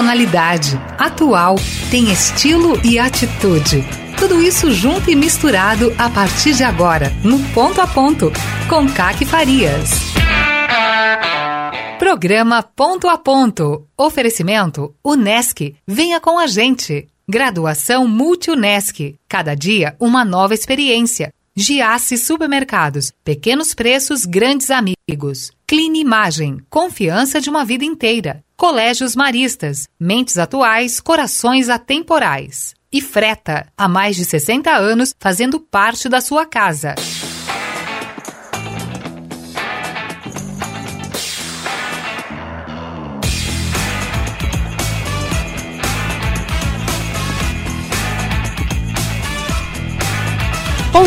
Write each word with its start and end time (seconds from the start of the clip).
personalidade, 0.00 0.80
atual, 0.98 1.56
tem 1.90 2.10
estilo 2.10 2.80
e 2.82 2.98
atitude. 2.98 3.84
Tudo 4.18 4.40
isso 4.40 4.70
junto 4.70 5.10
e 5.10 5.14
misturado 5.14 5.94
a 5.98 6.08
partir 6.08 6.54
de 6.54 6.64
agora, 6.64 7.12
no 7.22 7.38
Ponto 7.52 7.82
a 7.82 7.86
Ponto, 7.86 8.32
com 8.66 8.88
Caque 8.88 9.26
Farias. 9.26 9.90
Programa 11.98 12.62
Ponto 12.62 13.08
a 13.08 13.18
Ponto. 13.18 13.86
Oferecimento 13.94 14.94
Unesc. 15.04 15.76
Venha 15.86 16.18
com 16.18 16.38
a 16.38 16.46
gente. 16.46 17.06
Graduação 17.28 18.08
Multi-Unesc. 18.08 19.16
Cada 19.28 19.54
dia 19.54 19.94
uma 20.00 20.24
nova 20.24 20.54
experiência. 20.54 21.30
Giasse 21.60 22.16
Supermercados. 22.16 23.12
Pequenos 23.22 23.74
preços, 23.74 24.24
grandes 24.24 24.70
amigos. 24.70 25.52
Clean 25.66 25.94
Imagem. 25.94 26.58
Confiança 26.70 27.38
de 27.38 27.50
uma 27.50 27.66
vida 27.66 27.84
inteira. 27.84 28.42
Colégios 28.56 29.14
Maristas. 29.14 29.86
Mentes 30.00 30.38
atuais, 30.38 31.00
corações 31.00 31.68
atemporais. 31.68 32.74
E 32.90 33.02
Freta. 33.02 33.66
Há 33.76 33.86
mais 33.86 34.16
de 34.16 34.24
60 34.24 34.70
anos 34.70 35.14
fazendo 35.20 35.60
parte 35.60 36.08
da 36.08 36.22
sua 36.22 36.46
casa. 36.46 36.94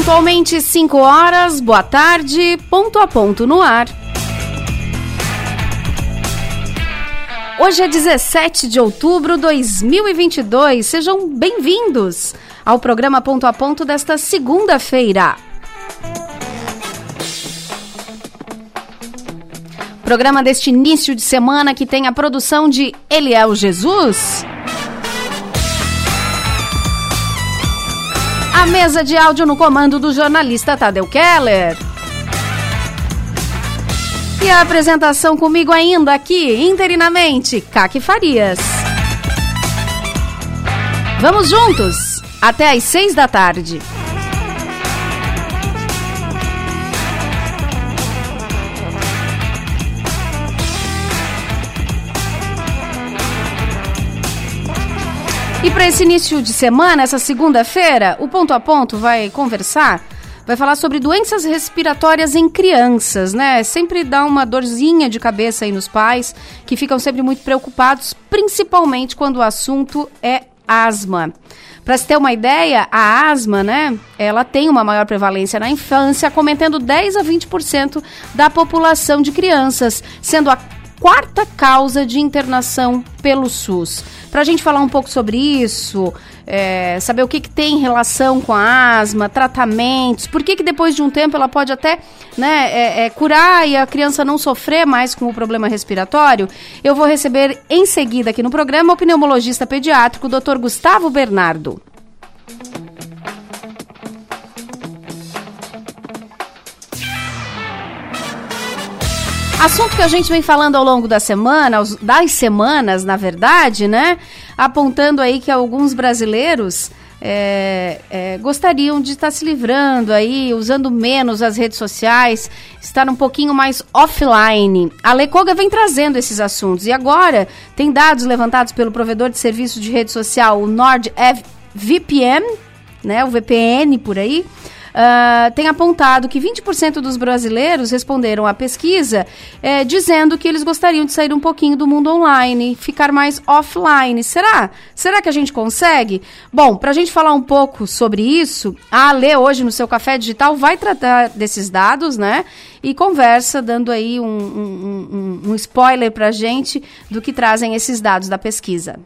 Pontualmente 0.03 0.59
5 0.59 0.97
horas, 0.97 1.61
boa 1.61 1.81
tarde, 1.81 2.57
ponto 2.69 2.99
a 2.99 3.07
ponto 3.07 3.47
no 3.47 3.61
ar. 3.61 3.87
Hoje 7.57 7.83
é 7.83 7.87
17 7.87 8.67
de 8.67 8.81
outubro 8.81 9.37
de 9.37 9.43
2022. 9.43 10.85
Sejam 10.85 11.29
bem-vindos 11.29 12.35
ao 12.65 12.79
programa 12.79 13.21
Ponto 13.21 13.47
a 13.47 13.53
Ponto 13.53 13.85
desta 13.85 14.17
segunda-feira. 14.17 15.37
Programa 20.03 20.43
deste 20.43 20.69
início 20.69 21.15
de 21.15 21.21
semana 21.21 21.73
que 21.73 21.85
tem 21.85 22.07
a 22.07 22.11
produção 22.11 22.67
de 22.67 22.93
Eliel 23.09 23.55
Jesus. 23.55 24.43
A 28.53 28.65
mesa 28.67 29.03
de 29.03 29.17
áudio 29.17 29.45
no 29.45 29.57
comando 29.57 29.99
do 29.99 30.13
jornalista 30.13 30.77
Tadeu 30.77 31.07
Keller. 31.07 31.77
E 34.41 34.49
a 34.49 34.61
apresentação 34.61 35.37
comigo 35.37 35.71
ainda 35.71 36.13
aqui, 36.13 36.53
interinamente, 36.63 37.61
Caque 37.61 37.99
Farias. 37.99 38.59
Vamos 41.19 41.49
juntos, 41.49 42.21
até 42.41 42.71
às 42.71 42.83
seis 42.83 43.15
da 43.15 43.27
tarde. 43.27 43.79
E 55.63 55.71
para 55.71 55.87
esse 55.87 56.03
início 56.03 56.41
de 56.41 56.51
semana, 56.51 57.03
essa 57.03 57.17
segunda-feira, 57.17 58.17
o 58.19 58.27
Ponto 58.27 58.53
a 58.53 58.59
Ponto 58.59 58.97
vai 58.97 59.29
conversar, 59.29 60.03
vai 60.45 60.57
falar 60.57 60.75
sobre 60.75 60.99
doenças 60.99 61.45
respiratórias 61.45 62.35
em 62.35 62.49
crianças, 62.49 63.33
né? 63.33 63.63
Sempre 63.63 64.03
dá 64.03 64.25
uma 64.25 64.45
dorzinha 64.45 65.07
de 65.07 65.21
cabeça 65.21 65.63
aí 65.63 65.71
nos 65.71 65.87
pais, 65.87 66.35
que 66.65 66.75
ficam 66.75 66.99
sempre 66.99 67.21
muito 67.21 67.43
preocupados, 67.43 68.13
principalmente 68.29 69.15
quando 69.15 69.37
o 69.37 69.41
assunto 69.41 70.09
é 70.21 70.43
asma. 70.67 71.31
Para 71.85 71.97
se 71.97 72.07
ter 72.07 72.17
uma 72.17 72.33
ideia, 72.33 72.85
a 72.91 73.29
asma, 73.31 73.63
né, 73.63 73.97
ela 74.19 74.43
tem 74.43 74.67
uma 74.67 74.83
maior 74.83 75.05
prevalência 75.05 75.61
na 75.61 75.69
infância, 75.69 76.29
cometendo 76.29 76.77
10 76.77 77.15
a 77.15 77.23
20% 77.23 78.03
da 78.35 78.49
população 78.49 79.21
de 79.21 79.31
crianças, 79.31 80.03
sendo 80.21 80.49
a 80.49 80.57
quarta 81.03 81.45
causa 81.45 82.05
de 82.05 82.17
internação 82.17 83.03
pelo 83.21 83.49
SUS. 83.49 84.05
Para 84.31 84.39
a 84.39 84.43
gente 84.45 84.63
falar 84.63 84.79
um 84.79 84.87
pouco 84.87 85.09
sobre 85.09 85.35
isso, 85.35 86.13
é, 86.47 86.97
saber 87.01 87.23
o 87.23 87.27
que, 87.27 87.41
que 87.41 87.49
tem 87.49 87.79
relação 87.79 88.39
com 88.39 88.53
a 88.53 88.99
asma, 88.99 89.27
tratamentos, 89.27 90.27
por 90.27 90.41
que, 90.41 90.55
que 90.55 90.63
depois 90.63 90.95
de 90.95 91.01
um 91.01 91.09
tempo 91.09 91.35
ela 91.35 91.49
pode 91.49 91.73
até 91.73 91.99
né, 92.37 92.71
é, 92.71 93.05
é, 93.05 93.09
curar 93.09 93.67
e 93.67 93.75
a 93.75 93.85
criança 93.85 94.23
não 94.23 94.37
sofrer 94.37 94.85
mais 94.85 95.13
com 95.13 95.27
o 95.27 95.33
problema 95.33 95.67
respiratório, 95.67 96.47
eu 96.81 96.95
vou 96.95 97.05
receber 97.05 97.59
em 97.69 97.85
seguida 97.85 98.29
aqui 98.29 98.41
no 98.41 98.49
programa 98.49 98.93
o 98.93 98.97
pneumologista 98.97 99.67
pediátrico, 99.67 100.29
Dr. 100.29 100.57
Gustavo 100.57 101.09
Bernardo. 101.09 101.81
Assunto 109.63 109.95
que 109.95 110.01
a 110.01 110.09
gente 110.09 110.29
vem 110.29 110.41
falando 110.41 110.75
ao 110.75 110.83
longo 110.83 111.07
da 111.07 111.21
semana, 111.21 111.77
das 112.01 112.33
semanas, 112.33 113.05
na 113.05 113.15
verdade, 113.15 113.87
né? 113.87 114.17
Apontando 114.57 115.21
aí 115.21 115.39
que 115.39 115.49
alguns 115.49 115.93
brasileiros 115.93 116.91
é, 117.21 118.01
é, 118.09 118.37
gostariam 118.39 118.99
de 118.99 119.11
estar 119.11 119.31
se 119.31 119.45
livrando 119.45 120.11
aí, 120.11 120.53
usando 120.53 120.91
menos 120.91 121.41
as 121.41 121.55
redes 121.55 121.77
sociais, 121.77 122.51
estar 122.81 123.09
um 123.09 123.15
pouquinho 123.15 123.53
mais 123.53 123.81
offline. 123.93 124.91
A 125.01 125.13
Lecoga 125.13 125.55
vem 125.55 125.69
trazendo 125.69 126.17
esses 126.17 126.41
assuntos 126.41 126.85
e 126.85 126.91
agora 126.91 127.47
tem 127.73 127.89
dados 127.89 128.25
levantados 128.25 128.73
pelo 128.73 128.91
provedor 128.91 129.29
de 129.29 129.39
serviço 129.39 129.79
de 129.79 129.89
rede 129.89 130.11
social, 130.11 130.61
o 130.61 130.67
NordVPN, 130.67 132.43
né, 133.01 133.23
o 133.23 133.29
VPN 133.29 133.97
por 133.97 134.19
aí, 134.19 134.45
uh, 134.93 135.51
tem 135.53 135.67
apontado 135.67 136.29
que 136.29 136.39
20% 136.39 137.01
dos 137.01 137.17
brasileiros 137.17 137.91
responderam 137.91 138.45
à 138.45 138.53
pesquisa 138.53 139.25
eh, 139.61 139.83
dizendo 139.83 140.37
que 140.37 140.47
eles 140.47 140.63
gostariam 140.63 141.05
de 141.05 141.11
sair 141.11 141.33
um 141.33 141.39
pouquinho 141.39 141.75
do 141.75 141.87
mundo 141.87 142.09
online, 142.09 142.75
ficar 142.75 143.11
mais 143.11 143.41
offline. 143.47 144.23
Será? 144.23 144.69
Será 144.95 145.21
que 145.21 145.29
a 145.29 145.31
gente 145.31 145.51
consegue? 145.51 146.21
Bom, 146.51 146.75
para 146.75 146.91
a 146.91 146.93
gente 146.93 147.11
falar 147.11 147.33
um 147.33 147.41
pouco 147.41 147.87
sobre 147.87 148.21
isso, 148.21 148.75
a 148.91 149.09
Ale 149.09 149.35
hoje 149.35 149.63
no 149.63 149.71
seu 149.71 149.87
Café 149.87 150.17
Digital 150.17 150.55
vai 150.55 150.77
tratar 150.77 151.29
desses 151.29 151.69
dados, 151.69 152.17
né? 152.17 152.45
E 152.81 152.93
conversa 152.93 153.61
dando 153.61 153.91
aí 153.91 154.19
um, 154.19 154.25
um, 154.25 155.41
um, 155.45 155.51
um 155.51 155.55
spoiler 155.55 156.11
para 156.11 156.27
a 156.27 156.31
gente 156.31 156.83
do 157.09 157.21
que 157.21 157.31
trazem 157.31 157.75
esses 157.75 158.01
dados 158.01 158.27
da 158.27 158.37
pesquisa. 158.37 158.99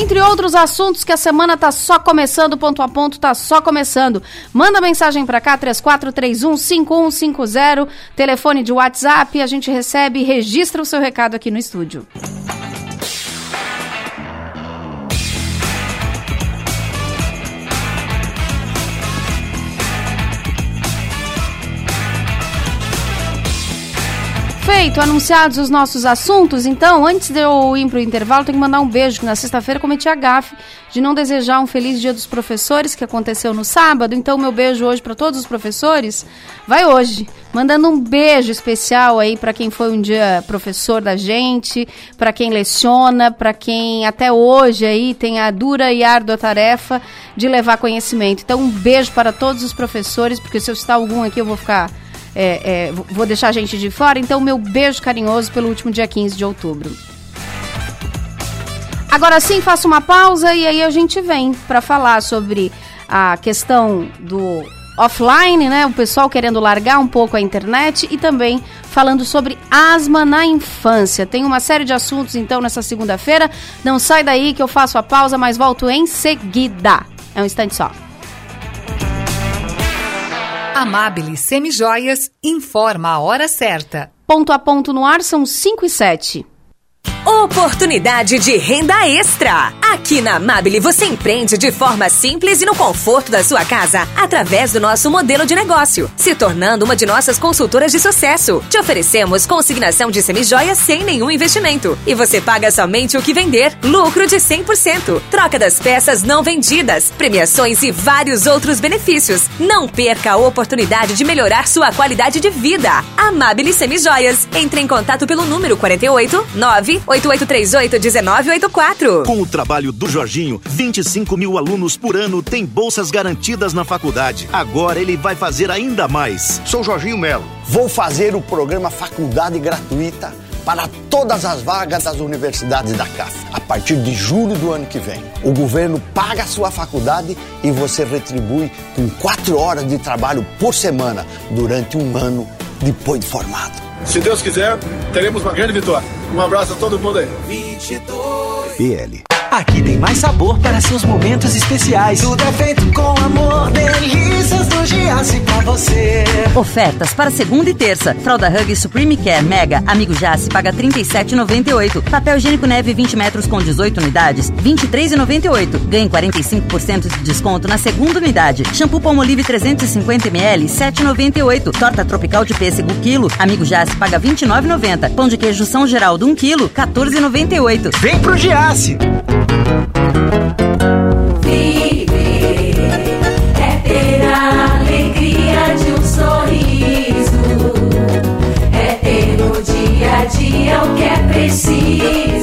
Entre 0.00 0.20
outros 0.20 0.54
assuntos 0.54 1.02
que 1.02 1.10
a 1.10 1.16
semana 1.16 1.56
tá 1.56 1.72
só 1.72 1.98
começando, 1.98 2.56
ponto 2.56 2.80
a 2.82 2.88
ponto 2.88 3.18
tá 3.18 3.34
só 3.34 3.60
começando. 3.60 4.22
Manda 4.52 4.80
mensagem 4.80 5.26
para 5.26 5.40
cá 5.40 5.58
34315150, 5.58 7.88
telefone 8.14 8.62
de 8.62 8.72
WhatsApp, 8.72 9.42
a 9.42 9.46
gente 9.48 9.72
recebe 9.72 10.20
e 10.20 10.22
registra 10.22 10.80
o 10.80 10.84
seu 10.84 11.00
recado 11.00 11.34
aqui 11.34 11.50
no 11.50 11.58
estúdio. 11.58 12.06
Feito, 24.78 25.00
anunciados 25.00 25.58
os 25.58 25.68
nossos 25.68 26.06
assuntos, 26.06 26.64
então, 26.64 27.04
antes 27.04 27.30
de 27.30 27.40
eu 27.40 27.76
ir 27.76 27.88
para 27.88 27.96
o 27.96 28.00
intervalo, 28.00 28.44
tenho 28.44 28.54
que 28.54 28.60
mandar 28.60 28.78
um 28.78 28.88
beijo, 28.88 29.18
que 29.18 29.26
na 29.26 29.34
sexta-feira 29.34 29.80
cometi 29.80 30.08
a 30.08 30.14
gafe 30.14 30.54
de 30.92 31.00
não 31.00 31.14
desejar 31.14 31.58
um 31.58 31.66
feliz 31.66 32.00
dia 32.00 32.12
dos 32.12 32.26
professores, 32.26 32.94
que 32.94 33.02
aconteceu 33.02 33.52
no 33.52 33.64
sábado. 33.64 34.14
Então, 34.14 34.38
meu 34.38 34.52
beijo 34.52 34.86
hoje 34.86 35.02
para 35.02 35.16
todos 35.16 35.40
os 35.40 35.46
professores 35.46 36.24
vai 36.64 36.86
hoje. 36.86 37.28
Mandando 37.52 37.88
um 37.88 37.98
beijo 37.98 38.52
especial 38.52 39.18
aí 39.18 39.36
para 39.36 39.52
quem 39.52 39.68
foi 39.68 39.90
um 39.90 40.00
dia 40.00 40.44
professor 40.46 41.02
da 41.02 41.16
gente, 41.16 41.88
para 42.16 42.32
quem 42.32 42.50
leciona, 42.50 43.32
para 43.32 43.52
quem 43.52 44.06
até 44.06 44.30
hoje 44.30 44.86
aí 44.86 45.12
tem 45.12 45.40
a 45.40 45.50
dura 45.50 45.92
e 45.92 46.04
árdua 46.04 46.38
tarefa 46.38 47.02
de 47.36 47.48
levar 47.48 47.78
conhecimento. 47.78 48.44
Então, 48.44 48.60
um 48.60 48.70
beijo 48.70 49.10
para 49.10 49.32
todos 49.32 49.64
os 49.64 49.72
professores, 49.72 50.38
porque 50.38 50.60
se 50.60 50.70
eu 50.70 50.76
citar 50.76 50.94
algum 50.94 51.24
aqui 51.24 51.40
eu 51.40 51.44
vou 51.44 51.56
ficar 51.56 51.90
é, 52.40 52.60
é, 52.86 52.92
vou 52.92 53.26
deixar 53.26 53.48
a 53.48 53.52
gente 53.52 53.76
de 53.76 53.90
fora, 53.90 54.16
então 54.16 54.40
meu 54.40 54.56
beijo 54.56 55.02
carinhoso 55.02 55.50
pelo 55.50 55.68
último 55.68 55.90
dia 55.90 56.06
15 56.06 56.36
de 56.36 56.44
outubro. 56.44 56.88
Agora 59.10 59.40
sim, 59.40 59.60
faço 59.60 59.88
uma 59.88 60.00
pausa 60.00 60.54
e 60.54 60.64
aí 60.64 60.80
a 60.80 60.90
gente 60.90 61.20
vem 61.20 61.52
para 61.52 61.80
falar 61.80 62.22
sobre 62.22 62.70
a 63.08 63.36
questão 63.38 64.08
do 64.20 64.64
offline, 64.96 65.68
né? 65.68 65.84
O 65.84 65.90
pessoal 65.90 66.30
querendo 66.30 66.60
largar 66.60 67.00
um 67.00 67.08
pouco 67.08 67.36
a 67.36 67.40
internet 67.40 68.06
e 68.08 68.16
também 68.16 68.62
falando 68.84 69.24
sobre 69.24 69.58
asma 69.68 70.24
na 70.24 70.46
infância. 70.46 71.26
Tem 71.26 71.44
uma 71.44 71.58
série 71.58 71.84
de 71.84 71.92
assuntos 71.92 72.36
então 72.36 72.60
nessa 72.60 72.82
segunda-feira. 72.82 73.50
Não 73.82 73.98
sai 73.98 74.22
daí 74.22 74.54
que 74.54 74.62
eu 74.62 74.68
faço 74.68 74.96
a 74.96 75.02
pausa, 75.02 75.36
mas 75.36 75.56
volto 75.56 75.90
em 75.90 76.06
seguida. 76.06 77.04
É 77.34 77.42
um 77.42 77.44
instante 77.44 77.74
só. 77.74 77.90
Amabile 80.78 81.36
Semijoias 81.36 82.30
informa 82.40 83.08
a 83.08 83.18
hora 83.18 83.48
certa. 83.48 84.12
Ponto 84.24 84.52
a 84.52 84.60
ponto 84.60 84.92
no 84.92 85.04
ar 85.04 85.22
são 85.22 85.44
5 85.44 85.84
e 85.84 85.90
7. 85.90 86.46
Oportunidade 87.28 88.38
de 88.38 88.56
renda 88.56 89.06
extra. 89.06 89.74
Aqui 89.82 90.22
na 90.22 90.36
Amabile 90.36 90.80
você 90.80 91.04
empreende 91.04 91.58
de 91.58 91.70
forma 91.70 92.08
simples 92.08 92.62
e 92.62 92.64
no 92.64 92.74
conforto 92.74 93.30
da 93.30 93.44
sua 93.44 93.66
casa, 93.66 94.08
através 94.16 94.72
do 94.72 94.80
nosso 94.80 95.10
modelo 95.10 95.44
de 95.44 95.54
negócio, 95.54 96.10
se 96.16 96.34
tornando 96.34 96.86
uma 96.86 96.96
de 96.96 97.04
nossas 97.04 97.38
consultoras 97.38 97.92
de 97.92 98.00
sucesso. 98.00 98.64
Te 98.70 98.78
oferecemos 98.78 99.44
consignação 99.44 100.10
de 100.10 100.22
semijoias 100.22 100.78
sem 100.78 101.04
nenhum 101.04 101.30
investimento. 101.30 101.98
E 102.06 102.14
você 102.14 102.40
paga 102.40 102.70
somente 102.70 103.18
o 103.18 103.22
que 103.22 103.34
vender. 103.34 103.76
Lucro 103.82 104.26
de 104.26 104.36
100%. 104.36 105.20
Troca 105.30 105.58
das 105.58 105.78
peças 105.78 106.22
não 106.22 106.42
vendidas, 106.42 107.12
premiações 107.18 107.82
e 107.82 107.90
vários 107.90 108.46
outros 108.46 108.80
benefícios. 108.80 109.50
Não 109.60 109.86
perca 109.86 110.32
a 110.32 110.36
oportunidade 110.38 111.12
de 111.12 111.24
melhorar 111.24 111.68
sua 111.68 111.92
qualidade 111.92 112.40
de 112.40 112.48
vida. 112.48 113.04
Amabile 113.18 113.74
Semijoias. 113.74 114.48
Entre 114.54 114.80
em 114.80 114.86
contato 114.86 115.26
pelo 115.26 115.44
número 115.44 115.76
48 115.76 116.46
9 116.54 117.02
8838-1984. 117.20 119.24
Com 119.24 119.42
o 119.42 119.46
trabalho 119.46 119.92
do 119.92 120.08
Jorginho, 120.08 120.60
25 120.64 121.36
mil 121.36 121.58
alunos 121.58 121.96
por 121.96 122.16
ano 122.16 122.42
têm 122.42 122.64
bolsas 122.64 123.10
garantidas 123.10 123.72
na 123.72 123.84
faculdade. 123.84 124.48
Agora 124.52 125.00
ele 125.00 125.16
vai 125.16 125.34
fazer 125.34 125.70
ainda 125.70 126.06
mais. 126.06 126.60
Sou 126.64 126.84
Jorginho 126.84 127.18
Melo. 127.18 127.44
Vou 127.66 127.88
fazer 127.88 128.34
o 128.34 128.40
programa 128.40 128.90
Faculdade 128.90 129.58
Gratuita 129.58 130.32
para 130.64 130.88
todas 131.08 131.46
as 131.46 131.62
vagas 131.62 132.04
das 132.04 132.20
universidades 132.20 132.92
da 132.92 133.06
CAF, 133.06 133.34
a 133.54 133.60
partir 133.60 133.96
de 134.02 134.12
julho 134.12 134.54
do 134.54 134.70
ano 134.70 134.84
que 134.84 134.98
vem. 134.98 135.24
O 135.42 135.50
governo 135.50 135.98
paga 136.12 136.42
a 136.42 136.46
sua 136.46 136.70
faculdade 136.70 137.38
e 137.64 137.70
você 137.70 138.04
retribui 138.04 138.70
com 138.94 139.08
quatro 139.08 139.58
horas 139.58 139.88
de 139.88 139.96
trabalho 139.96 140.46
por 140.58 140.74
semana 140.74 141.26
durante 141.52 141.96
um 141.96 142.14
ano 142.18 142.46
depois 142.82 143.20
de 143.20 143.26
formado. 143.26 143.88
Se 144.04 144.20
Deus 144.20 144.42
quiser, 144.42 144.78
teremos 145.12 145.42
uma 145.42 145.52
grande 145.52 145.72
vitória. 145.72 146.06
Um 146.34 146.40
abraço 146.40 146.74
a 146.74 146.76
todo 146.76 146.98
mundo 146.98 147.18
aí. 147.18 147.28
22. 147.46 148.76
PL. 148.76 149.28
Aqui 149.50 149.82
tem 149.82 149.96
mais 149.96 150.18
sabor 150.18 150.58
para 150.58 150.78
seus 150.80 151.02
momentos 151.04 151.56
especiais. 151.56 152.20
Tudo 152.20 152.42
é 152.42 152.52
feito 152.52 152.84
com 152.92 153.14
amor, 153.24 153.70
delícias 153.70 154.66
do 154.66 154.84
Giasse 154.84 155.40
pra 155.40 155.60
você. 155.60 156.24
Ofertas 156.54 157.14
para 157.14 157.30
segunda 157.30 157.70
e 157.70 157.74
terça. 157.74 158.14
Fralda 158.14 158.48
Hug 158.48 158.76
Supreme 158.76 159.16
Care 159.16 159.44
Mega, 159.44 159.82
Amigo 159.86 160.14
Jace, 160.14 160.50
paga 160.50 160.70
R$ 160.70 160.76
37,98. 160.76 162.02
Papel 162.10 162.36
higiênico 162.36 162.66
neve 162.66 162.92
20 162.92 163.16
metros 163.16 163.46
com 163.46 163.58
18 163.58 164.00
unidades, 164.00 164.50
R$ 164.50 164.56
23,98. 164.62 165.78
Ganhe 165.88 166.10
45% 166.10 167.08
de 167.08 167.24
desconto 167.24 167.66
na 167.66 167.78
segunda 167.78 168.18
unidade. 168.18 168.64
Shampoo 168.74 169.00
Palmolive 169.00 169.42
350ml, 169.42 170.60
R$ 170.60 170.66
7,98. 170.66 171.72
Torta 171.78 172.04
tropical 172.04 172.44
de 172.44 172.52
pêssego 172.52 172.94
quilo, 173.02 173.30
Amigo 173.38 173.64
Jace, 173.64 173.96
paga 173.96 174.18
R$ 174.18 174.28
29,90. 174.28 175.14
Pão 175.14 175.26
de 175.26 175.38
queijo 175.38 175.64
São 175.64 175.86
Geraldo 175.86 176.17
1 176.24 176.34
quilo, 176.34 176.64
R$ 176.64 176.70
14,98. 176.74 177.98
Vem 178.00 178.18
pro 178.20 178.36
Giasse! 178.36 178.96
Viver 181.42 182.74
é 183.60 183.76
ter 183.86 184.22
a 184.24 184.78
alegria 184.78 185.74
de 185.76 185.92
um 185.92 186.02
sorriso, 186.02 187.40
é 188.72 188.94
ter 188.94 189.36
no 189.36 189.62
dia 189.62 190.18
a 190.20 190.24
dia 190.24 190.82
o 190.82 190.94
que 190.94 191.04
é 191.04 191.18
preciso, 191.32 192.37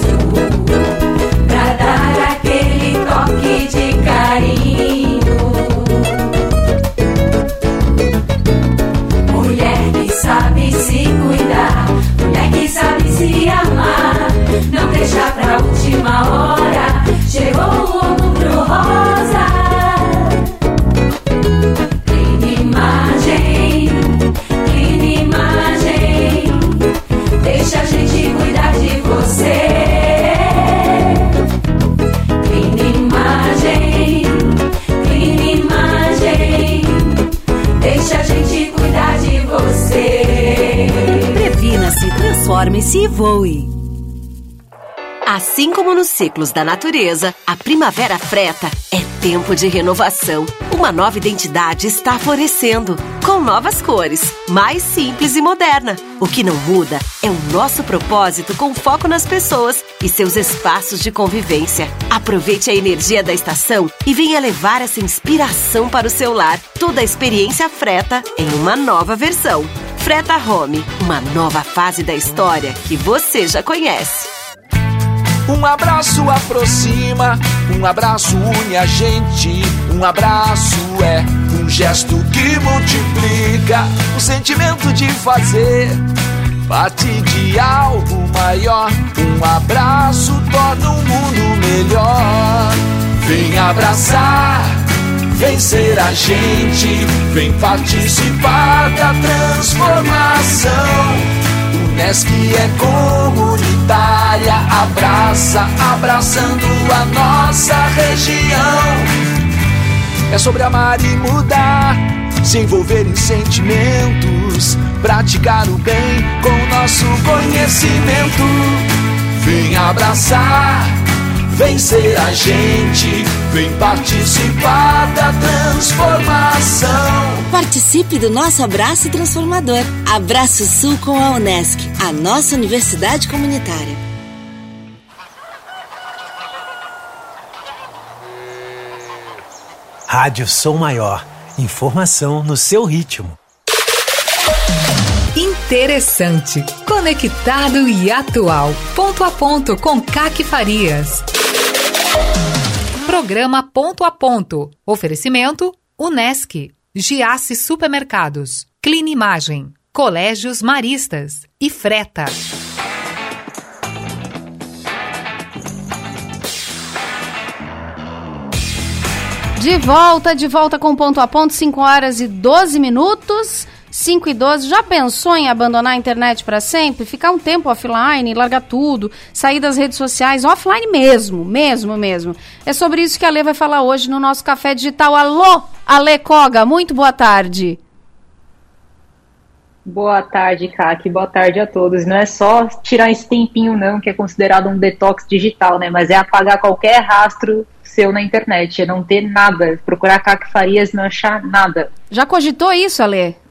voe. 43.16 43.66
Assim 45.26 45.72
como 45.72 45.96
nos 45.96 46.10
ciclos 46.10 46.52
da 46.52 46.66
natureza, 46.66 47.34
a 47.48 47.56
primavera 47.56 48.20
freta 48.20 48.70
é 48.92 49.00
tempo 49.22 49.56
de 49.56 49.70
renovação. 49.70 50.46
Uma 50.74 50.92
nova 50.92 51.18
identidade 51.18 51.88
está 51.88 52.20
florescendo, 52.20 52.98
com 53.26 53.40
novas 53.40 53.82
cores, 53.82 54.22
mais 54.50 54.84
simples 54.84 55.38
e 55.38 55.42
moderna. 55.42 55.96
O 56.20 56.28
que 56.28 56.44
não 56.44 56.56
muda 56.68 57.00
é 57.24 57.30
o 57.30 57.54
nosso 57.54 57.86
propósito 57.86 58.54
com 58.56 58.76
foco 58.76 59.08
nas 59.08 59.26
pessoas 59.26 59.82
e 60.04 60.10
seus 60.10 60.36
espaços 60.36 61.00
de 61.00 61.10
convivência. 61.10 61.88
Aproveite 62.10 62.70
a 62.70 62.76
energia 62.76 63.24
da 63.24 63.34
estação 63.34 63.90
e 64.06 64.14
venha 64.14 64.42
levar 64.42 64.82
essa 64.82 65.00
inspiração 65.00 65.88
para 65.88 66.08
o 66.08 66.12
seu 66.12 66.34
lar. 66.34 66.60
Toda 66.78 67.00
a 67.00 67.04
experiência 67.04 67.70
freta 67.70 68.22
em 68.38 68.48
uma 68.56 68.76
nova 68.76 69.16
versão. 69.16 69.66
Freta 70.06 70.38
Home, 70.38 70.86
uma 71.02 71.20
nova 71.20 71.64
fase 71.64 72.04
da 72.04 72.14
história 72.14 72.72
que 72.88 72.96
você 72.96 73.48
já 73.48 73.64
conhece. 73.64 74.28
Um 75.50 75.66
abraço 75.66 76.30
aproxima, 76.30 77.40
um 77.76 77.84
abraço 77.84 78.38
une 78.38 78.78
a 78.78 78.86
gente. 78.86 79.64
Um 79.92 80.06
abraço 80.06 80.78
é 81.04 81.26
um 81.60 81.68
gesto 81.68 82.16
que 82.32 82.60
multiplica 82.60 83.80
o 84.16 84.20
sentimento 84.20 84.94
de 84.94 85.10
fazer 85.10 85.90
parte 86.68 87.08
de 87.08 87.60
algo 87.60 88.28
maior. 88.32 88.92
Um 89.18 89.44
abraço 89.44 90.40
torna 90.52 90.88
o 90.88 90.98
mundo 90.98 91.68
melhor. 91.68 92.72
Vem 93.26 93.58
abraçar, 93.58 94.62
vem 95.36 95.60
ser 95.60 96.00
a 96.00 96.14
gente, 96.14 97.06
vem 97.34 97.52
participar 97.54 98.90
da 98.92 99.14
transformação. 99.14 100.72
Unesc 101.92 102.28
é 102.28 102.70
comunitária, 102.78 104.56
abraça, 104.70 105.68
abraçando 105.94 106.66
a 106.92 107.06
nossa 107.06 107.76
região. 107.88 109.26
É 110.32 110.38
sobre 110.38 110.64
amar 110.64 111.00
e 111.02 111.16
mudar, 111.18 111.96
se 112.44 112.60
envolver 112.60 113.06
em 113.06 113.16
sentimentos, 113.16 114.78
praticar 115.02 115.68
o 115.68 115.78
bem 115.78 116.26
com 116.42 116.76
nosso 116.76 117.06
conhecimento. 117.24 118.44
Vem 119.46 119.76
abraçar, 119.76 120.88
vem 121.56 121.80
ser 121.80 122.18
a 122.18 122.34
gente, 122.34 123.24
vem 123.52 123.72
participar 123.78 125.14
da 125.14 125.34
transformação. 125.34 126.90
Participe 127.52 128.20
do 128.20 128.30
nosso 128.30 128.62
abraço 128.62 129.10
transformador. 129.10 129.84
Abraço 130.14 130.66
Sul 130.66 130.98
com 130.98 131.18
a 131.18 131.32
Unesc, 131.32 131.80
a 132.06 132.12
nossa 132.12 132.56
universidade 132.56 133.28
comunitária. 133.28 133.96
Rádio 140.08 140.48
Som 140.48 140.78
Maior. 140.78 141.26
Informação 141.58 142.44
no 142.44 142.58
seu 142.58 142.84
ritmo. 142.84 143.38
Interessante, 145.36 146.64
conectado 146.86 147.88
e 147.88 148.12
atual. 148.12 148.74
Ponto 148.94 149.24
a 149.24 149.32
ponto 149.32 149.76
com 149.78 150.02
Caque 150.02 150.44
Farias. 150.44 151.24
Programa 153.16 153.64
Ponto 153.64 154.04
a 154.04 154.12
Ponto. 154.12 154.70
Oferecimento 154.86 155.74
Unesc, 155.98 156.70
Giasse 156.94 157.56
Supermercados, 157.56 158.68
Clean 158.82 159.08
Imagem, 159.08 159.74
Colégios 159.94 160.62
Maristas 160.62 161.44
e 161.58 161.70
Freta. 161.70 162.26
De 169.62 169.78
volta, 169.78 170.36
de 170.36 170.50
volta 170.50 170.78
com 170.78 170.94
ponto 170.94 171.22
a 171.22 171.26
ponto, 171.26 171.54
5 171.54 171.80
horas 171.80 172.20
e 172.20 172.28
12 172.28 172.82
minutos. 172.82 173.66
5 173.96 174.28
e 174.28 174.34
12. 174.34 174.68
Já 174.68 174.84
pensou 174.84 175.38
em 175.38 175.48
abandonar 175.48 175.94
a 175.94 175.96
internet 175.96 176.44
para 176.44 176.60
sempre? 176.60 177.06
Ficar 177.06 177.32
um 177.32 177.40
tempo 177.40 177.70
offline, 177.70 178.34
largar 178.34 178.62
tudo, 178.62 179.10
sair 179.32 179.62
das 179.62 179.78
redes 179.78 179.98
sociais, 179.98 180.44
offline 180.44 180.92
mesmo, 180.92 181.46
mesmo, 181.46 181.96
mesmo. 181.96 182.36
É 182.66 182.74
sobre 182.74 183.02
isso 183.02 183.18
que 183.18 183.26
a 183.26 183.30
Lê 183.30 183.42
vai 183.42 183.54
falar 183.54 183.84
hoje 183.84 184.10
no 184.10 184.20
nosso 184.20 184.44
Café 184.44 184.76
Digital. 184.76 185.16
Alô, 185.16 185.64
Ale 185.88 186.20
Koga, 186.20 186.66
muito 186.66 186.94
boa 186.94 187.14
tarde. 187.14 187.80
Boa 189.86 190.22
tarde, 190.22 190.68
Kaki. 190.68 191.10
Boa 191.10 191.28
tarde 191.28 191.62
a 191.62 191.68
todos. 191.68 192.06
Não 192.06 192.18
é 192.18 192.26
só 192.26 192.68
tirar 192.84 193.10
esse 193.10 193.30
tempinho, 193.30 193.78
não, 193.78 194.02
que 194.02 194.10
é 194.10 194.14
considerado 194.14 194.68
um 194.68 194.78
detox 194.78 195.26
digital, 195.26 195.80
né? 195.80 195.90
Mas 195.90 196.10
é 196.10 196.16
apagar 196.16 196.60
qualquer 196.60 197.02
rastro 197.02 197.66
seu 197.82 198.12
na 198.12 198.22
internet, 198.22 198.82
é 198.82 198.86
não 198.86 199.02
ter 199.02 199.22
nada. 199.22 199.80
Procurar 199.86 200.20
Kaki 200.20 200.52
Farias 200.52 200.90
e 200.90 200.98
não 200.98 201.06
achar 201.06 201.42
nada. 201.44 201.90
Já 202.12 202.26
cogitou 202.26 202.74
isso, 202.74 203.02
Ale? 203.02 203.45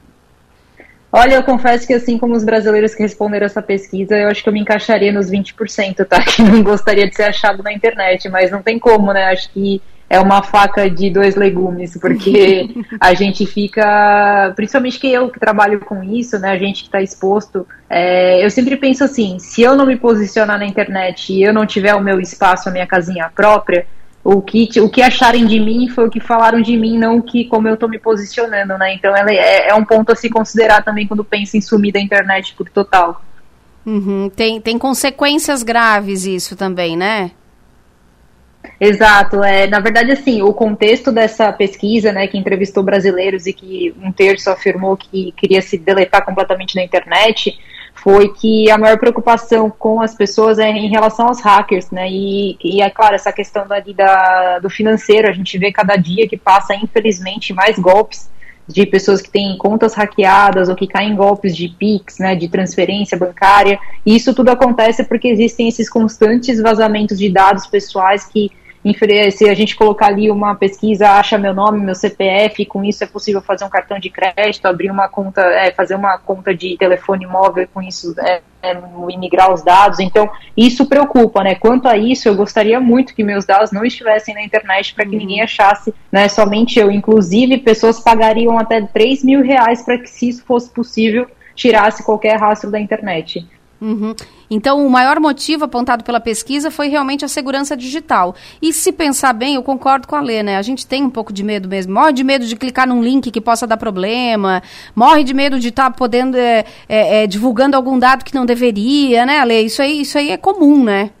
Olha, 1.17 1.35
eu 1.35 1.43
confesso 1.43 1.87
que 1.87 1.93
assim 1.93 2.17
como 2.17 2.35
os 2.35 2.43
brasileiros 2.43 2.93
que 2.93 3.01
responderam 3.01 3.45
essa 3.45 3.61
pesquisa, 3.61 4.17
eu 4.17 4.27
acho 4.27 4.43
que 4.43 4.49
eu 4.49 4.53
me 4.53 4.59
encaixaria 4.59 5.13
nos 5.13 5.31
20%, 5.31 6.03
tá? 6.05 6.19
Que 6.27 6.41
não 6.41 6.61
gostaria 6.61 7.07
de 7.07 7.15
ser 7.15 7.23
achado 7.23 7.63
na 7.63 7.71
internet, 7.71 8.27
mas 8.27 8.51
não 8.51 8.61
tem 8.61 8.77
como, 8.77 9.13
né? 9.13 9.23
Acho 9.27 9.49
que 9.51 9.81
é 10.09 10.19
uma 10.19 10.43
faca 10.43 10.89
de 10.89 11.09
dois 11.09 11.37
legumes, 11.37 11.97
porque 11.97 12.67
a 12.99 13.13
gente 13.13 13.45
fica, 13.45 14.51
principalmente 14.57 14.99
que 14.99 15.09
eu 15.09 15.29
que 15.29 15.39
trabalho 15.39 15.79
com 15.79 16.03
isso, 16.03 16.37
né, 16.37 16.51
a 16.51 16.57
gente 16.57 16.81
que 16.81 16.89
está 16.89 17.01
exposto, 17.01 17.65
é, 17.89 18.43
eu 18.43 18.49
sempre 18.51 18.75
penso 18.75 19.05
assim, 19.05 19.39
se 19.39 19.61
eu 19.61 19.73
não 19.73 19.85
me 19.85 19.95
posicionar 19.95 20.59
na 20.59 20.65
internet 20.65 21.31
e 21.31 21.41
eu 21.41 21.53
não 21.53 21.65
tiver 21.65 21.95
o 21.95 22.01
meu 22.01 22.19
espaço, 22.19 22.67
a 22.67 22.71
minha 22.73 22.85
casinha 22.85 23.31
própria, 23.33 23.87
o 24.25 24.41
que, 24.41 24.67
o 24.81 24.89
que 24.89 25.03
acharem 25.03 25.45
de 25.45 25.59
mim 25.59 25.87
foi 25.87 26.07
o 26.07 26.09
que 26.09 26.19
falaram 26.19 26.59
de 26.59 26.75
mim, 26.75 26.97
não 26.97 27.17
o 27.19 27.21
que 27.21 27.45
como 27.45 27.67
eu 27.67 27.75
estou 27.75 27.87
me 27.87 27.99
posicionando, 27.99 28.75
né? 28.75 28.95
Então 28.95 29.15
é, 29.15 29.67
é 29.67 29.75
um 29.75 29.85
ponto 29.85 30.11
a 30.11 30.15
se 30.15 30.31
considerar 30.31 30.83
também 30.83 31.05
quando 31.05 31.23
pensa 31.23 31.55
em 31.55 31.61
sumir 31.61 31.93
da 31.93 31.99
internet 31.99 32.55
por 32.55 32.67
total. 32.67 33.21
Uhum. 33.85 34.27
Tem, 34.35 34.59
tem 34.59 34.79
consequências 34.79 35.61
graves 35.61 36.25
isso 36.25 36.55
também, 36.55 36.97
né? 36.97 37.29
Exato, 38.79 39.43
é, 39.43 39.67
na 39.67 39.79
verdade, 39.79 40.11
assim, 40.11 40.41
o 40.41 40.51
contexto 40.51 41.11
dessa 41.11 41.53
pesquisa, 41.53 42.11
né, 42.11 42.25
que 42.25 42.35
entrevistou 42.35 42.81
brasileiros 42.81 43.45
e 43.45 43.53
que 43.53 43.93
um 44.01 44.11
terço 44.11 44.49
afirmou 44.49 44.97
que 44.97 45.31
queria 45.33 45.61
se 45.61 45.77
deletar 45.77 46.25
completamente 46.25 46.75
na 46.75 46.83
internet, 46.83 47.59
foi 48.05 48.29
que 48.29 48.69
a 48.69 48.77
maior 48.77 48.99
preocupação 48.99 49.67
com 49.67 49.99
as 49.99 50.13
pessoas 50.13 50.59
é 50.59 50.69
em 50.69 50.87
relação 50.87 51.27
aos 51.27 51.41
hackers, 51.41 51.89
né, 51.89 52.07
e, 52.07 52.55
e 52.63 52.79
é 52.79 52.87
claro, 52.87 53.15
essa 53.15 53.31
questão 53.31 53.67
da, 53.67 53.79
da, 53.79 54.59
do 54.59 54.69
financeiro, 54.69 55.27
a 55.27 55.31
gente 55.31 55.57
vê 55.57 55.71
cada 55.71 55.95
dia 55.95 56.27
que 56.27 56.37
passa, 56.37 56.75
infelizmente, 56.75 57.51
mais 57.51 57.79
golpes 57.79 58.29
de 58.67 58.85
pessoas 58.85 59.23
que 59.23 59.31
têm 59.31 59.57
contas 59.57 59.95
hackeadas 59.95 60.69
ou 60.69 60.75
que 60.75 60.85
caem 60.85 61.13
em 61.13 61.15
golpes 61.15 61.55
de 61.55 61.67
PIX, 61.67 62.19
né, 62.19 62.35
de 62.35 62.47
transferência 62.47 63.17
bancária. 63.17 63.79
E 64.05 64.15
isso 64.15 64.35
tudo 64.35 64.49
acontece 64.49 65.03
porque 65.03 65.27
existem 65.27 65.67
esses 65.67 65.89
constantes 65.89 66.61
vazamentos 66.61 67.17
de 67.17 67.31
dados 67.31 67.65
pessoais 67.65 68.23
que 68.25 68.51
se 69.31 69.49
a 69.49 69.53
gente 69.55 69.75
colocar 69.75 70.07
ali 70.07 70.29
uma 70.29 70.53
pesquisa, 70.53 71.09
acha 71.09 71.37
meu 71.39 71.53
nome, 71.53 71.83
meu 71.83 71.95
CPF, 71.95 72.65
com 72.65 72.83
isso 72.83 73.03
é 73.03 73.07
possível 73.07 73.41
fazer 73.41 73.65
um 73.65 73.69
cartão 73.69 73.97
de 73.97 74.11
crédito, 74.11 74.67
abrir 74.67 74.91
uma 74.91 75.07
conta, 75.07 75.41
é, 75.41 75.71
fazer 75.71 75.95
uma 75.95 76.19
conta 76.19 76.53
de 76.53 76.77
telefone 76.77 77.25
móvel, 77.25 77.67
com 77.73 77.81
isso 77.81 78.13
é, 78.19 78.41
é, 78.61 78.77
imigrar 79.09 79.51
os 79.51 79.63
dados. 79.63 79.99
Então, 79.99 80.29
isso 80.55 80.85
preocupa, 80.85 81.43
né? 81.43 81.55
Quanto 81.55 81.87
a 81.87 81.97
isso, 81.97 82.27
eu 82.27 82.35
gostaria 82.35 82.79
muito 82.79 83.15
que 83.15 83.23
meus 83.23 83.43
dados 83.43 83.71
não 83.71 83.83
estivessem 83.83 84.35
na 84.35 84.43
internet 84.43 84.93
para 84.93 85.05
que 85.05 85.15
uhum. 85.15 85.17
ninguém 85.17 85.41
achasse, 85.41 85.91
né? 86.11 86.27
Somente 86.27 86.77
eu. 86.79 86.91
Inclusive, 86.91 87.57
pessoas 87.57 87.99
pagariam 87.99 88.59
até 88.59 88.81
3 88.81 89.23
mil 89.23 89.41
reais 89.41 89.83
para 89.83 89.97
que, 89.97 90.09
se 90.09 90.29
isso 90.29 90.45
fosse 90.45 90.69
possível, 90.69 91.27
tirasse 91.55 92.03
qualquer 92.03 92.37
rastro 92.39 92.69
da 92.69 92.79
internet. 92.79 93.47
Uhum. 93.81 94.15
Então, 94.49 94.85
o 94.85 94.89
maior 94.89 95.19
motivo 95.19 95.65
apontado 95.65 96.03
pela 96.03 96.19
pesquisa 96.19 96.71
foi 96.71 96.87
realmente 96.87 97.25
a 97.25 97.27
segurança 97.27 97.75
digital. 97.75 98.35
E 98.61 98.71
se 98.71 98.91
pensar 98.91 99.33
bem, 99.33 99.55
eu 99.55 99.63
concordo 99.63 100.07
com 100.07 100.15
a 100.15 100.21
Lê, 100.21 100.41
né? 100.43 100.57
A 100.57 100.61
gente 100.61 100.87
tem 100.87 101.03
um 101.03 101.09
pouco 101.09 101.33
de 101.33 101.43
medo 101.43 101.67
mesmo. 101.67 101.93
Morre 101.93 102.13
de 102.13 102.23
medo 102.23 102.45
de 102.45 102.55
clicar 102.55 102.87
num 102.87 103.03
link 103.03 103.29
que 103.31 103.41
possa 103.41 103.67
dar 103.67 103.77
problema, 103.77 104.63
morre 104.95 105.23
de 105.23 105.33
medo 105.33 105.59
de 105.59 105.69
estar 105.69 105.91
tá 105.91 105.91
podendo 105.91 106.37
é, 106.37 106.65
é, 106.87 107.23
é, 107.23 107.27
divulgando 107.27 107.75
algum 107.75 107.97
dado 107.99 108.23
que 108.23 108.33
não 108.33 108.45
deveria, 108.45 109.25
né, 109.25 109.43
Lê? 109.43 109.61
Isso 109.61 109.81
aí, 109.81 110.01
isso 110.01 110.17
aí 110.17 110.31
é 110.31 110.37
comum, 110.37 110.83
né? 110.83 111.11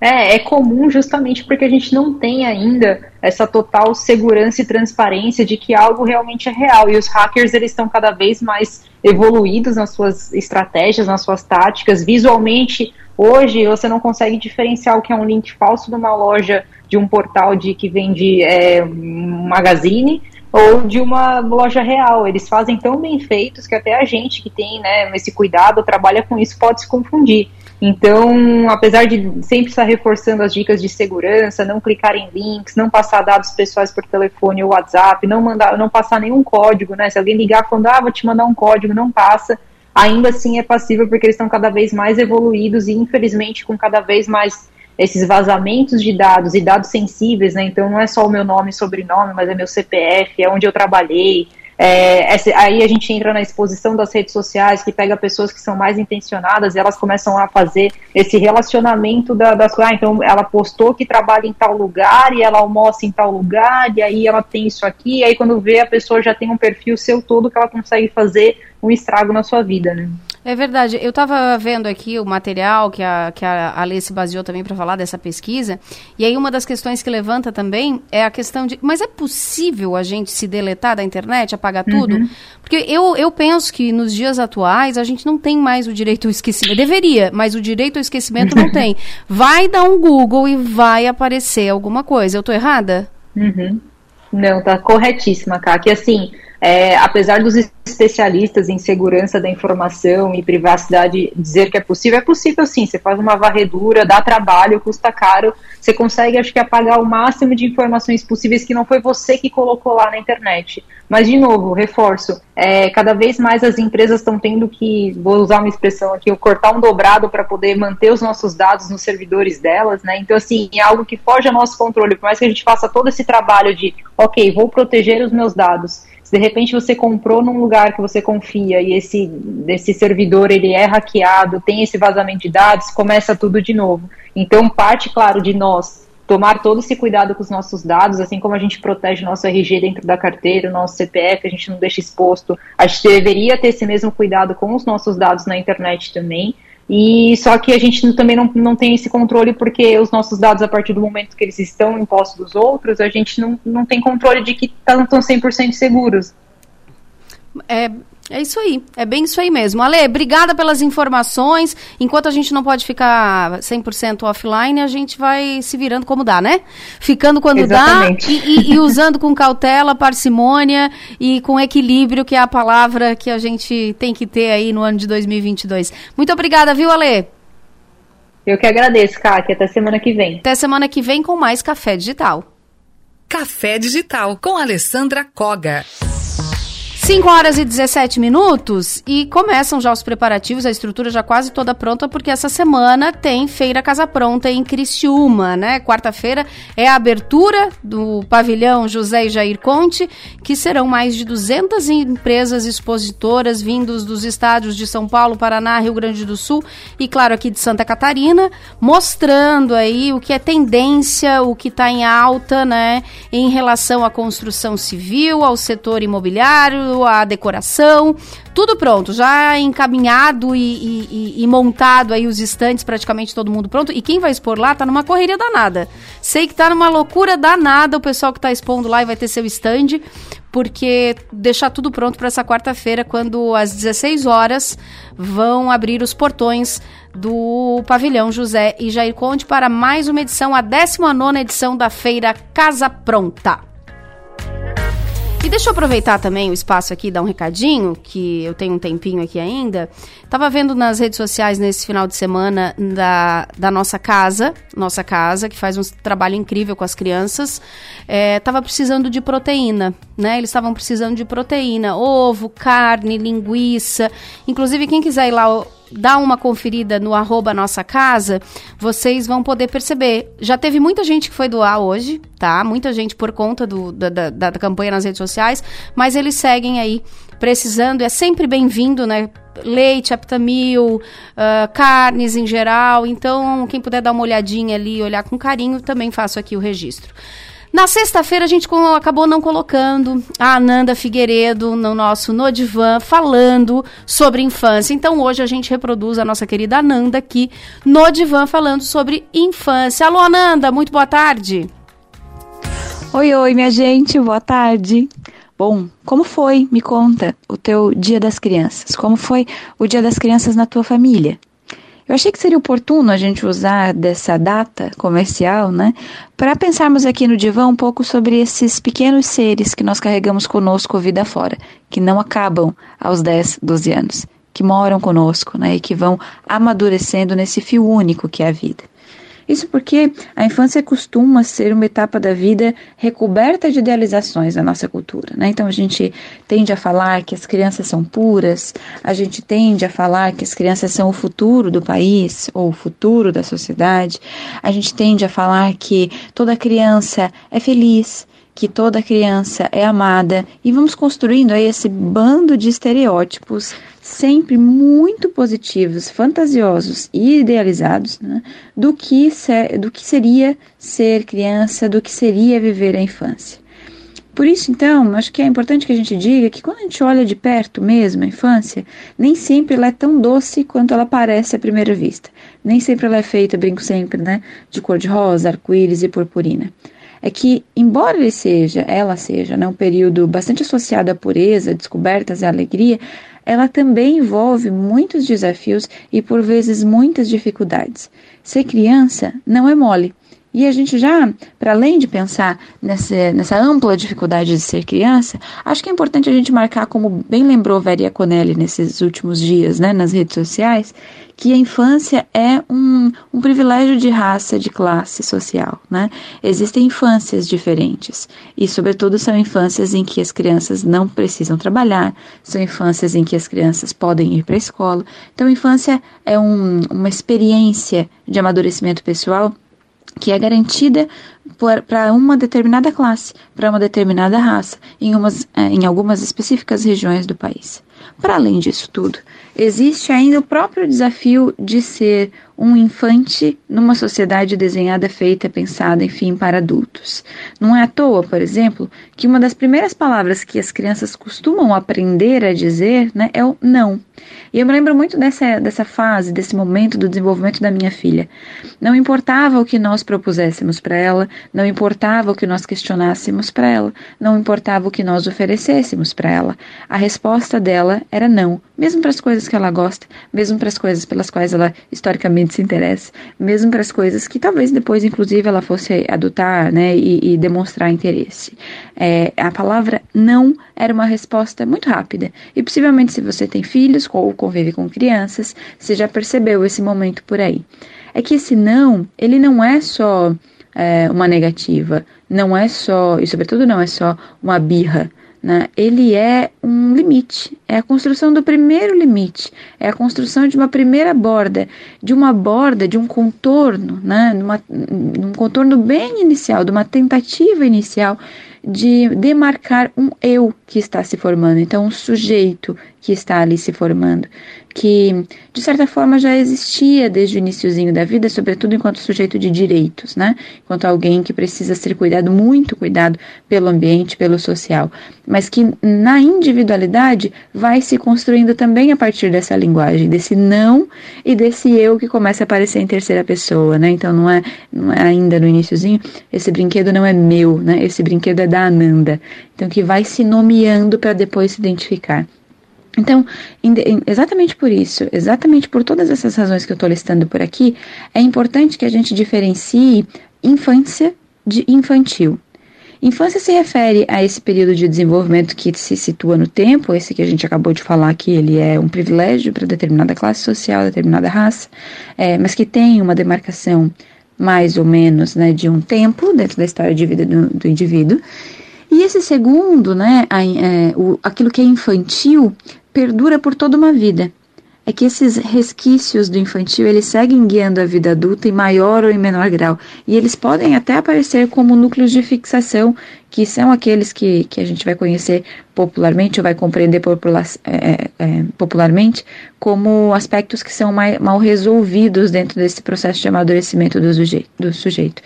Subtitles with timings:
[0.00, 5.44] É, é comum justamente porque a gente não tem ainda essa total segurança e transparência
[5.44, 6.90] de que algo realmente é real.
[6.90, 12.04] E os hackers, eles estão cada vez mais evoluídos nas suas estratégias, nas suas táticas.
[12.04, 16.64] Visualmente, hoje, você não consegue diferenciar o que é um link falso de uma loja,
[16.88, 20.22] de um portal de que vende é, um magazine,
[20.52, 22.28] ou de uma loja real.
[22.28, 26.22] Eles fazem tão bem feitos que até a gente que tem né, esse cuidado, trabalha
[26.22, 27.48] com isso, pode se confundir.
[27.80, 32.88] Então, apesar de sempre estar reforçando as dicas de segurança, não clicar em links, não
[32.88, 37.10] passar dados pessoais por telefone ou WhatsApp, não mandar, não passar nenhum código, né?
[37.10, 39.58] Se alguém ligar falando, ah, vou te mandar um código, não passa,
[39.94, 44.00] ainda assim é passível porque eles estão cada vez mais evoluídos e, infelizmente, com cada
[44.00, 47.64] vez mais esses vazamentos de dados e dados sensíveis, né?
[47.64, 50.66] Então não é só o meu nome e sobrenome, mas é meu CPF, é onde
[50.66, 55.16] eu trabalhei, é, essa, aí a gente entra na exposição das redes sociais, que pega
[55.16, 59.78] pessoas que são mais intencionadas e elas começam a fazer esse relacionamento da, das.
[59.78, 63.92] Ah, então ela postou que trabalha em tal lugar e ela almoça em tal lugar,
[63.96, 66.56] e aí ela tem isso aqui, e aí quando vê a pessoa já tem um
[66.56, 70.08] perfil seu todo que ela consegue fazer um estrago na sua vida, né?
[70.46, 70.96] É verdade.
[71.02, 74.76] Eu estava vendo aqui o material que a, que a Alê se baseou também para
[74.76, 75.80] falar dessa pesquisa.
[76.16, 79.96] E aí uma das questões que levanta também é a questão de, mas é possível
[79.96, 82.14] a gente se deletar da internet, apagar tudo?
[82.14, 82.28] Uhum.
[82.62, 86.28] Porque eu, eu penso que nos dias atuais a gente não tem mais o direito
[86.28, 86.76] ao esquecimento.
[86.76, 88.96] Deveria, mas o direito ao esquecimento não tem.
[89.28, 92.36] Vai dar um Google e vai aparecer alguma coisa.
[92.36, 93.10] Eu estou errada?
[93.34, 93.80] Uhum.
[94.32, 95.76] Não, tá corretíssima, Cá.
[95.76, 96.30] Que assim,
[96.66, 102.22] é, apesar dos especialistas em segurança da informação e privacidade dizer que é possível, é
[102.22, 102.84] possível sim.
[102.84, 107.54] Você faz uma varredura, dá trabalho, custa caro, você consegue, acho que, apagar o máximo
[107.54, 110.84] de informações possíveis que não foi você que colocou lá na internet.
[111.08, 115.60] Mas, de novo, reforço, é, cada vez mais as empresas estão tendo que, vou usar
[115.60, 120.02] uma expressão aqui, cortar um dobrado para poder manter os nossos dados nos servidores delas,
[120.02, 120.18] né?
[120.18, 122.16] Então, assim, é algo que foge ao nosso controle.
[122.16, 125.54] Por mais que a gente faça todo esse trabalho de, ok, vou proteger os meus
[125.54, 129.30] dados, se de repente você comprou num lugar que você confia e esse,
[129.68, 134.10] esse servidor ele é hackeado, tem esse vazamento de dados, começa tudo de novo.
[134.34, 138.56] Então, parte, claro, de nós tomar todo esse cuidado com os nossos dados, assim como
[138.56, 142.58] a gente protege nosso RG dentro da carteira, nosso CPF, a gente não deixa exposto,
[142.76, 146.56] a gente deveria ter esse mesmo cuidado com os nossos dados na internet também.
[146.88, 150.62] E só que a gente também não, não tem esse controle porque os nossos dados,
[150.62, 153.84] a partir do momento que eles estão em posse dos outros, a gente não, não
[153.84, 156.32] tem controle de que estão 100% seguros.
[157.68, 157.90] É,
[158.28, 159.82] É isso aí, é bem isso aí mesmo.
[159.82, 161.76] Ale, obrigada pelas informações.
[162.00, 166.40] Enquanto a gente não pode ficar 100% offline, a gente vai se virando como dá,
[166.40, 166.60] né?
[166.98, 168.26] Ficando quando Exatamente.
[168.26, 170.90] dá e, e, e, usando com cautela, parcimônia
[171.20, 174.82] e com equilíbrio, que é a palavra que a gente tem que ter aí no
[174.82, 175.92] ano de 2022.
[176.16, 177.28] Muito obrigada, viu, Ale?
[178.44, 179.54] Eu que agradeço, Kátia.
[179.54, 180.38] Até semana que vem.
[180.38, 182.44] Até semana que vem com mais Café Digital.
[183.28, 185.84] Café Digital com Alessandra Koga.
[187.06, 191.72] 5 horas e 17 minutos e começam já os preparativos, a estrutura já quase toda
[191.72, 195.78] pronta, porque essa semana tem Feira Casa Pronta em Criciúma, né?
[195.78, 196.44] Quarta-feira
[196.76, 200.10] é a abertura do pavilhão José e Jair Conte,
[200.42, 205.94] que serão mais de 200 empresas expositoras vindos dos estados de São Paulo, Paraná, Rio
[205.94, 206.60] Grande do Sul
[206.98, 211.88] e, claro, aqui de Santa Catarina, mostrando aí o que é tendência, o que está
[211.88, 213.04] em alta, né?
[213.30, 218.16] Em relação à construção civil, ao setor imobiliário, a decoração,
[218.54, 220.60] tudo pronto, já encaminhado e,
[221.10, 223.92] e, e, montado aí os estantes, praticamente todo mundo pronto.
[223.92, 225.88] E quem vai expor lá tá numa correria danada.
[226.22, 229.28] Sei que tá numa loucura danada o pessoal que tá expondo lá e vai ter
[229.28, 230.00] seu stand,
[230.50, 234.78] porque deixar tudo pronto para essa quarta-feira, quando às 16 horas
[235.16, 236.80] vão abrir os portões
[237.14, 242.34] do pavilhão José e Jair Conde para mais uma edição, a 19 edição da Feira
[242.54, 243.75] Casa Pronta.
[245.46, 248.74] E deixa eu aproveitar também o espaço aqui e dar um recadinho, que eu tenho
[248.74, 249.88] um tempinho aqui ainda.
[250.28, 255.48] Tava vendo nas redes sociais nesse final de semana da, da nossa casa, nossa casa,
[255.48, 257.62] que faz um trabalho incrível com as crianças.
[258.08, 260.36] É, tava precisando de proteína, né?
[260.36, 264.10] Eles estavam precisando de proteína, ovo, carne, linguiça.
[264.48, 268.40] Inclusive, quem quiser ir lá dá uma conferida no arroba nossa casa,
[268.78, 270.32] vocês vão poder perceber.
[270.40, 272.62] Já teve muita gente que foi doar hoje, tá?
[272.64, 275.62] Muita gente por conta do, da, da, da campanha nas redes sociais,
[275.94, 277.02] mas eles seguem aí
[277.38, 279.28] precisando, é sempre bem-vindo, né?
[279.64, 283.06] Leite, aptamil, uh, carnes em geral.
[283.06, 287.14] Então, quem puder dar uma olhadinha ali, olhar com carinho, também faço aqui o registro.
[287.76, 288.66] Na sexta-feira a gente
[288.96, 294.94] acabou não colocando a Ananda Figueiredo no nosso Nodivan falando sobre infância.
[294.94, 297.50] Então hoje a gente reproduz a nossa querida Ananda aqui
[297.84, 300.06] no Divan falando sobre infância.
[300.06, 301.68] Alô Ananda, muito boa tarde.
[303.12, 305.06] Oi, oi, minha gente, boa tarde.
[305.58, 308.96] Bom, como foi, me conta, o teu Dia das Crianças?
[308.96, 309.46] Como foi
[309.78, 311.38] o Dia das Crianças na tua família?
[312.08, 315.92] Eu achei que seria oportuno a gente usar dessa data comercial, né,
[316.36, 321.00] para pensarmos aqui no divã um pouco sobre esses pequenos seres que nós carregamos conosco
[321.00, 321.58] vida fora,
[321.90, 326.16] que não acabam aos 10, 12 anos, que moram conosco, né, e que vão
[326.48, 328.84] amadurecendo nesse fio único que é a vida.
[329.48, 334.88] Isso porque a infância costuma ser uma etapa da vida recoberta de idealizações na nossa
[334.88, 335.34] cultura.
[335.36, 335.48] Né?
[335.48, 336.12] Então a gente
[336.48, 340.52] tende a falar que as crianças são puras, a gente tende a falar que as
[340.52, 344.20] crianças são o futuro do país ou o futuro da sociedade,
[344.62, 350.46] a gente tende a falar que toda criança é feliz, que toda criança é amada
[350.64, 353.74] e vamos construindo aí esse bando de estereótipos
[354.06, 358.40] sempre muito positivos, fantasiosos e idealizados né,
[358.76, 363.58] do, que ser, do que seria ser criança, do que seria viver a infância.
[364.32, 367.02] Por isso, então, acho que é importante que a gente diga que quando a gente
[367.02, 368.86] olha de perto mesmo a infância,
[369.18, 372.30] nem sempre ela é tão doce quanto ela parece à primeira vista.
[372.62, 374.40] Nem sempre ela é feita, brinco sempre, né,
[374.70, 376.72] de cor de rosa, arco-íris e purpurina
[377.26, 382.40] é que, embora ele seja, ela seja, né, um período bastante associado à pureza, descobertas
[382.40, 383.00] e alegria,
[383.44, 388.08] ela também envolve muitos desafios e, por vezes, muitas dificuldades.
[388.44, 390.14] Ser criança não é mole.
[390.54, 395.36] E a gente já, para além de pensar nessa, nessa ampla dificuldade de ser criança,
[395.64, 399.80] acho que é importante a gente marcar, como bem lembrou Varia Conelli nesses últimos dias,
[399.80, 400.94] né, nas redes sociais,
[401.36, 405.80] que a infância é um, um privilégio de raça, de classe social.
[405.90, 406.10] Né?
[406.42, 412.60] Existem infâncias diferentes e, sobretudo, são infâncias em que as crianças não precisam trabalhar, são
[412.60, 415.04] infâncias em que as crianças podem ir para a escola.
[415.34, 419.54] Então, a infância é um, uma experiência de amadurecimento pessoal
[420.18, 421.06] que é garantida
[421.86, 427.26] para uma determinada classe, para uma determinada raça, em, umas, eh, em algumas específicas regiões
[427.26, 427.82] do país.
[428.20, 429.18] Para além disso tudo,
[429.56, 436.36] existe ainda o próprio desafio de ser um infante numa sociedade desenhada, feita, pensada, enfim,
[436.36, 437.22] para adultos.
[437.60, 441.74] Não é à toa, por exemplo, que uma das primeiras palavras que as crianças costumam
[441.74, 444.00] aprender a dizer né, é o não.
[444.52, 448.26] E eu me lembro muito dessa, dessa fase, desse momento do desenvolvimento da minha filha.
[448.80, 453.68] Não importava o que nós propuséssemos para ela, não importava o que nós questionássemos para
[453.68, 456.56] ela, não importava o que nós oferecêssemos para ela.
[456.88, 460.78] A resposta dela era não, mesmo para as coisas que ela gosta, mesmo para as
[460.78, 465.48] coisas pelas quais ela historicamente se interessa, mesmo para as coisas que talvez depois, inclusive,
[465.48, 468.56] ela fosse adotar né, e, e demonstrar interesse.
[468.96, 472.32] É, a palavra não era uma resposta muito rápida.
[472.54, 477.22] E possivelmente, se você tem filhos ou convive com crianças, você já percebeu esse momento
[477.24, 477.64] por aí.
[478.14, 480.34] É que esse não, ele não é só
[480.74, 485.10] é, uma negativa, não é só, e sobretudo não é só uma birra,
[485.46, 485.68] né?
[485.76, 490.66] Ele é um limite, é a construção do primeiro limite, é a construção de uma
[490.66, 491.68] primeira borda,
[492.02, 494.34] de uma borda, de um contorno, né?
[494.34, 498.18] Numa, um contorno bem inicial, de uma tentativa inicial
[498.66, 503.72] de demarcar um eu que está se formando, então um sujeito que está ali se
[503.72, 504.26] formando,
[504.76, 509.50] que de certa forma já existia desde o iníciozinho da vida, sobretudo enquanto sujeito de
[509.50, 510.36] direitos, né?
[510.62, 514.92] Enquanto alguém que precisa ser cuidado, muito cuidado pelo ambiente, pelo social,
[515.26, 520.86] mas que na individualidade vai se construindo também a partir dessa linguagem, desse não
[521.24, 523.88] e desse eu que começa a aparecer em terceira pessoa, né?
[523.88, 525.98] Então não é, não é ainda no iníciozinho,
[526.30, 527.82] esse brinquedo não é meu, né?
[527.82, 529.18] Esse brinquedo é da Ananda.
[529.54, 532.26] Então que vai se nomeando para depois se identificar.
[532.96, 533.26] Então,
[534.06, 537.76] exatamente por isso, exatamente por todas essas razões que eu estou listando por aqui,
[538.14, 540.06] é importante que a gente diferencie
[540.42, 541.14] infância
[541.46, 542.38] de infantil.
[543.02, 547.20] Infância se refere a esse período de desenvolvimento que se situa no tempo, esse que
[547.20, 551.28] a gente acabou de falar que ele é um privilégio para determinada classe social, determinada
[551.28, 551.68] raça,
[552.16, 553.92] é, mas que tem uma demarcação
[554.38, 558.18] mais ou menos né, de um tempo dentro da história de vida do, do indivíduo.
[558.90, 562.54] E esse segundo, né, é, o, aquilo que é infantil,
[562.92, 564.32] perdura por toda uma vida.
[564.88, 569.10] É que esses resquícios do infantil, eles seguem guiando a vida adulta em maior ou
[569.10, 569.76] em menor grau.
[570.06, 572.94] E eles podem até aparecer como núcleos de fixação,
[573.28, 575.42] que são aqueles que, que a gente vai conhecer
[575.74, 577.02] popularmente, ou vai compreender
[577.64, 579.24] é, é, é, popularmente,
[579.58, 584.72] como aspectos que são mais, mal resolvidos dentro desse processo de amadurecimento do sujeito, do
[584.72, 585.20] sujeito.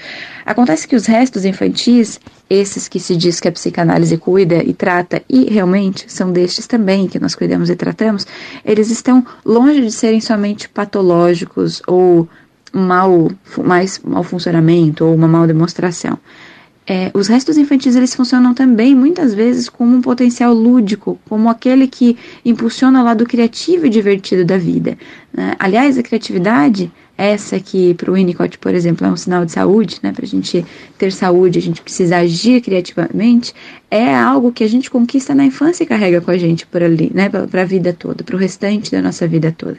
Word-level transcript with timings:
Acontece 0.47 0.89
que 0.89 0.97
os 0.97 1.05
restos 1.05 1.45
infantis, 1.45 2.19
esses 2.51 2.89
que 2.89 2.99
se 2.99 3.17
diz 3.17 3.39
que 3.39 3.47
a 3.47 3.53
psicanálise 3.53 4.17
cuida 4.19 4.57
e 4.57 4.75
trata, 4.75 5.23
e 5.29 5.45
realmente 5.45 6.05
são 6.09 6.33
destes 6.33 6.67
também 6.67 7.07
que 7.07 7.21
nós 7.21 7.37
cuidamos 7.37 7.71
e 7.71 7.77
tratamos, 7.77 8.27
eles 8.65 8.91
estão 8.91 9.25
longe 9.45 9.81
de 9.81 9.93
serem 9.93 10.21
somente 10.21 10.69
patológicos 10.69 11.81
ou 11.87 12.29
mal, 12.73 13.31
mais 13.65 14.01
mau 14.01 14.25
funcionamento 14.25 15.05
ou 15.05 15.15
uma 15.15 15.29
mal 15.29 15.47
demonstração. 15.47 16.19
É, 16.87 17.09
os 17.15 17.29
restos 17.29 17.57
infantis 17.57 17.95
eles 17.95 18.13
funcionam 18.13 18.53
também 18.53 18.97
muitas 18.97 19.33
vezes 19.33 19.69
como 19.69 19.97
um 19.97 20.01
potencial 20.01 20.53
lúdico, 20.53 21.21
como 21.29 21.49
aquele 21.49 21.87
que 21.87 22.19
impulsiona 22.45 23.01
o 23.01 23.05
lado 23.05 23.25
criativo 23.25 23.87
e 23.87 23.89
divertido 23.89 24.45
da 24.45 24.59
vida. 24.59 24.99
Né? 25.33 25.55
Aliás, 25.57 25.97
a 25.97 26.03
criatividade, 26.03 26.91
essa 27.21 27.61
que 27.61 27.93
para 27.95 28.11
o 28.11 28.15
Winnicott, 28.15 28.57
por 28.57 28.75
exemplo, 28.75 29.07
é 29.07 29.11
um 29.11 29.17
sinal 29.17 29.45
de 29.45 29.53
saúde, 29.53 29.99
né? 30.03 30.11
para 30.11 30.25
a 30.25 30.29
gente 30.29 30.65
ter 30.97 31.13
saúde, 31.13 31.59
a 31.59 31.63
gente 31.63 31.83
precisa 31.83 32.17
agir 32.17 32.63
criativamente, 32.63 33.55
é 33.91 34.15
algo 34.15 34.51
que 34.51 34.65
a 34.65 34.69
gente 34.69 34.91
conquista 34.91 35.35
na 35.35 35.45
infância 35.45 35.85
e 35.85 35.87
carrega 35.87 36.23
com 36.23 36.31
a 36.31 36.39
gente 36.39 36.67
por 36.67 36.83
ali, 36.83 37.13
né? 37.15 37.29
para 37.29 37.61
a 37.61 37.65
vida 37.65 37.93
toda, 37.93 38.25
para 38.25 38.35
o 38.35 38.39
restante 38.39 38.91
da 38.91 39.03
nossa 39.03 39.29
vida 39.29 39.53
toda. 39.53 39.79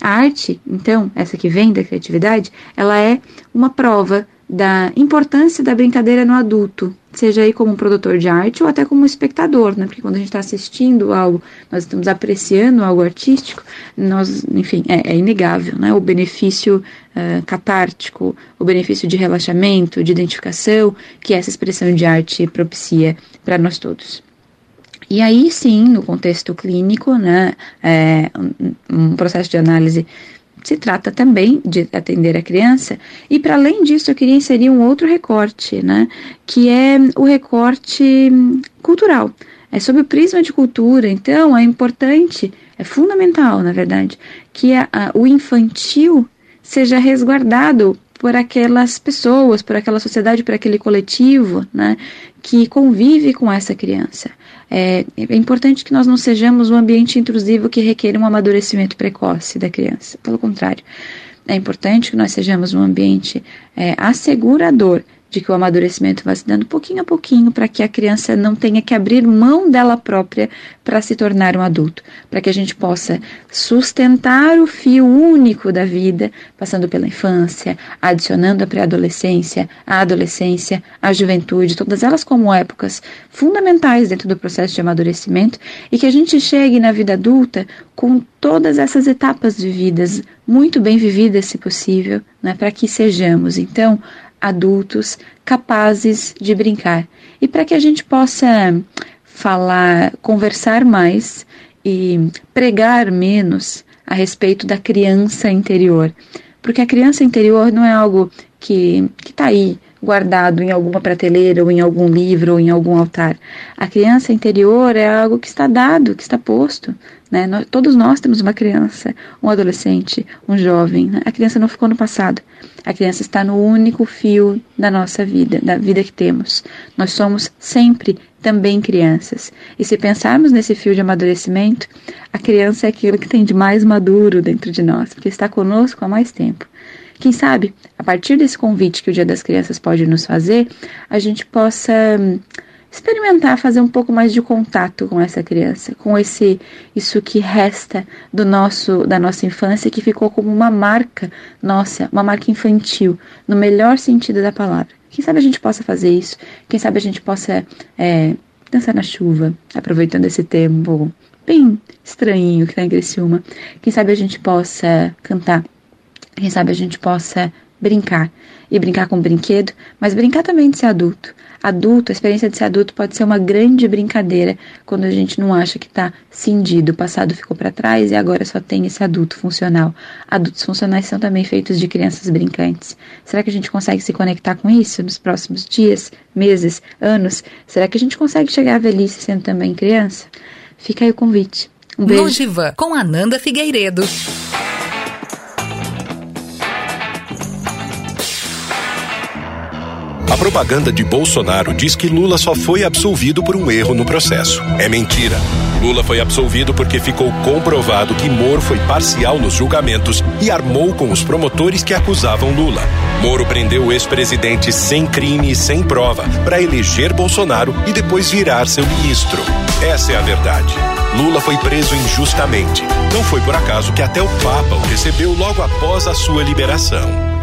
A 0.00 0.08
arte, 0.08 0.60
então, 0.66 1.10
essa 1.14 1.36
que 1.36 1.48
vem 1.48 1.72
da 1.72 1.84
criatividade, 1.84 2.50
ela 2.76 2.98
é 2.98 3.20
uma 3.54 3.70
prova 3.70 4.26
da 4.54 4.92
importância 4.94 5.64
da 5.64 5.74
brincadeira 5.74 6.24
no 6.24 6.32
adulto, 6.32 6.94
seja 7.12 7.42
aí 7.42 7.52
como 7.52 7.74
produtor 7.74 8.18
de 8.18 8.28
arte 8.28 8.62
ou 8.62 8.68
até 8.68 8.84
como 8.84 9.04
espectador, 9.04 9.76
né? 9.76 9.86
Porque 9.86 10.00
quando 10.00 10.14
a 10.14 10.18
gente 10.18 10.28
está 10.28 10.38
assistindo 10.38 11.12
algo, 11.12 11.42
nós 11.72 11.82
estamos 11.82 12.06
apreciando 12.06 12.84
algo 12.84 13.02
artístico, 13.02 13.64
nós, 13.96 14.44
enfim, 14.52 14.84
é, 14.86 15.12
é 15.12 15.16
inegável, 15.16 15.76
né? 15.76 15.92
O 15.92 15.98
benefício 15.98 16.76
uh, 17.16 17.42
catártico, 17.44 18.36
o 18.56 18.64
benefício 18.64 19.08
de 19.08 19.16
relaxamento, 19.16 20.04
de 20.04 20.12
identificação 20.12 20.94
que 21.20 21.34
essa 21.34 21.50
expressão 21.50 21.92
de 21.92 22.06
arte 22.06 22.46
propicia 22.46 23.16
para 23.44 23.58
nós 23.58 23.76
todos. 23.76 24.22
E 25.10 25.20
aí 25.20 25.50
sim, 25.50 25.84
no 25.84 26.02
contexto 26.02 26.54
clínico, 26.54 27.14
né, 27.16 27.54
é, 27.82 28.30
um 28.88 29.14
processo 29.16 29.50
de 29.50 29.58
análise 29.58 30.06
se 30.64 30.78
trata 30.78 31.12
também 31.12 31.60
de 31.64 31.86
atender 31.92 32.36
a 32.36 32.42
criança. 32.42 32.98
E 33.28 33.38
para 33.38 33.54
além 33.54 33.84
disso, 33.84 34.10
eu 34.10 34.14
queria 34.14 34.34
inserir 34.34 34.70
um 34.70 34.80
outro 34.80 35.06
recorte, 35.06 35.84
né, 35.84 36.08
que 36.46 36.68
é 36.68 36.98
o 37.14 37.24
recorte 37.24 38.32
cultural. 38.82 39.30
É 39.70 39.78
sob 39.78 40.00
o 40.00 40.04
prisma 40.04 40.42
de 40.42 40.52
cultura, 40.52 41.08
então 41.08 41.56
é 41.56 41.62
importante, 41.62 42.52
é 42.78 42.84
fundamental, 42.84 43.60
na 43.60 43.72
verdade, 43.72 44.18
que 44.52 44.72
a, 44.72 44.88
a, 44.92 45.10
o 45.14 45.26
infantil 45.26 46.26
seja 46.62 46.98
resguardado 46.98 47.98
por 48.18 48.34
aquelas 48.34 48.98
pessoas, 48.98 49.60
por 49.60 49.76
aquela 49.76 50.00
sociedade, 50.00 50.42
por 50.42 50.54
aquele 50.54 50.78
coletivo, 50.78 51.66
né, 51.74 51.96
que 52.40 52.66
convive 52.66 53.34
com 53.34 53.52
essa 53.52 53.74
criança. 53.74 54.30
É, 54.76 55.06
é, 55.16 55.36
importante 55.36 55.84
que 55.84 55.92
nós 55.92 56.04
não 56.04 56.16
sejamos 56.16 56.68
um 56.68 56.74
ambiente 56.74 57.16
intrusivo 57.16 57.68
que 57.68 57.80
requer 57.80 58.18
um 58.18 58.26
amadurecimento 58.26 58.96
precoce 58.96 59.56
da 59.56 59.70
criança. 59.70 60.18
Pelo 60.20 60.36
contrário, 60.36 60.82
é 61.46 61.54
importante 61.54 62.10
que 62.10 62.16
nós 62.16 62.32
sejamos 62.32 62.74
um 62.74 62.80
ambiente 62.80 63.40
é, 63.76 63.94
assegurador 63.96 65.04
de 65.34 65.40
que 65.40 65.50
o 65.50 65.54
amadurecimento 65.54 66.24
vai 66.24 66.36
se 66.36 66.46
dando 66.46 66.64
pouquinho 66.64 67.02
a 67.02 67.04
pouquinho 67.04 67.50
para 67.50 67.66
que 67.66 67.82
a 67.82 67.88
criança 67.88 68.36
não 68.36 68.54
tenha 68.54 68.80
que 68.80 68.94
abrir 68.94 69.26
mão 69.26 69.68
dela 69.68 69.96
própria 69.96 70.48
para 70.84 71.02
se 71.02 71.16
tornar 71.16 71.56
um 71.56 71.60
adulto, 71.60 72.02
para 72.30 72.40
que 72.40 72.48
a 72.48 72.54
gente 72.54 72.74
possa 72.74 73.20
sustentar 73.50 74.58
o 74.60 74.66
fio 74.66 75.04
único 75.04 75.72
da 75.72 75.84
vida, 75.84 76.30
passando 76.56 76.88
pela 76.88 77.06
infância, 77.06 77.76
adicionando 78.00 78.62
a 78.62 78.66
pré-adolescência, 78.66 79.68
a 79.86 80.00
adolescência, 80.00 80.82
a 81.02 81.12
juventude, 81.12 81.76
todas 81.76 82.02
elas 82.02 82.22
como 82.22 82.52
épocas 82.52 83.02
fundamentais 83.28 84.10
dentro 84.10 84.28
do 84.28 84.36
processo 84.36 84.74
de 84.74 84.80
amadurecimento 84.80 85.58
e 85.90 85.98
que 85.98 86.06
a 86.06 86.10
gente 86.10 86.40
chegue 86.40 86.78
na 86.78 86.92
vida 86.92 87.14
adulta 87.14 87.66
com 87.96 88.20
todas 88.40 88.78
essas 88.78 89.06
etapas 89.06 89.60
vividas, 89.60 90.22
muito 90.46 90.80
bem 90.80 90.98
vividas, 90.98 91.46
se 91.46 91.56
possível, 91.56 92.20
né, 92.42 92.54
para 92.54 92.70
que 92.70 92.86
sejamos, 92.86 93.56
então, 93.56 93.98
adultos 94.44 95.18
capazes 95.42 96.34
de 96.38 96.54
brincar. 96.54 97.08
E 97.40 97.48
para 97.48 97.64
que 97.64 97.72
a 97.72 97.78
gente 97.78 98.04
possa 98.04 98.78
falar, 99.24 100.12
conversar 100.20 100.84
mais 100.84 101.46
e 101.82 102.28
pregar 102.52 103.10
menos 103.10 103.84
a 104.06 104.14
respeito 104.14 104.66
da 104.66 104.76
criança 104.76 105.50
interior. 105.50 106.14
Porque 106.60 106.82
a 106.82 106.86
criança 106.86 107.24
interior 107.24 107.72
não 107.72 107.82
é 107.82 107.92
algo 107.92 108.30
que 108.60 109.10
está 109.26 109.46
aí 109.46 109.78
guardado 110.04 110.62
em 110.62 110.70
alguma 110.70 111.00
prateleira 111.00 111.64
ou 111.64 111.70
em 111.70 111.80
algum 111.80 112.06
livro 112.06 112.52
ou 112.52 112.60
em 112.60 112.70
algum 112.70 112.96
altar. 112.96 113.36
A 113.76 113.86
criança 113.88 114.32
interior 114.32 114.94
é 114.94 115.08
algo 115.08 115.38
que 115.38 115.48
está 115.48 115.66
dado, 115.66 116.14
que 116.14 116.22
está 116.22 116.38
posto. 116.38 116.94
Né? 117.30 117.46
Nós, 117.48 117.66
todos 117.68 117.96
nós 117.96 118.20
temos 118.20 118.40
uma 118.40 118.52
criança, 118.52 119.14
um 119.42 119.50
adolescente, 119.50 120.24
um 120.48 120.56
jovem. 120.56 121.06
Né? 121.06 121.22
A 121.24 121.32
criança 121.32 121.58
não 121.58 121.66
ficou 121.66 121.88
no 121.88 121.96
passado. 121.96 122.40
A 122.84 122.92
criança 122.92 123.22
está 123.22 123.42
no 123.42 123.56
único 123.60 124.04
fio 124.04 124.62
da 124.78 124.90
nossa 124.90 125.24
vida, 125.24 125.58
da 125.62 125.76
vida 125.76 126.04
que 126.04 126.12
temos. 126.12 126.62
Nós 126.96 127.12
somos 127.12 127.50
sempre 127.58 128.18
também 128.40 128.80
crianças. 128.80 129.50
E 129.78 129.84
se 129.84 129.96
pensarmos 129.96 130.52
nesse 130.52 130.74
fio 130.74 130.94
de 130.94 131.00
amadurecimento, 131.00 131.88
a 132.30 132.38
criança 132.38 132.86
é 132.86 132.90
aquilo 132.90 133.18
que 133.18 133.28
tem 133.28 133.42
de 133.42 133.54
mais 133.54 133.82
maduro 133.82 134.42
dentro 134.42 134.70
de 134.70 134.82
nós, 134.82 135.14
porque 135.14 135.30
está 135.30 135.48
conosco 135.48 136.04
há 136.04 136.08
mais 136.08 136.30
tempo. 136.30 136.66
Quem 137.24 137.32
sabe, 137.32 137.74
a 137.98 138.04
partir 138.04 138.36
desse 138.36 138.58
convite 138.58 139.02
que 139.02 139.08
o 139.08 139.12
Dia 139.12 139.24
das 139.24 139.42
Crianças 139.42 139.78
pode 139.78 140.06
nos 140.06 140.26
fazer, 140.26 140.68
a 141.08 141.18
gente 141.18 141.46
possa 141.46 141.90
hum, 142.20 142.38
experimentar 142.92 143.56
fazer 143.56 143.80
um 143.80 143.88
pouco 143.88 144.12
mais 144.12 144.30
de 144.30 144.42
contato 144.42 145.08
com 145.08 145.18
essa 145.18 145.42
criança, 145.42 145.94
com 145.94 146.18
esse 146.18 146.60
isso 146.94 147.22
que 147.22 147.38
resta 147.38 148.06
do 148.30 148.44
nosso 148.44 149.06
da 149.06 149.18
nossa 149.18 149.46
infância 149.46 149.90
que 149.90 150.02
ficou 150.02 150.28
como 150.28 150.52
uma 150.52 150.70
marca 150.70 151.32
nossa, 151.62 152.10
uma 152.12 152.22
marca 152.22 152.50
infantil, 152.50 153.18
no 153.48 153.56
melhor 153.56 153.96
sentido 153.96 154.42
da 154.42 154.52
palavra. 154.52 154.94
Quem 155.08 155.24
sabe 155.24 155.38
a 155.38 155.42
gente 155.42 155.58
possa 155.58 155.82
fazer 155.82 156.10
isso? 156.10 156.36
Quem 156.68 156.78
sabe 156.78 156.98
a 156.98 157.00
gente 157.00 157.22
possa 157.22 157.66
é, 157.96 158.34
dançar 158.70 158.94
na 158.94 159.02
chuva, 159.02 159.54
aproveitando 159.74 160.26
esse 160.26 160.44
tempo 160.44 161.10
bem 161.46 161.80
estranho 162.04 162.66
que 162.66 162.72
está 162.72 162.82
em 162.82 162.88
Criciúma. 162.90 163.42
Quem 163.80 163.90
sabe 163.90 164.12
a 164.12 164.14
gente 164.14 164.38
possa 164.38 165.16
cantar 165.22 165.64
quem 166.34 166.50
sabe 166.50 166.70
a 166.70 166.74
gente 166.74 166.98
possa 166.98 167.52
brincar. 167.80 168.30
E 168.70 168.78
brincar 168.78 169.06
com 169.06 169.20
brinquedo, 169.20 169.72
mas 170.00 170.14
brincar 170.14 170.42
também 170.42 170.70
de 170.70 170.78
ser 170.78 170.86
adulto. 170.86 171.34
Adulto, 171.62 172.10
a 172.10 172.14
experiência 172.14 172.50
de 172.50 172.56
ser 172.56 172.64
adulto 172.64 172.92
pode 172.92 173.16
ser 173.16 173.24
uma 173.24 173.38
grande 173.38 173.86
brincadeira 173.86 174.58
quando 174.84 175.04
a 175.04 175.10
gente 175.10 175.40
não 175.40 175.54
acha 175.54 175.78
que 175.78 175.86
está 175.86 176.12
cindido, 176.30 176.92
o 176.92 176.94
passado 176.94 177.34
ficou 177.34 177.56
para 177.56 177.70
trás 177.70 178.10
e 178.10 178.14
agora 178.14 178.44
só 178.44 178.60
tem 178.60 178.84
esse 178.84 179.02
adulto 179.04 179.36
funcional. 179.36 179.94
Adultos 180.28 180.62
funcionais 180.62 181.06
são 181.06 181.18
também 181.18 181.44
feitos 181.44 181.78
de 181.78 181.86
crianças 181.88 182.28
brincantes. 182.28 182.96
Será 183.24 183.42
que 183.42 183.50
a 183.50 183.52
gente 183.52 183.70
consegue 183.70 184.02
se 184.02 184.12
conectar 184.12 184.56
com 184.56 184.68
isso 184.68 185.02
nos 185.02 185.16
próximos 185.16 185.64
dias, 185.64 186.10
meses, 186.34 186.82
anos? 187.00 187.44
Será 187.66 187.86
que 187.86 187.96
a 187.96 188.00
gente 188.00 188.18
consegue 188.18 188.50
chegar 188.50 188.74
à 188.74 188.78
velhice 188.78 189.22
sendo 189.22 189.42
também 189.42 189.74
criança? 189.74 190.26
Fica 190.76 191.04
aí 191.04 191.12
o 191.12 191.14
convite. 191.14 191.70
Um 191.98 192.04
beijo. 192.04 192.24
No 192.24 192.30
Divã, 192.30 192.72
com 192.76 192.92
Ananda 192.92 193.38
Figueiredo. 193.38 194.02
Propaganda 200.44 200.92
de 200.92 201.02
Bolsonaro 201.02 201.72
diz 201.72 201.96
que 201.96 202.06
Lula 202.06 202.36
só 202.36 202.54
foi 202.54 202.84
absolvido 202.84 203.42
por 203.42 203.56
um 203.56 203.70
erro 203.70 203.94
no 203.94 204.04
processo. 204.04 204.62
É 204.78 204.90
mentira. 204.90 205.40
Lula 205.80 206.04
foi 206.04 206.20
absolvido 206.20 206.74
porque 206.74 207.00
ficou 207.00 207.32
comprovado 207.42 208.14
que 208.14 208.28
Moro 208.28 208.60
foi 208.60 208.78
parcial 208.80 209.38
nos 209.38 209.54
julgamentos 209.54 210.22
e 210.42 210.50
armou 210.50 210.92
com 210.92 211.10
os 211.10 211.24
promotores 211.24 211.82
que 211.82 211.94
acusavam 211.94 212.50
Lula. 212.50 212.82
Moro 213.22 213.46
prendeu 213.46 213.86
o 213.86 213.92
ex-presidente 213.92 214.70
sem 214.70 215.06
crime 215.06 215.50
e 215.50 215.56
sem 215.56 215.82
prova 215.82 216.24
para 216.44 216.60
eleger 216.60 217.14
Bolsonaro 217.14 217.74
e 217.86 217.92
depois 217.94 218.30
virar 218.30 218.68
seu 218.68 218.86
ministro. 218.86 219.40
Essa 219.82 220.12
é 220.12 220.16
a 220.18 220.20
verdade. 220.20 220.74
Lula 221.16 221.40
foi 221.40 221.56
preso 221.56 221.94
injustamente. 221.94 222.82
Não 223.14 223.24
foi 223.24 223.40
por 223.40 223.54
acaso 223.54 223.94
que 223.94 224.02
até 224.02 224.20
o 224.20 224.28
Papa 224.42 224.74
o 224.74 224.86
recebeu 224.88 225.32
logo 225.32 225.62
após 225.62 226.06
a 226.06 226.12
sua 226.12 226.44
liberação. 226.44 227.33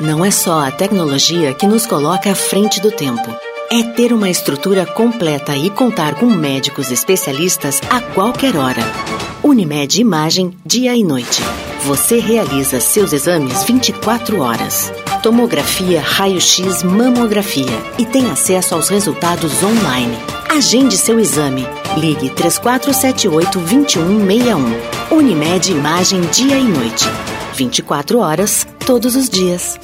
Não 0.00 0.24
é 0.24 0.30
só 0.30 0.66
a 0.66 0.70
tecnologia 0.70 1.54
que 1.54 1.66
nos 1.66 1.86
coloca 1.86 2.30
à 2.30 2.34
frente 2.34 2.80
do 2.80 2.90
tempo. 2.90 3.34
É 3.70 3.82
ter 3.82 4.12
uma 4.12 4.28
estrutura 4.28 4.86
completa 4.86 5.56
e 5.56 5.70
contar 5.70 6.14
com 6.14 6.26
médicos 6.26 6.90
especialistas 6.90 7.80
a 7.90 8.00
qualquer 8.00 8.56
hora. 8.56 8.82
Unimed 9.42 10.00
Imagem, 10.00 10.56
dia 10.64 10.94
e 10.94 11.02
noite. 11.02 11.42
Você 11.84 12.18
realiza 12.18 12.80
seus 12.80 13.12
exames 13.12 13.64
24 13.64 14.40
horas. 14.40 14.92
Tomografia, 15.22 16.00
raio-x, 16.00 16.82
mamografia 16.82 17.78
e 17.98 18.06
tem 18.06 18.30
acesso 18.30 18.74
aos 18.74 18.88
resultados 18.88 19.62
online. 19.62 20.16
Agende 20.48 20.96
seu 20.96 21.18
exame. 21.18 21.66
Ligue 21.96 22.30
3478 22.30 23.58
2161. 23.58 25.16
Unimed 25.16 25.72
Imagem, 25.72 26.20
dia 26.30 26.56
e 26.56 26.64
noite. 26.64 27.33
24 27.54 28.18
horas, 28.18 28.66
todos 28.84 29.14
os 29.16 29.28
dias. 29.28 29.78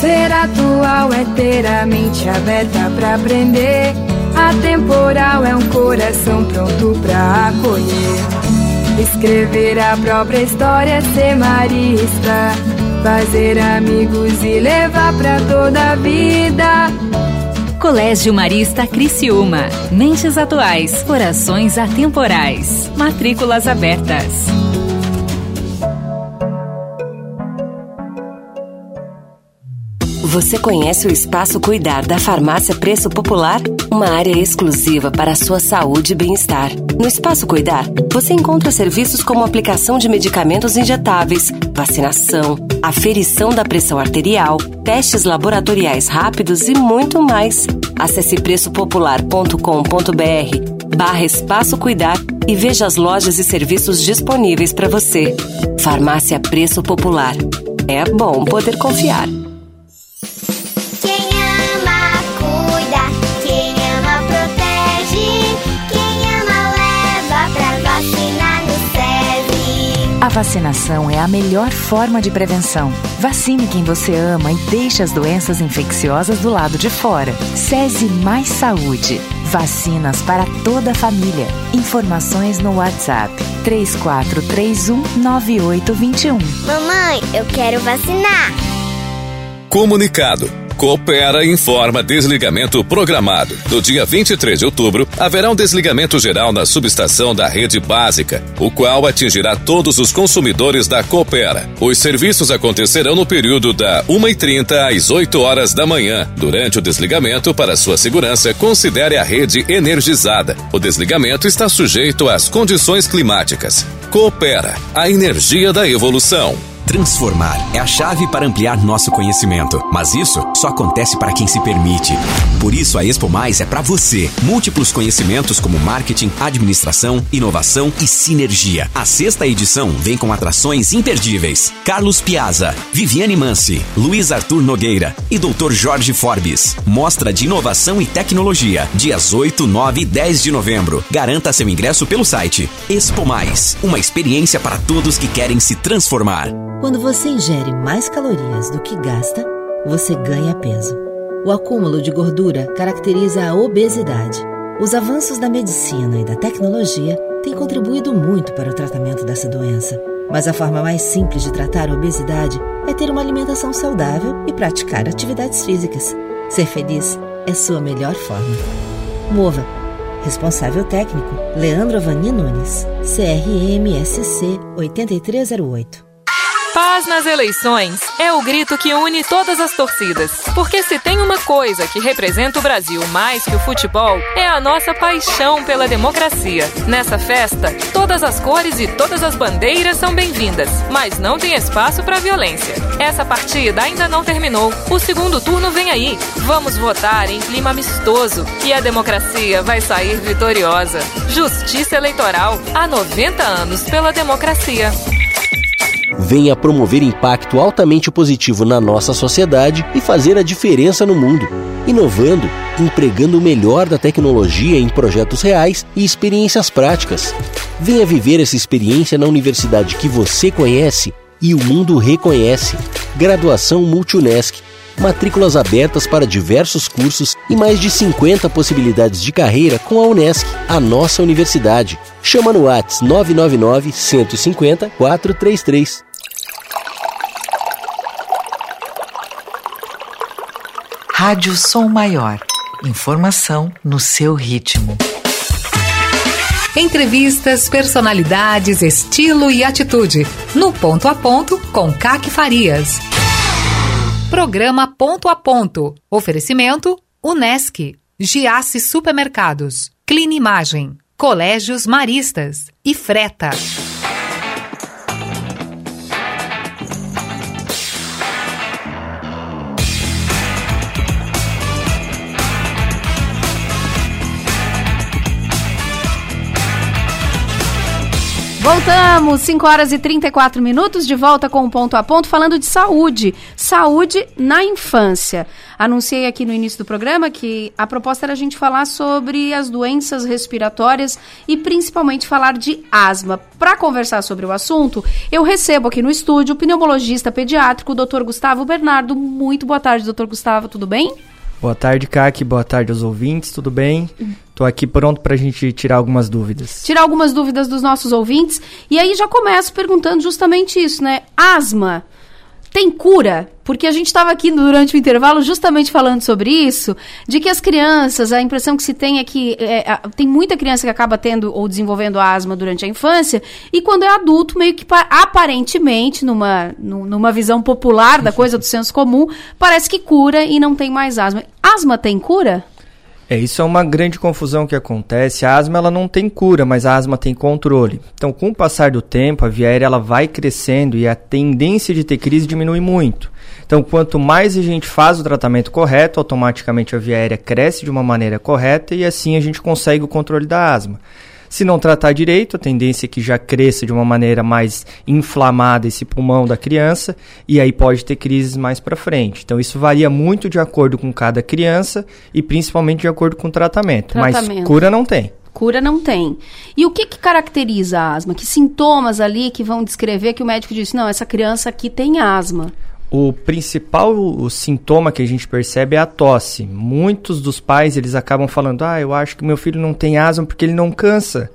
Ser 0.00 0.32
atual 0.32 1.12
é 1.12 1.24
ter 1.36 1.66
a 1.66 1.84
mente 1.86 2.28
aberta 2.28 2.90
para 2.96 3.14
aprender. 3.16 3.92
Atemporal 4.34 5.44
é 5.44 5.54
um 5.56 5.68
coração 5.68 6.44
pronto 6.44 6.98
para 7.02 7.48
acolher. 7.48 9.00
Escrever 9.00 9.78
a 9.78 9.96
própria 9.96 10.42
história, 10.42 11.00
ser 11.14 11.34
marista. 11.36 12.52
Fazer 13.02 13.58
amigos 13.58 14.42
e 14.42 14.60
levar 14.60 15.14
para 15.14 15.40
toda 15.40 15.92
a 15.92 15.94
vida. 15.96 16.90
Colégio 17.78 18.32
Marista 18.34 18.86
Criciúma. 18.86 19.68
Mentes 19.90 20.36
atuais, 20.36 21.02
corações 21.02 21.78
atemporais. 21.78 22.90
Matrículas 22.94 23.66
abertas. 23.66 24.69
Você 30.40 30.58
conhece 30.58 31.06
o 31.06 31.12
Espaço 31.12 31.60
Cuidar 31.60 32.06
da 32.06 32.18
Farmácia 32.18 32.74
Preço 32.74 33.10
Popular? 33.10 33.60
Uma 33.92 34.08
área 34.08 34.32
exclusiva 34.32 35.10
para 35.10 35.32
a 35.32 35.36
sua 35.36 35.60
saúde 35.60 36.14
e 36.14 36.16
bem-estar. 36.16 36.70
No 36.98 37.06
Espaço 37.06 37.46
Cuidar, 37.46 37.84
você 38.10 38.32
encontra 38.32 38.70
serviços 38.70 39.22
como 39.22 39.44
aplicação 39.44 39.98
de 39.98 40.08
medicamentos 40.08 40.78
injetáveis, 40.78 41.52
vacinação, 41.74 42.56
aferição 42.82 43.50
da 43.50 43.66
pressão 43.66 43.98
arterial, 43.98 44.56
testes 44.82 45.24
laboratoriais 45.24 46.08
rápidos 46.08 46.68
e 46.68 46.74
muito 46.74 47.20
mais. 47.20 47.66
Acesse 47.98 48.36
preçopopular.com.br 48.36 50.96
barra 50.96 51.22
Espaço 51.22 51.76
Cuidar 51.76 52.16
e 52.48 52.56
veja 52.56 52.86
as 52.86 52.96
lojas 52.96 53.38
e 53.38 53.44
serviços 53.44 54.02
disponíveis 54.02 54.72
para 54.72 54.88
você. 54.88 55.36
Farmácia 55.78 56.40
Preço 56.40 56.82
Popular. 56.82 57.34
É 57.86 58.06
bom 58.06 58.42
poder 58.46 58.78
confiar. 58.78 59.28
Vacinação 70.30 71.10
é 71.10 71.18
a 71.18 71.28
melhor 71.28 71.70
forma 71.70 72.20
de 72.20 72.30
prevenção. 72.30 72.92
Vacine 73.18 73.66
quem 73.66 73.82
você 73.82 74.14
ama 74.14 74.52
e 74.52 74.56
deixe 74.70 75.02
as 75.02 75.10
doenças 75.12 75.60
infecciosas 75.60 76.38
do 76.38 76.50
lado 76.50 76.78
de 76.78 76.88
fora. 76.88 77.34
SESI 77.54 78.06
Mais 78.06 78.48
Saúde. 78.48 79.20
Vacinas 79.46 80.22
para 80.22 80.44
toda 80.64 80.92
a 80.92 80.94
família. 80.94 81.46
Informações 81.74 82.60
no 82.60 82.76
WhatsApp 82.76 83.34
34319821. 83.64 86.38
Mamãe, 86.64 87.20
eu 87.34 87.44
quero 87.46 87.80
vacinar. 87.80 88.52
Comunicado. 89.68 90.69
Coopera 90.80 91.44
informa 91.44 92.02
desligamento 92.02 92.82
programado. 92.82 93.54
No 93.70 93.82
dia 93.82 94.06
23 94.06 94.60
de 94.60 94.64
outubro, 94.64 95.06
haverá 95.18 95.50
um 95.50 95.54
desligamento 95.54 96.18
geral 96.18 96.54
na 96.54 96.64
subestação 96.64 97.34
da 97.34 97.46
rede 97.46 97.78
básica, 97.78 98.42
o 98.58 98.70
qual 98.70 99.06
atingirá 99.06 99.54
todos 99.54 99.98
os 99.98 100.10
consumidores 100.10 100.88
da 100.88 101.04
Coopera. 101.04 101.68
Os 101.78 101.98
serviços 101.98 102.50
acontecerão 102.50 103.14
no 103.14 103.26
período 103.26 103.74
da 103.74 104.02
1h30 104.04 104.96
às 104.96 105.10
8 105.10 105.38
horas 105.38 105.74
da 105.74 105.84
manhã. 105.84 106.26
Durante 106.34 106.78
o 106.78 106.82
desligamento, 106.82 107.52
para 107.52 107.76
sua 107.76 107.98
segurança, 107.98 108.54
considere 108.54 109.18
a 109.18 109.22
rede 109.22 109.66
energizada. 109.68 110.56
O 110.72 110.78
desligamento 110.78 111.46
está 111.46 111.68
sujeito 111.68 112.26
às 112.26 112.48
condições 112.48 113.06
climáticas. 113.06 113.84
Coopera, 114.10 114.74
a 114.94 115.10
energia 115.10 115.74
da 115.74 115.86
evolução. 115.86 116.69
Transformar 116.90 117.56
é 117.72 117.78
a 117.78 117.86
chave 117.86 118.26
para 118.26 118.44
ampliar 118.44 118.76
nosso 118.82 119.12
conhecimento. 119.12 119.80
Mas 119.92 120.12
isso 120.12 120.44
só 120.56 120.66
acontece 120.66 121.16
para 121.16 121.32
quem 121.32 121.46
se 121.46 121.60
permite. 121.60 122.12
Por 122.58 122.74
isso, 122.74 122.98
a 122.98 123.04
Expo 123.04 123.28
Mais 123.28 123.60
é 123.60 123.64
para 123.64 123.80
você. 123.80 124.28
Múltiplos 124.42 124.90
conhecimentos 124.90 125.60
como 125.60 125.78
marketing, 125.78 126.32
administração, 126.40 127.24
inovação 127.32 127.92
e 128.00 128.08
sinergia. 128.08 128.90
A 128.92 129.04
sexta 129.04 129.46
edição 129.46 129.90
vem 129.90 130.16
com 130.16 130.32
atrações 130.32 130.92
imperdíveis. 130.92 131.72
Carlos 131.84 132.20
Piazza, 132.20 132.74
Viviane 132.92 133.36
Mansi, 133.36 133.80
Luiz 133.96 134.32
Arthur 134.32 134.60
Nogueira 134.60 135.14
e 135.30 135.38
Dr. 135.38 135.70
Jorge 135.70 136.12
Forbes. 136.12 136.74
Mostra 136.84 137.32
de 137.32 137.44
inovação 137.44 138.02
e 138.02 138.04
tecnologia. 138.04 138.90
Dias 138.94 139.32
8, 139.32 139.64
9 139.64 140.00
e 140.00 140.04
10 140.04 140.42
de 140.42 140.50
novembro. 140.50 141.04
Garanta 141.08 141.52
seu 141.52 141.68
ingresso 141.68 142.04
pelo 142.04 142.24
site 142.24 142.68
Expo 142.88 143.24
Mais. 143.24 143.76
Uma 143.80 144.00
experiência 144.00 144.58
para 144.58 144.76
todos 144.76 145.16
que 145.16 145.28
querem 145.28 145.60
se 145.60 145.76
transformar. 145.76 146.48
Quando 146.80 146.98
você 146.98 147.28
ingere 147.28 147.74
mais 147.74 148.08
calorias 148.08 148.70
do 148.70 148.80
que 148.80 148.96
gasta, 148.96 149.44
você 149.84 150.14
ganha 150.14 150.54
peso. 150.54 150.96
O 151.44 151.52
acúmulo 151.52 152.00
de 152.00 152.10
gordura 152.10 152.66
caracteriza 152.74 153.44
a 153.44 153.54
obesidade. 153.54 154.42
Os 154.80 154.94
avanços 154.94 155.36
da 155.36 155.50
medicina 155.50 156.18
e 156.18 156.24
da 156.24 156.36
tecnologia 156.36 157.16
têm 157.42 157.52
contribuído 157.52 158.14
muito 158.14 158.54
para 158.54 158.70
o 158.70 158.74
tratamento 158.74 159.26
dessa 159.26 159.46
doença. 159.46 160.02
Mas 160.30 160.48
a 160.48 160.54
forma 160.54 160.82
mais 160.82 161.02
simples 161.02 161.42
de 161.42 161.52
tratar 161.52 161.90
a 161.90 161.94
obesidade 161.94 162.58
é 162.88 162.94
ter 162.94 163.10
uma 163.10 163.20
alimentação 163.20 163.74
saudável 163.74 164.34
e 164.46 164.52
praticar 164.54 165.06
atividades 165.06 165.66
físicas. 165.66 166.16
Ser 166.48 166.64
feliz 166.64 167.18
é 167.46 167.52
sua 167.52 167.80
melhor 167.80 168.14
forma. 168.14 168.56
Mova. 169.30 169.62
Responsável 170.22 170.84
técnico: 170.84 171.34
Leandro 171.56 171.98
Avani 171.98 172.32
Nunes. 172.32 172.86
CRMSC 173.02 174.58
8308. 174.78 176.09
Paz 176.72 177.04
nas 177.06 177.26
eleições 177.26 178.00
é 178.18 178.32
o 178.32 178.42
grito 178.42 178.78
que 178.78 178.94
une 178.94 179.24
todas 179.24 179.58
as 179.58 179.72
torcidas. 179.72 180.30
Porque 180.54 180.82
se 180.84 181.00
tem 181.00 181.20
uma 181.20 181.38
coisa 181.38 181.86
que 181.88 181.98
representa 181.98 182.60
o 182.60 182.62
Brasil 182.62 183.04
mais 183.08 183.44
que 183.44 183.56
o 183.56 183.58
futebol, 183.60 184.18
é 184.36 184.46
a 184.46 184.60
nossa 184.60 184.94
paixão 184.94 185.64
pela 185.64 185.88
democracia. 185.88 186.70
Nessa 186.86 187.18
festa, 187.18 187.74
todas 187.92 188.22
as 188.22 188.38
cores 188.38 188.78
e 188.78 188.86
todas 188.86 189.24
as 189.24 189.34
bandeiras 189.34 189.96
são 189.96 190.14
bem-vindas, 190.14 190.68
mas 190.90 191.18
não 191.18 191.38
tem 191.38 191.54
espaço 191.54 192.04
para 192.04 192.20
violência. 192.20 192.74
Essa 193.00 193.24
partida 193.24 193.82
ainda 193.82 194.06
não 194.06 194.22
terminou. 194.22 194.72
O 194.88 194.98
segundo 195.00 195.40
turno 195.40 195.72
vem 195.72 195.90
aí. 195.90 196.16
Vamos 196.36 196.76
votar 196.76 197.28
em 197.30 197.40
clima 197.40 197.70
amistoso 197.70 198.46
e 198.64 198.72
a 198.72 198.80
democracia 198.80 199.60
vai 199.62 199.80
sair 199.80 200.20
vitoriosa. 200.20 201.00
Justiça 201.28 201.96
Eleitoral 201.96 202.60
há 202.74 202.86
90 202.86 203.42
anos 203.42 203.82
pela 203.82 204.12
democracia 204.12 204.92
venha 206.18 206.56
promover 206.56 207.02
impacto 207.02 207.60
altamente 207.60 208.10
positivo 208.10 208.64
na 208.64 208.80
nossa 208.80 209.12
sociedade 209.12 209.84
e 209.94 210.00
fazer 210.00 210.36
a 210.36 210.42
diferença 210.42 211.06
no 211.06 211.14
mundo, 211.14 211.48
inovando, 211.86 212.48
empregando 212.78 213.38
o 213.38 213.40
melhor 213.40 213.88
da 213.88 213.98
tecnologia 213.98 214.78
em 214.78 214.88
projetos 214.88 215.42
reais 215.42 215.86
e 215.94 216.04
experiências 216.04 216.70
práticas. 216.70 217.34
Venha 217.78 218.04
viver 218.04 218.40
essa 218.40 218.56
experiência 218.56 219.16
na 219.16 219.26
universidade 219.26 219.96
que 219.96 220.08
você 220.08 220.50
conhece 220.50 221.14
e 221.40 221.54
o 221.54 221.64
mundo 221.64 221.96
reconhece. 221.96 222.76
Graduação 223.16 223.82
Multunesc. 223.82 224.62
Matrículas 225.00 225.56
abertas 225.56 226.06
para 226.06 226.26
diversos 226.26 226.86
cursos 226.86 227.34
e 227.48 227.56
mais 227.56 227.80
de 227.80 227.90
50 227.90 228.50
possibilidades 228.50 229.22
de 229.22 229.32
carreira 229.32 229.78
com 229.78 229.98
a 229.98 230.06
Unesc, 230.06 230.46
a 230.68 230.78
nossa 230.78 231.22
universidade. 231.22 231.98
Chama 232.22 232.52
no 232.52 232.64
Whats 232.64 233.00
999 233.00 233.92
150 233.92 234.90
433. 234.90 236.04
Rádio 241.14 241.56
Som 241.56 241.88
Maior. 241.88 242.38
Informação 242.84 243.72
no 243.82 243.98
seu 243.98 244.34
ritmo. 244.34 244.96
Entrevistas, 246.76 247.68
personalidades, 247.68 248.80
estilo 248.80 249.50
e 249.50 249.64
atitude. 249.64 250.26
No 250.54 250.72
Ponto 250.72 251.08
a 251.08 251.14
Ponto, 251.14 251.58
com 251.72 251.92
Caque 251.92 252.30
Farias. 252.30 253.00
Programa 254.30 254.86
Ponto 254.96 255.28
a 255.28 255.34
Ponto. 255.34 255.96
Oferecimento: 256.08 256.96
Unesc, 257.20 257.98
Giasse 258.16 258.78
Supermercados, 258.78 259.90
Clinimagem, 260.06 260.96
Colégios 261.18 261.84
Maristas 261.84 262.68
e 262.84 262.94
Freta. 262.94 263.50
Voltamos, 278.60 279.40
5 279.40 279.66
horas 279.66 279.90
e 279.90 279.98
34 279.98 280.60
minutos, 280.60 281.06
de 281.06 281.14
volta 281.14 281.48
com 281.48 281.64
o 281.64 281.70
ponto 281.70 281.96
a 281.96 282.02
ponto, 282.02 282.28
falando 282.28 282.58
de 282.58 282.66
saúde. 282.66 283.34
Saúde 283.56 284.28
na 284.36 284.62
infância. 284.62 285.46
Anunciei 285.78 286.26
aqui 286.26 286.44
no 286.44 286.52
início 286.52 286.76
do 286.76 286.84
programa 286.84 287.30
que 287.30 287.72
a 287.76 287.86
proposta 287.86 288.26
era 288.26 288.34
a 288.34 288.36
gente 288.36 288.58
falar 288.58 288.84
sobre 288.84 289.54
as 289.54 289.70
doenças 289.70 290.26
respiratórias 290.26 291.18
e 291.48 291.56
principalmente 291.56 292.26
falar 292.26 292.58
de 292.58 292.84
asma. 292.92 293.38
Para 293.58 293.78
conversar 293.78 294.20
sobre 294.20 294.44
o 294.44 294.52
assunto, 294.52 295.02
eu 295.32 295.42
recebo 295.42 295.88
aqui 295.88 296.02
no 296.02 296.10
estúdio 296.10 296.54
o 296.54 296.58
pneumologista 296.58 297.32
pediátrico, 297.32 297.92
o 297.92 297.94
Dr. 297.94 298.22
Gustavo 298.22 298.66
Bernardo. 298.66 299.16
Muito 299.16 299.64
boa 299.64 299.80
tarde, 299.80 300.04
doutor 300.04 300.26
Gustavo, 300.26 300.68
tudo 300.68 300.86
bem? 300.86 301.14
Boa 301.60 301.74
tarde, 301.74 302.06
Kaki. 302.06 302.42
Boa 302.42 302.64
tarde 302.64 302.90
aos 302.90 303.02
ouvintes. 303.02 303.52
Tudo 303.52 303.70
bem? 303.70 304.08
Estou 304.48 304.66
aqui 304.66 304.86
pronto 304.86 305.20
para 305.20 305.34
a 305.34 305.36
gente 305.36 305.72
tirar 305.72 305.96
algumas 305.96 306.28
dúvidas. 306.28 306.82
Tirar 306.84 307.02
algumas 307.02 307.32
dúvidas 307.32 307.68
dos 307.68 307.82
nossos 307.82 308.12
ouvintes. 308.12 308.60
E 308.90 308.98
aí 308.98 309.14
já 309.14 309.28
começo 309.28 309.72
perguntando 309.72 310.22
justamente 310.22 310.78
isso, 310.78 311.02
né? 311.04 311.22
Asma 311.36 312.04
tem 312.70 312.90
cura? 312.90 313.50
Porque 313.64 313.86
a 313.86 313.92
gente 313.92 314.06
estava 314.06 314.30
aqui 314.30 314.50
durante 314.50 314.94
o 314.94 314.96
intervalo 314.96 315.42
justamente 315.42 315.90
falando 315.90 316.22
sobre 316.22 316.50
isso, 316.50 316.96
de 317.26 317.40
que 317.40 317.48
as 317.48 317.60
crianças, 317.60 318.32
a 318.32 318.40
impressão 318.40 318.76
que 318.76 318.82
se 318.82 318.94
tem 318.94 319.18
é 319.18 319.24
que 319.24 319.56
é, 319.60 319.98
tem 320.16 320.26
muita 320.26 320.56
criança 320.56 320.86
que 320.86 320.90
acaba 320.90 321.18
tendo 321.18 321.54
ou 321.54 321.68
desenvolvendo 321.68 322.18
asma 322.18 322.56
durante 322.56 322.84
a 322.84 322.88
infância, 322.88 323.42
e 323.72 323.82
quando 323.82 324.04
é 324.04 324.08
adulto, 324.08 324.58
meio 324.58 324.74
que 324.74 324.86
aparentemente, 325.08 326.24
numa, 326.24 326.74
numa 326.78 327.32
visão 327.32 327.60
popular 327.60 328.22
da 328.22 328.32
coisa 328.32 328.56
do 328.56 328.64
senso 328.64 328.92
comum, 328.94 329.26
parece 329.58 329.88
que 329.88 329.98
cura 329.98 330.44
e 330.44 330.58
não 330.58 330.74
tem 330.74 330.90
mais 330.90 331.18
asma. 331.18 331.44
Asma 331.62 331.98
tem 331.98 332.18
cura? 332.18 332.64
É, 333.32 333.38
isso 333.38 333.62
é 333.62 333.64
uma 333.64 333.84
grande 333.84 334.18
confusão 334.18 334.66
que 334.66 334.74
acontece. 334.74 335.46
A 335.46 335.56
asma 335.56 335.78
ela 335.78 335.88
não 335.88 336.08
tem 336.08 336.28
cura, 336.28 336.64
mas 336.64 336.84
a 336.84 336.96
asma 336.96 337.16
tem 337.16 337.32
controle. 337.32 338.00
Então, 338.12 338.32
com 338.32 338.48
o 338.48 338.54
passar 338.54 338.90
do 338.90 339.00
tempo, 339.00 339.44
a 339.44 339.48
via 339.48 339.68
aérea 339.68 339.86
ela 339.86 340.00
vai 340.00 340.26
crescendo 340.26 340.96
e 340.96 341.06
a 341.06 341.14
tendência 341.14 341.94
de 341.94 342.02
ter 342.02 342.18
crise 342.18 342.44
diminui 342.44 342.80
muito. 342.80 343.30
Então, 343.64 343.84
quanto 343.84 344.18
mais 344.18 344.58
a 344.58 344.62
gente 344.62 344.88
faz 344.88 345.20
o 345.20 345.22
tratamento 345.22 345.70
correto, 345.70 346.18
automaticamente 346.18 346.96
a 346.96 346.98
via 346.98 347.18
aérea 347.18 347.36
cresce 347.36 347.84
de 347.84 347.90
uma 347.90 348.02
maneira 348.02 348.36
correta 348.36 348.96
e 348.96 349.04
assim 349.04 349.36
a 349.36 349.40
gente 349.40 349.62
consegue 349.62 350.02
o 350.02 350.08
controle 350.08 350.44
da 350.44 350.74
asma. 350.74 350.98
Se 351.50 351.64
não 351.64 351.80
tratar 351.80 352.12
direito, 352.12 352.54
a 352.54 352.60
tendência 352.60 353.06
é 353.06 353.08
que 353.08 353.20
já 353.20 353.36
cresça 353.36 353.84
de 353.84 353.92
uma 353.92 354.04
maneira 354.04 354.40
mais 354.40 354.86
inflamada 355.04 355.88
esse 355.88 356.04
pulmão 356.04 356.46
da 356.46 356.56
criança 356.56 357.16
e 357.46 357.60
aí 357.60 357.72
pode 357.72 358.04
ter 358.04 358.14
crises 358.14 358.56
mais 358.56 358.78
para 358.78 358.94
frente. 358.94 359.42
Então 359.44 359.58
isso 359.58 359.76
varia 359.76 360.08
muito 360.08 360.48
de 360.48 360.60
acordo 360.60 360.96
com 360.96 361.12
cada 361.12 361.42
criança 361.42 362.06
e 362.32 362.40
principalmente 362.40 363.00
de 363.00 363.08
acordo 363.08 363.34
com 363.34 363.48
o 363.48 363.50
tratamento. 363.50 364.12
tratamento. 364.12 364.58
Mas 364.58 364.64
cura 364.64 364.88
não 364.88 365.04
tem. 365.04 365.32
Cura 365.52 365.80
não 365.80 365.98
tem. 366.00 366.38
E 366.76 366.86
o 366.86 366.90
que, 366.92 367.04
que 367.04 367.18
caracteriza 367.18 367.98
a 367.98 368.14
asma? 368.14 368.32
Que 368.32 368.46
sintomas 368.46 369.20
ali 369.20 369.50
que 369.50 369.64
vão 369.64 369.82
descrever 369.82 370.34
que 370.34 370.44
o 370.44 370.46
médico 370.46 370.72
disse, 370.72 370.94
não, 370.94 371.08
essa 371.08 371.26
criança 371.26 371.68
aqui 371.68 371.90
tem 371.90 372.20
asma? 372.20 372.72
O 373.10 373.32
principal 373.32 374.14
sintoma 374.48 375.10
que 375.10 375.20
a 375.20 375.26
gente 375.26 375.48
percebe 375.48 375.96
é 375.96 375.98
a 375.98 376.06
tosse. 376.06 376.64
Muitos 376.64 377.42
dos 377.42 377.58
pais 377.58 377.96
eles 377.96 378.14
acabam 378.14 378.46
falando: 378.46 378.82
"Ah, 378.82 379.00
eu 379.00 379.12
acho 379.12 379.36
que 379.36 379.44
meu 379.44 379.56
filho 379.56 379.80
não 379.80 379.92
tem 379.92 380.16
asma 380.16 380.46
porque 380.46 380.64
ele 380.64 380.74
não 380.74 380.92
cansa". 380.92 381.50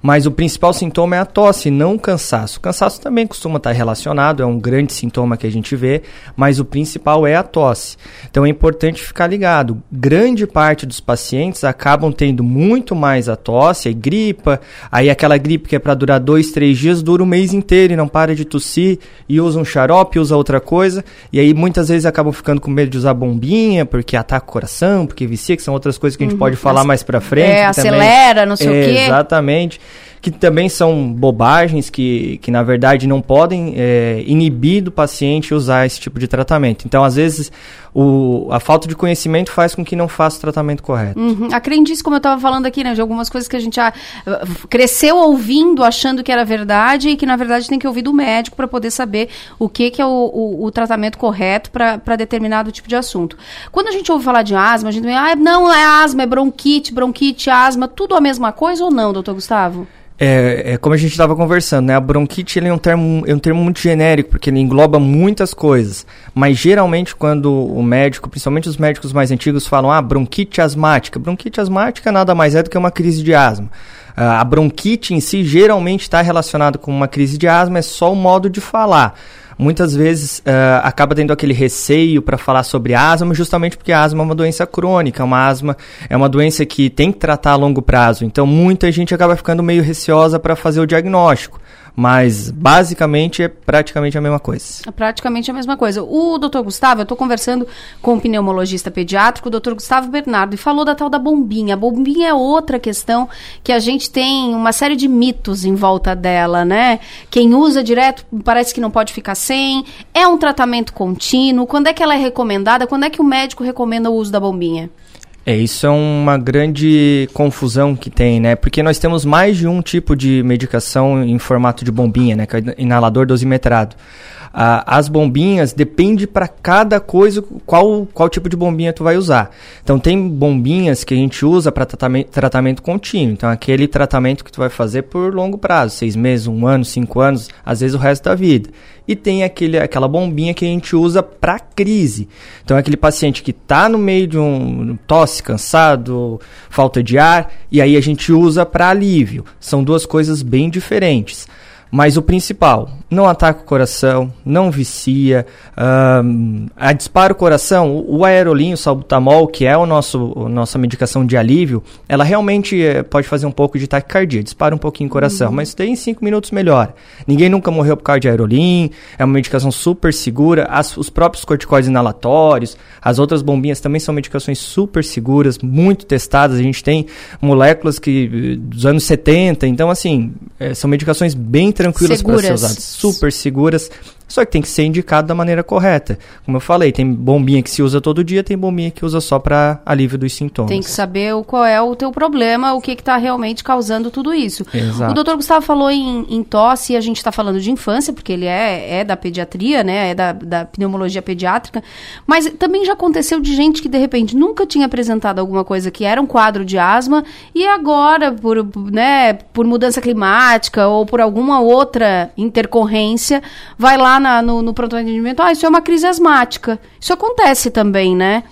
Mas 0.00 0.26
o 0.26 0.30
principal 0.30 0.72
sintoma 0.72 1.16
é 1.16 1.18
a 1.18 1.24
tosse, 1.24 1.70
não 1.70 1.94
o 1.94 1.98
cansaço. 1.98 2.58
O 2.58 2.60
cansaço 2.60 3.00
também 3.00 3.26
costuma 3.26 3.56
estar 3.56 3.72
relacionado, 3.72 4.42
é 4.42 4.46
um 4.46 4.58
grande 4.58 4.92
sintoma 4.92 5.36
que 5.36 5.46
a 5.46 5.50
gente 5.50 5.74
vê, 5.74 6.02
mas 6.36 6.60
o 6.60 6.64
principal 6.64 7.26
é 7.26 7.34
a 7.34 7.42
tosse. 7.42 7.96
Então 8.30 8.46
é 8.46 8.48
importante 8.48 9.02
ficar 9.02 9.26
ligado. 9.26 9.82
Grande 9.90 10.46
parte 10.46 10.86
dos 10.86 11.00
pacientes 11.00 11.64
acabam 11.64 12.12
tendo 12.12 12.42
muito 12.44 12.94
mais 12.94 13.28
a 13.28 13.36
tosse, 13.36 13.88
aí 13.88 13.94
gripa, 13.94 14.60
aí 14.90 15.10
aquela 15.10 15.36
gripe 15.36 15.68
que 15.68 15.76
é 15.76 15.78
para 15.78 15.94
durar 15.94 16.20
dois, 16.20 16.52
três 16.52 16.78
dias, 16.78 17.02
dura 17.02 17.22
o 17.22 17.26
mês 17.26 17.52
inteiro 17.52 17.92
e 17.92 17.96
não 17.96 18.08
para 18.08 18.34
de 18.34 18.44
tossir, 18.44 18.98
e 19.28 19.40
usa 19.40 19.58
um 19.58 19.64
xarope, 19.64 20.18
usa 20.18 20.36
outra 20.36 20.60
coisa, 20.60 21.04
e 21.32 21.40
aí 21.40 21.52
muitas 21.52 21.88
vezes 21.88 22.06
acabam 22.06 22.32
ficando 22.32 22.60
com 22.60 22.70
medo 22.70 22.90
de 22.90 22.98
usar 22.98 23.14
bombinha, 23.14 23.84
porque 23.84 24.16
ataca 24.16 24.46
o 24.46 24.52
coração, 24.52 25.06
porque 25.06 25.26
vicia, 25.26 25.56
que 25.56 25.62
são 25.62 25.74
outras 25.74 25.98
coisas 25.98 26.16
que 26.16 26.22
a 26.22 26.26
gente 26.26 26.34
uhum. 26.34 26.38
pode 26.38 26.56
falar 26.56 26.84
mais 26.84 27.02
para 27.02 27.20
frente. 27.20 27.50
É, 27.50 27.66
acelera, 27.66 28.46
não 28.46 28.56
sei 28.56 28.66
é, 28.66 28.70
o 28.70 28.84
quê. 28.84 29.00
Exatamente. 29.00 29.80
Que 30.20 30.30
também 30.30 30.68
são 30.68 31.12
bobagens 31.12 31.90
que, 31.90 32.38
que 32.38 32.50
na 32.50 32.62
verdade 32.62 33.06
não 33.06 33.20
podem 33.20 33.74
é, 33.76 34.22
inibir 34.26 34.82
do 34.82 34.90
paciente 34.90 35.54
usar 35.54 35.86
esse 35.86 36.00
tipo 36.00 36.18
de 36.18 36.26
tratamento. 36.26 36.84
Então, 36.84 37.04
às 37.04 37.16
vezes, 37.16 37.50
o, 37.94 38.48
a 38.50 38.60
falta 38.60 38.86
de 38.86 38.94
conhecimento 38.94 39.50
faz 39.50 39.74
com 39.74 39.84
que 39.84 39.96
não 39.96 40.08
faça 40.08 40.38
o 40.38 40.40
tratamento 40.40 40.82
correto. 40.82 41.18
Uhum. 41.18 41.48
A 41.52 41.60
crendice, 41.60 42.02
como 42.02 42.16
eu 42.16 42.18
estava 42.18 42.40
falando 42.40 42.66
aqui, 42.66 42.84
né, 42.84 42.94
de 42.94 43.00
algumas 43.00 43.28
coisas 43.28 43.48
que 43.48 43.56
a 43.56 43.60
gente 43.60 43.76
já 43.76 43.90
uh, 43.90 44.68
cresceu 44.68 45.16
ouvindo, 45.16 45.82
achando 45.82 46.22
que 46.22 46.30
era 46.30 46.44
verdade 46.44 47.10
e 47.10 47.16
que 47.16 47.26
na 47.26 47.36
verdade 47.36 47.68
tem 47.68 47.78
que 47.78 47.86
ouvir 47.86 48.02
do 48.02 48.12
médico 48.12 48.56
para 48.56 48.68
poder 48.68 48.90
saber 48.90 49.28
o 49.58 49.68
que, 49.68 49.90
que 49.90 50.02
é 50.02 50.06
o, 50.06 50.08
o, 50.08 50.64
o 50.64 50.70
tratamento 50.70 51.18
correto 51.18 51.70
para 51.70 52.16
determinado 52.16 52.72
tipo 52.72 52.88
de 52.88 52.96
assunto. 52.96 53.36
Quando 53.70 53.88
a 53.88 53.92
gente 53.92 54.10
ouve 54.10 54.24
falar 54.24 54.42
de 54.42 54.54
asma, 54.54 54.88
a 54.88 54.92
gente 54.92 55.04
vê, 55.04 55.12
ah, 55.12 55.34
não 55.36 55.72
é 55.72 55.84
asma, 56.02 56.22
é 56.22 56.26
bronquite, 56.26 56.92
bronquite, 56.92 57.50
asma, 57.50 57.88
tudo 57.88 58.14
a 58.14 58.20
mesma 58.20 58.52
coisa 58.52 58.84
ou 58.84 58.90
não, 58.90 59.12
doutor 59.12 59.34
Gustavo? 59.34 59.86
É, 60.20 60.72
é, 60.72 60.76
como 60.76 60.94
a 60.94 60.98
gente 60.98 61.12
estava 61.12 61.36
conversando, 61.36 61.86
né? 61.86 61.94
A 61.94 62.00
bronquite 62.00 62.58
ele 62.58 62.66
é, 62.66 62.72
um 62.72 62.78
termo, 62.78 63.22
é 63.24 63.32
um 63.32 63.38
termo 63.38 63.62
muito 63.62 63.80
genérico, 63.80 64.30
porque 64.30 64.50
ele 64.50 64.58
engloba 64.58 64.98
muitas 64.98 65.54
coisas. 65.54 66.04
Mas 66.34 66.58
geralmente 66.58 67.14
quando 67.14 67.52
o 67.78 67.82
médico, 67.82 68.28
principalmente 68.28 68.68
os 68.68 68.76
médicos 68.76 69.12
mais 69.12 69.30
antigos, 69.30 69.66
falam, 69.66 69.90
ah, 69.90 70.00
bronquite 70.02 70.60
asmática. 70.60 71.18
Bronquite 71.18 71.60
asmática 71.60 72.10
nada 72.10 72.34
mais 72.34 72.54
é 72.54 72.62
do 72.62 72.70
que 72.70 72.78
uma 72.78 72.90
crise 72.90 73.22
de 73.22 73.34
asma. 73.34 73.70
Ah, 74.16 74.40
a 74.40 74.44
bronquite 74.44 75.14
em 75.14 75.20
si 75.20 75.44
geralmente 75.44 76.02
está 76.02 76.20
relacionada 76.20 76.78
com 76.78 76.90
uma 76.90 77.08
crise 77.08 77.38
de 77.38 77.46
asma, 77.46 77.78
é 77.78 77.82
só 77.82 78.12
o 78.12 78.16
modo 78.16 78.50
de 78.50 78.60
falar 78.60 79.14
muitas 79.58 79.94
vezes 79.94 80.38
uh, 80.38 80.84
acaba 80.84 81.14
tendo 81.14 81.32
aquele 81.32 81.52
receio 81.52 82.22
para 82.22 82.38
falar 82.38 82.62
sobre 82.62 82.94
asma, 82.94 83.34
justamente 83.34 83.76
porque 83.76 83.90
a 83.90 84.02
asma 84.02 84.22
é 84.22 84.24
uma 84.24 84.34
doença 84.34 84.64
crônica, 84.64 85.24
uma 85.24 85.48
asma 85.48 85.76
é 86.08 86.16
uma 86.16 86.28
doença 86.28 86.64
que 86.64 86.88
tem 86.88 87.10
que 87.10 87.18
tratar 87.18 87.52
a 87.52 87.56
longo 87.56 87.82
prazo. 87.82 88.24
Então 88.24 88.46
muita 88.46 88.90
gente 88.92 89.12
acaba 89.12 89.34
ficando 89.34 89.62
meio 89.62 89.82
receosa 89.82 90.38
para 90.38 90.54
fazer 90.54 90.80
o 90.80 90.86
diagnóstico. 90.86 91.60
Mas 92.00 92.48
basicamente 92.52 93.42
é 93.42 93.48
praticamente 93.48 94.16
a 94.16 94.20
mesma 94.20 94.38
coisa. 94.38 94.82
É 94.86 94.90
praticamente 94.92 95.50
a 95.50 95.54
mesma 95.54 95.76
coisa. 95.76 96.00
O 96.00 96.38
doutor 96.38 96.62
Gustavo, 96.62 97.00
eu 97.00 97.02
estou 97.02 97.16
conversando 97.16 97.66
com 98.00 98.14
um 98.14 98.20
pneumologista 98.20 98.88
pediátrico, 98.88 99.48
o 99.48 99.50
doutor 99.50 99.74
Gustavo 99.74 100.08
Bernardo, 100.08 100.54
e 100.54 100.56
falou 100.56 100.84
da 100.84 100.94
tal 100.94 101.10
da 101.10 101.18
bombinha. 101.18 101.74
A 101.74 101.76
bombinha 101.76 102.28
é 102.28 102.32
outra 102.32 102.78
questão 102.78 103.28
que 103.64 103.72
a 103.72 103.80
gente 103.80 104.08
tem 104.10 104.54
uma 104.54 104.70
série 104.70 104.94
de 104.94 105.08
mitos 105.08 105.64
em 105.64 105.74
volta 105.74 106.14
dela, 106.14 106.64
né? 106.64 107.00
Quem 107.28 107.52
usa 107.52 107.82
direto 107.82 108.24
parece 108.44 108.72
que 108.72 108.80
não 108.80 108.92
pode 108.92 109.12
ficar 109.12 109.34
sem. 109.34 109.84
É 110.14 110.24
um 110.24 110.38
tratamento 110.38 110.92
contínuo. 110.92 111.66
Quando 111.66 111.88
é 111.88 111.92
que 111.92 112.00
ela 112.00 112.14
é 112.14 112.18
recomendada? 112.18 112.86
Quando 112.86 113.06
é 113.06 113.10
que 113.10 113.20
o 113.20 113.24
médico 113.24 113.64
recomenda 113.64 114.08
o 114.08 114.14
uso 114.14 114.30
da 114.30 114.38
bombinha? 114.38 114.88
É, 115.46 115.56
isso 115.56 115.86
é 115.86 115.90
uma 115.90 116.36
grande 116.36 117.28
confusão 117.32 117.96
que 117.96 118.10
tem, 118.10 118.38
né? 118.38 118.54
Porque 118.54 118.82
nós 118.82 118.98
temos 118.98 119.24
mais 119.24 119.56
de 119.56 119.66
um 119.66 119.80
tipo 119.80 120.14
de 120.14 120.42
medicação 120.42 121.24
em 121.24 121.38
formato 121.38 121.84
de 121.84 121.90
bombinha, 121.90 122.36
né? 122.36 122.46
Que 122.46 122.56
é 122.56 122.62
inalador 122.76 123.26
dosimetrado. 123.26 123.96
As 124.52 125.08
bombinhas 125.08 125.72
depende 125.72 126.26
para 126.26 126.48
cada 126.48 126.98
coisa 127.00 127.42
qual, 127.66 128.06
qual 128.12 128.28
tipo 128.28 128.48
de 128.48 128.56
bombinha 128.56 128.92
tu 128.92 129.04
vai 129.04 129.16
usar. 129.16 129.50
Então 129.82 129.98
tem 129.98 130.28
bombinhas 130.28 131.04
que 131.04 131.14
a 131.14 131.16
gente 131.16 131.44
usa 131.44 131.70
para 131.70 131.84
tratamento, 131.84 132.28
tratamento 132.30 132.82
contínuo. 132.82 133.32
Então 133.32 133.48
aquele 133.48 133.86
tratamento 133.86 134.44
que 134.44 134.50
tu 134.50 134.58
vai 134.60 134.68
fazer 134.68 135.02
por 135.02 135.34
longo 135.34 135.58
prazo, 135.58 135.96
seis 135.96 136.16
meses, 136.16 136.46
um 136.46 136.66
ano, 136.66 136.84
cinco 136.84 137.20
anos, 137.20 137.48
às 137.64 137.80
vezes 137.80 137.94
o 137.94 137.98
resto 137.98 138.24
da 138.24 138.34
vida. 138.34 138.70
E 139.06 139.16
tem 139.16 139.42
aquele, 139.42 139.78
aquela 139.78 140.06
bombinha 140.06 140.52
que 140.52 140.64
a 140.64 140.68
gente 140.68 140.94
usa 140.94 141.22
para 141.22 141.58
crise. 141.58 142.28
Então 142.62 142.76
é 142.76 142.80
aquele 142.80 142.96
paciente 142.96 143.42
que 143.42 143.52
está 143.52 143.88
no 143.88 143.96
meio 143.96 144.26
de 144.26 144.38
um 144.38 144.98
tosse, 145.06 145.42
cansado, 145.42 146.38
falta 146.68 147.02
de 147.02 147.18
ar, 147.18 147.50
e 147.70 147.80
aí 147.80 147.96
a 147.96 148.00
gente 148.02 148.32
usa 148.32 148.66
para 148.66 148.90
alívio. 148.90 149.44
São 149.58 149.82
duas 149.82 150.04
coisas 150.04 150.42
bem 150.42 150.68
diferentes. 150.68 151.48
Mas 151.90 152.18
o 152.18 152.22
principal, 152.22 152.90
não 153.10 153.26
ataca 153.26 153.62
o 153.62 153.64
coração, 153.64 154.32
não 154.44 154.70
vicia, 154.70 155.46
um, 156.24 156.66
a 156.76 156.92
dispara 156.92 157.32
o 157.32 157.36
coração, 157.36 157.90
o, 157.90 158.18
o 158.18 158.24
aerolinho, 158.24 158.74
o 158.74 158.76
salbutamol, 158.76 159.46
que 159.46 159.64
é 159.64 159.76
o 159.76 159.86
nosso 159.86 160.34
a 160.44 160.48
nossa 160.48 160.78
medicação 160.78 161.24
de 161.24 161.36
alívio, 161.36 161.82
ela 162.08 162.22
realmente 162.22 162.82
é, 162.82 163.02
pode 163.02 163.26
fazer 163.26 163.46
um 163.46 163.50
pouco 163.50 163.78
de 163.78 163.86
taquicardia, 163.86 164.42
dispara 164.42 164.74
um 164.74 164.78
pouquinho 164.78 165.08
o 165.08 165.12
coração, 165.12 165.48
uhum. 165.48 165.54
mas 165.54 165.74
daí 165.74 165.88
em 165.88 165.96
5 165.96 166.22
minutos 166.22 166.50
melhora. 166.50 166.94
Ninguém 167.26 167.48
nunca 167.48 167.70
morreu 167.70 167.96
por 167.96 168.02
causa 168.02 168.20
de 168.20 168.28
aerolim, 168.28 168.90
é 169.18 169.24
uma 169.24 169.34
medicação 169.34 169.70
super 169.70 170.12
segura, 170.12 170.64
as, 170.64 170.96
os 170.96 171.08
próprios 171.08 171.44
corticoides 171.44 171.88
inalatórios, 171.88 172.76
as 173.00 173.18
outras 173.18 173.40
bombinhas 173.40 173.80
também 173.80 174.00
são 174.00 174.14
medicações 174.14 174.58
super 174.58 175.02
seguras, 175.02 175.58
muito 175.58 176.04
testadas, 176.04 176.58
a 176.58 176.62
gente 176.62 176.84
tem 176.84 177.06
moléculas 177.40 177.98
que 177.98 178.56
dos 178.60 178.84
anos 178.84 179.04
70, 179.04 179.66
então 179.66 179.88
assim, 179.88 180.34
é, 180.58 180.74
são 180.74 180.90
medicações 180.90 181.34
bem 181.34 181.72
tranquilas 181.72 182.22
para 182.22 182.38
ser 182.38 182.52
usadas, 182.52 182.97
super 182.98 183.32
seguras. 183.32 183.90
Só 184.28 184.44
que 184.44 184.52
tem 184.52 184.60
que 184.60 184.68
ser 184.68 184.84
indicado 184.84 185.26
da 185.26 185.34
maneira 185.34 185.64
correta. 185.64 186.18
Como 186.44 186.58
eu 186.58 186.60
falei, 186.60 186.92
tem 186.92 187.10
bombinha 187.10 187.62
que 187.62 187.70
se 187.70 187.82
usa 187.82 187.98
todo 187.98 188.22
dia, 188.22 188.44
tem 188.44 188.58
bombinha 188.58 188.90
que 188.90 189.04
usa 189.04 189.20
só 189.22 189.38
para 189.38 189.80
alívio 189.86 190.18
dos 190.18 190.34
sintomas. 190.34 190.70
Tem 190.70 190.82
que 190.82 190.90
saber 190.90 191.34
qual 191.44 191.64
é 191.64 191.80
o 191.80 191.96
teu 191.96 192.12
problema, 192.12 192.74
o 192.74 192.80
que 192.80 192.92
está 192.92 193.16
realmente 193.16 193.64
causando 193.64 194.10
tudo 194.10 194.34
isso. 194.34 194.66
Exato. 194.72 195.10
O 195.10 195.14
doutor 195.14 195.36
Gustavo 195.36 195.64
falou 195.64 195.90
em, 195.90 196.26
em 196.28 196.42
tosse, 196.42 196.92
e 196.92 196.96
a 196.96 197.00
gente 197.00 197.16
está 197.16 197.32
falando 197.32 197.58
de 197.58 197.70
infância, 197.70 198.12
porque 198.12 198.32
ele 198.32 198.44
é, 198.44 199.00
é 199.00 199.04
da 199.04 199.16
pediatria, 199.16 199.82
né? 199.82 200.10
É 200.10 200.14
da, 200.14 200.32
da 200.32 200.64
pneumologia 200.66 201.22
pediátrica. 201.22 201.82
Mas 202.26 202.50
também 202.58 202.84
já 202.84 202.92
aconteceu 202.92 203.40
de 203.40 203.56
gente 203.56 203.80
que, 203.80 203.88
de 203.88 203.96
repente, 203.96 204.36
nunca 204.36 204.66
tinha 204.66 204.84
apresentado 204.84 205.38
alguma 205.38 205.64
coisa 205.64 205.90
que 205.90 206.04
era 206.04 206.20
um 206.20 206.26
quadro 206.26 206.66
de 206.66 206.76
asma, 206.76 207.24
e 207.54 207.66
agora, 207.66 208.30
por, 208.32 208.68
né, 208.92 209.32
por 209.54 209.66
mudança 209.66 210.02
climática 210.02 210.86
ou 210.86 211.06
por 211.06 211.20
alguma 211.20 211.60
outra 211.60 212.30
intercorrência, 212.36 213.42
vai 213.78 213.96
lá 213.96 214.17
na, 214.18 214.42
no, 214.42 214.62
no 214.62 214.74
pronto-atendimento, 214.74 215.42
ah, 215.42 215.52
isso 215.52 215.66
é 215.66 215.68
uma 215.68 215.80
crise 215.80 216.06
asmática. 216.06 216.78
Isso 217.00 217.12
acontece 217.12 217.70
também, 217.70 218.16
né? 218.16 218.44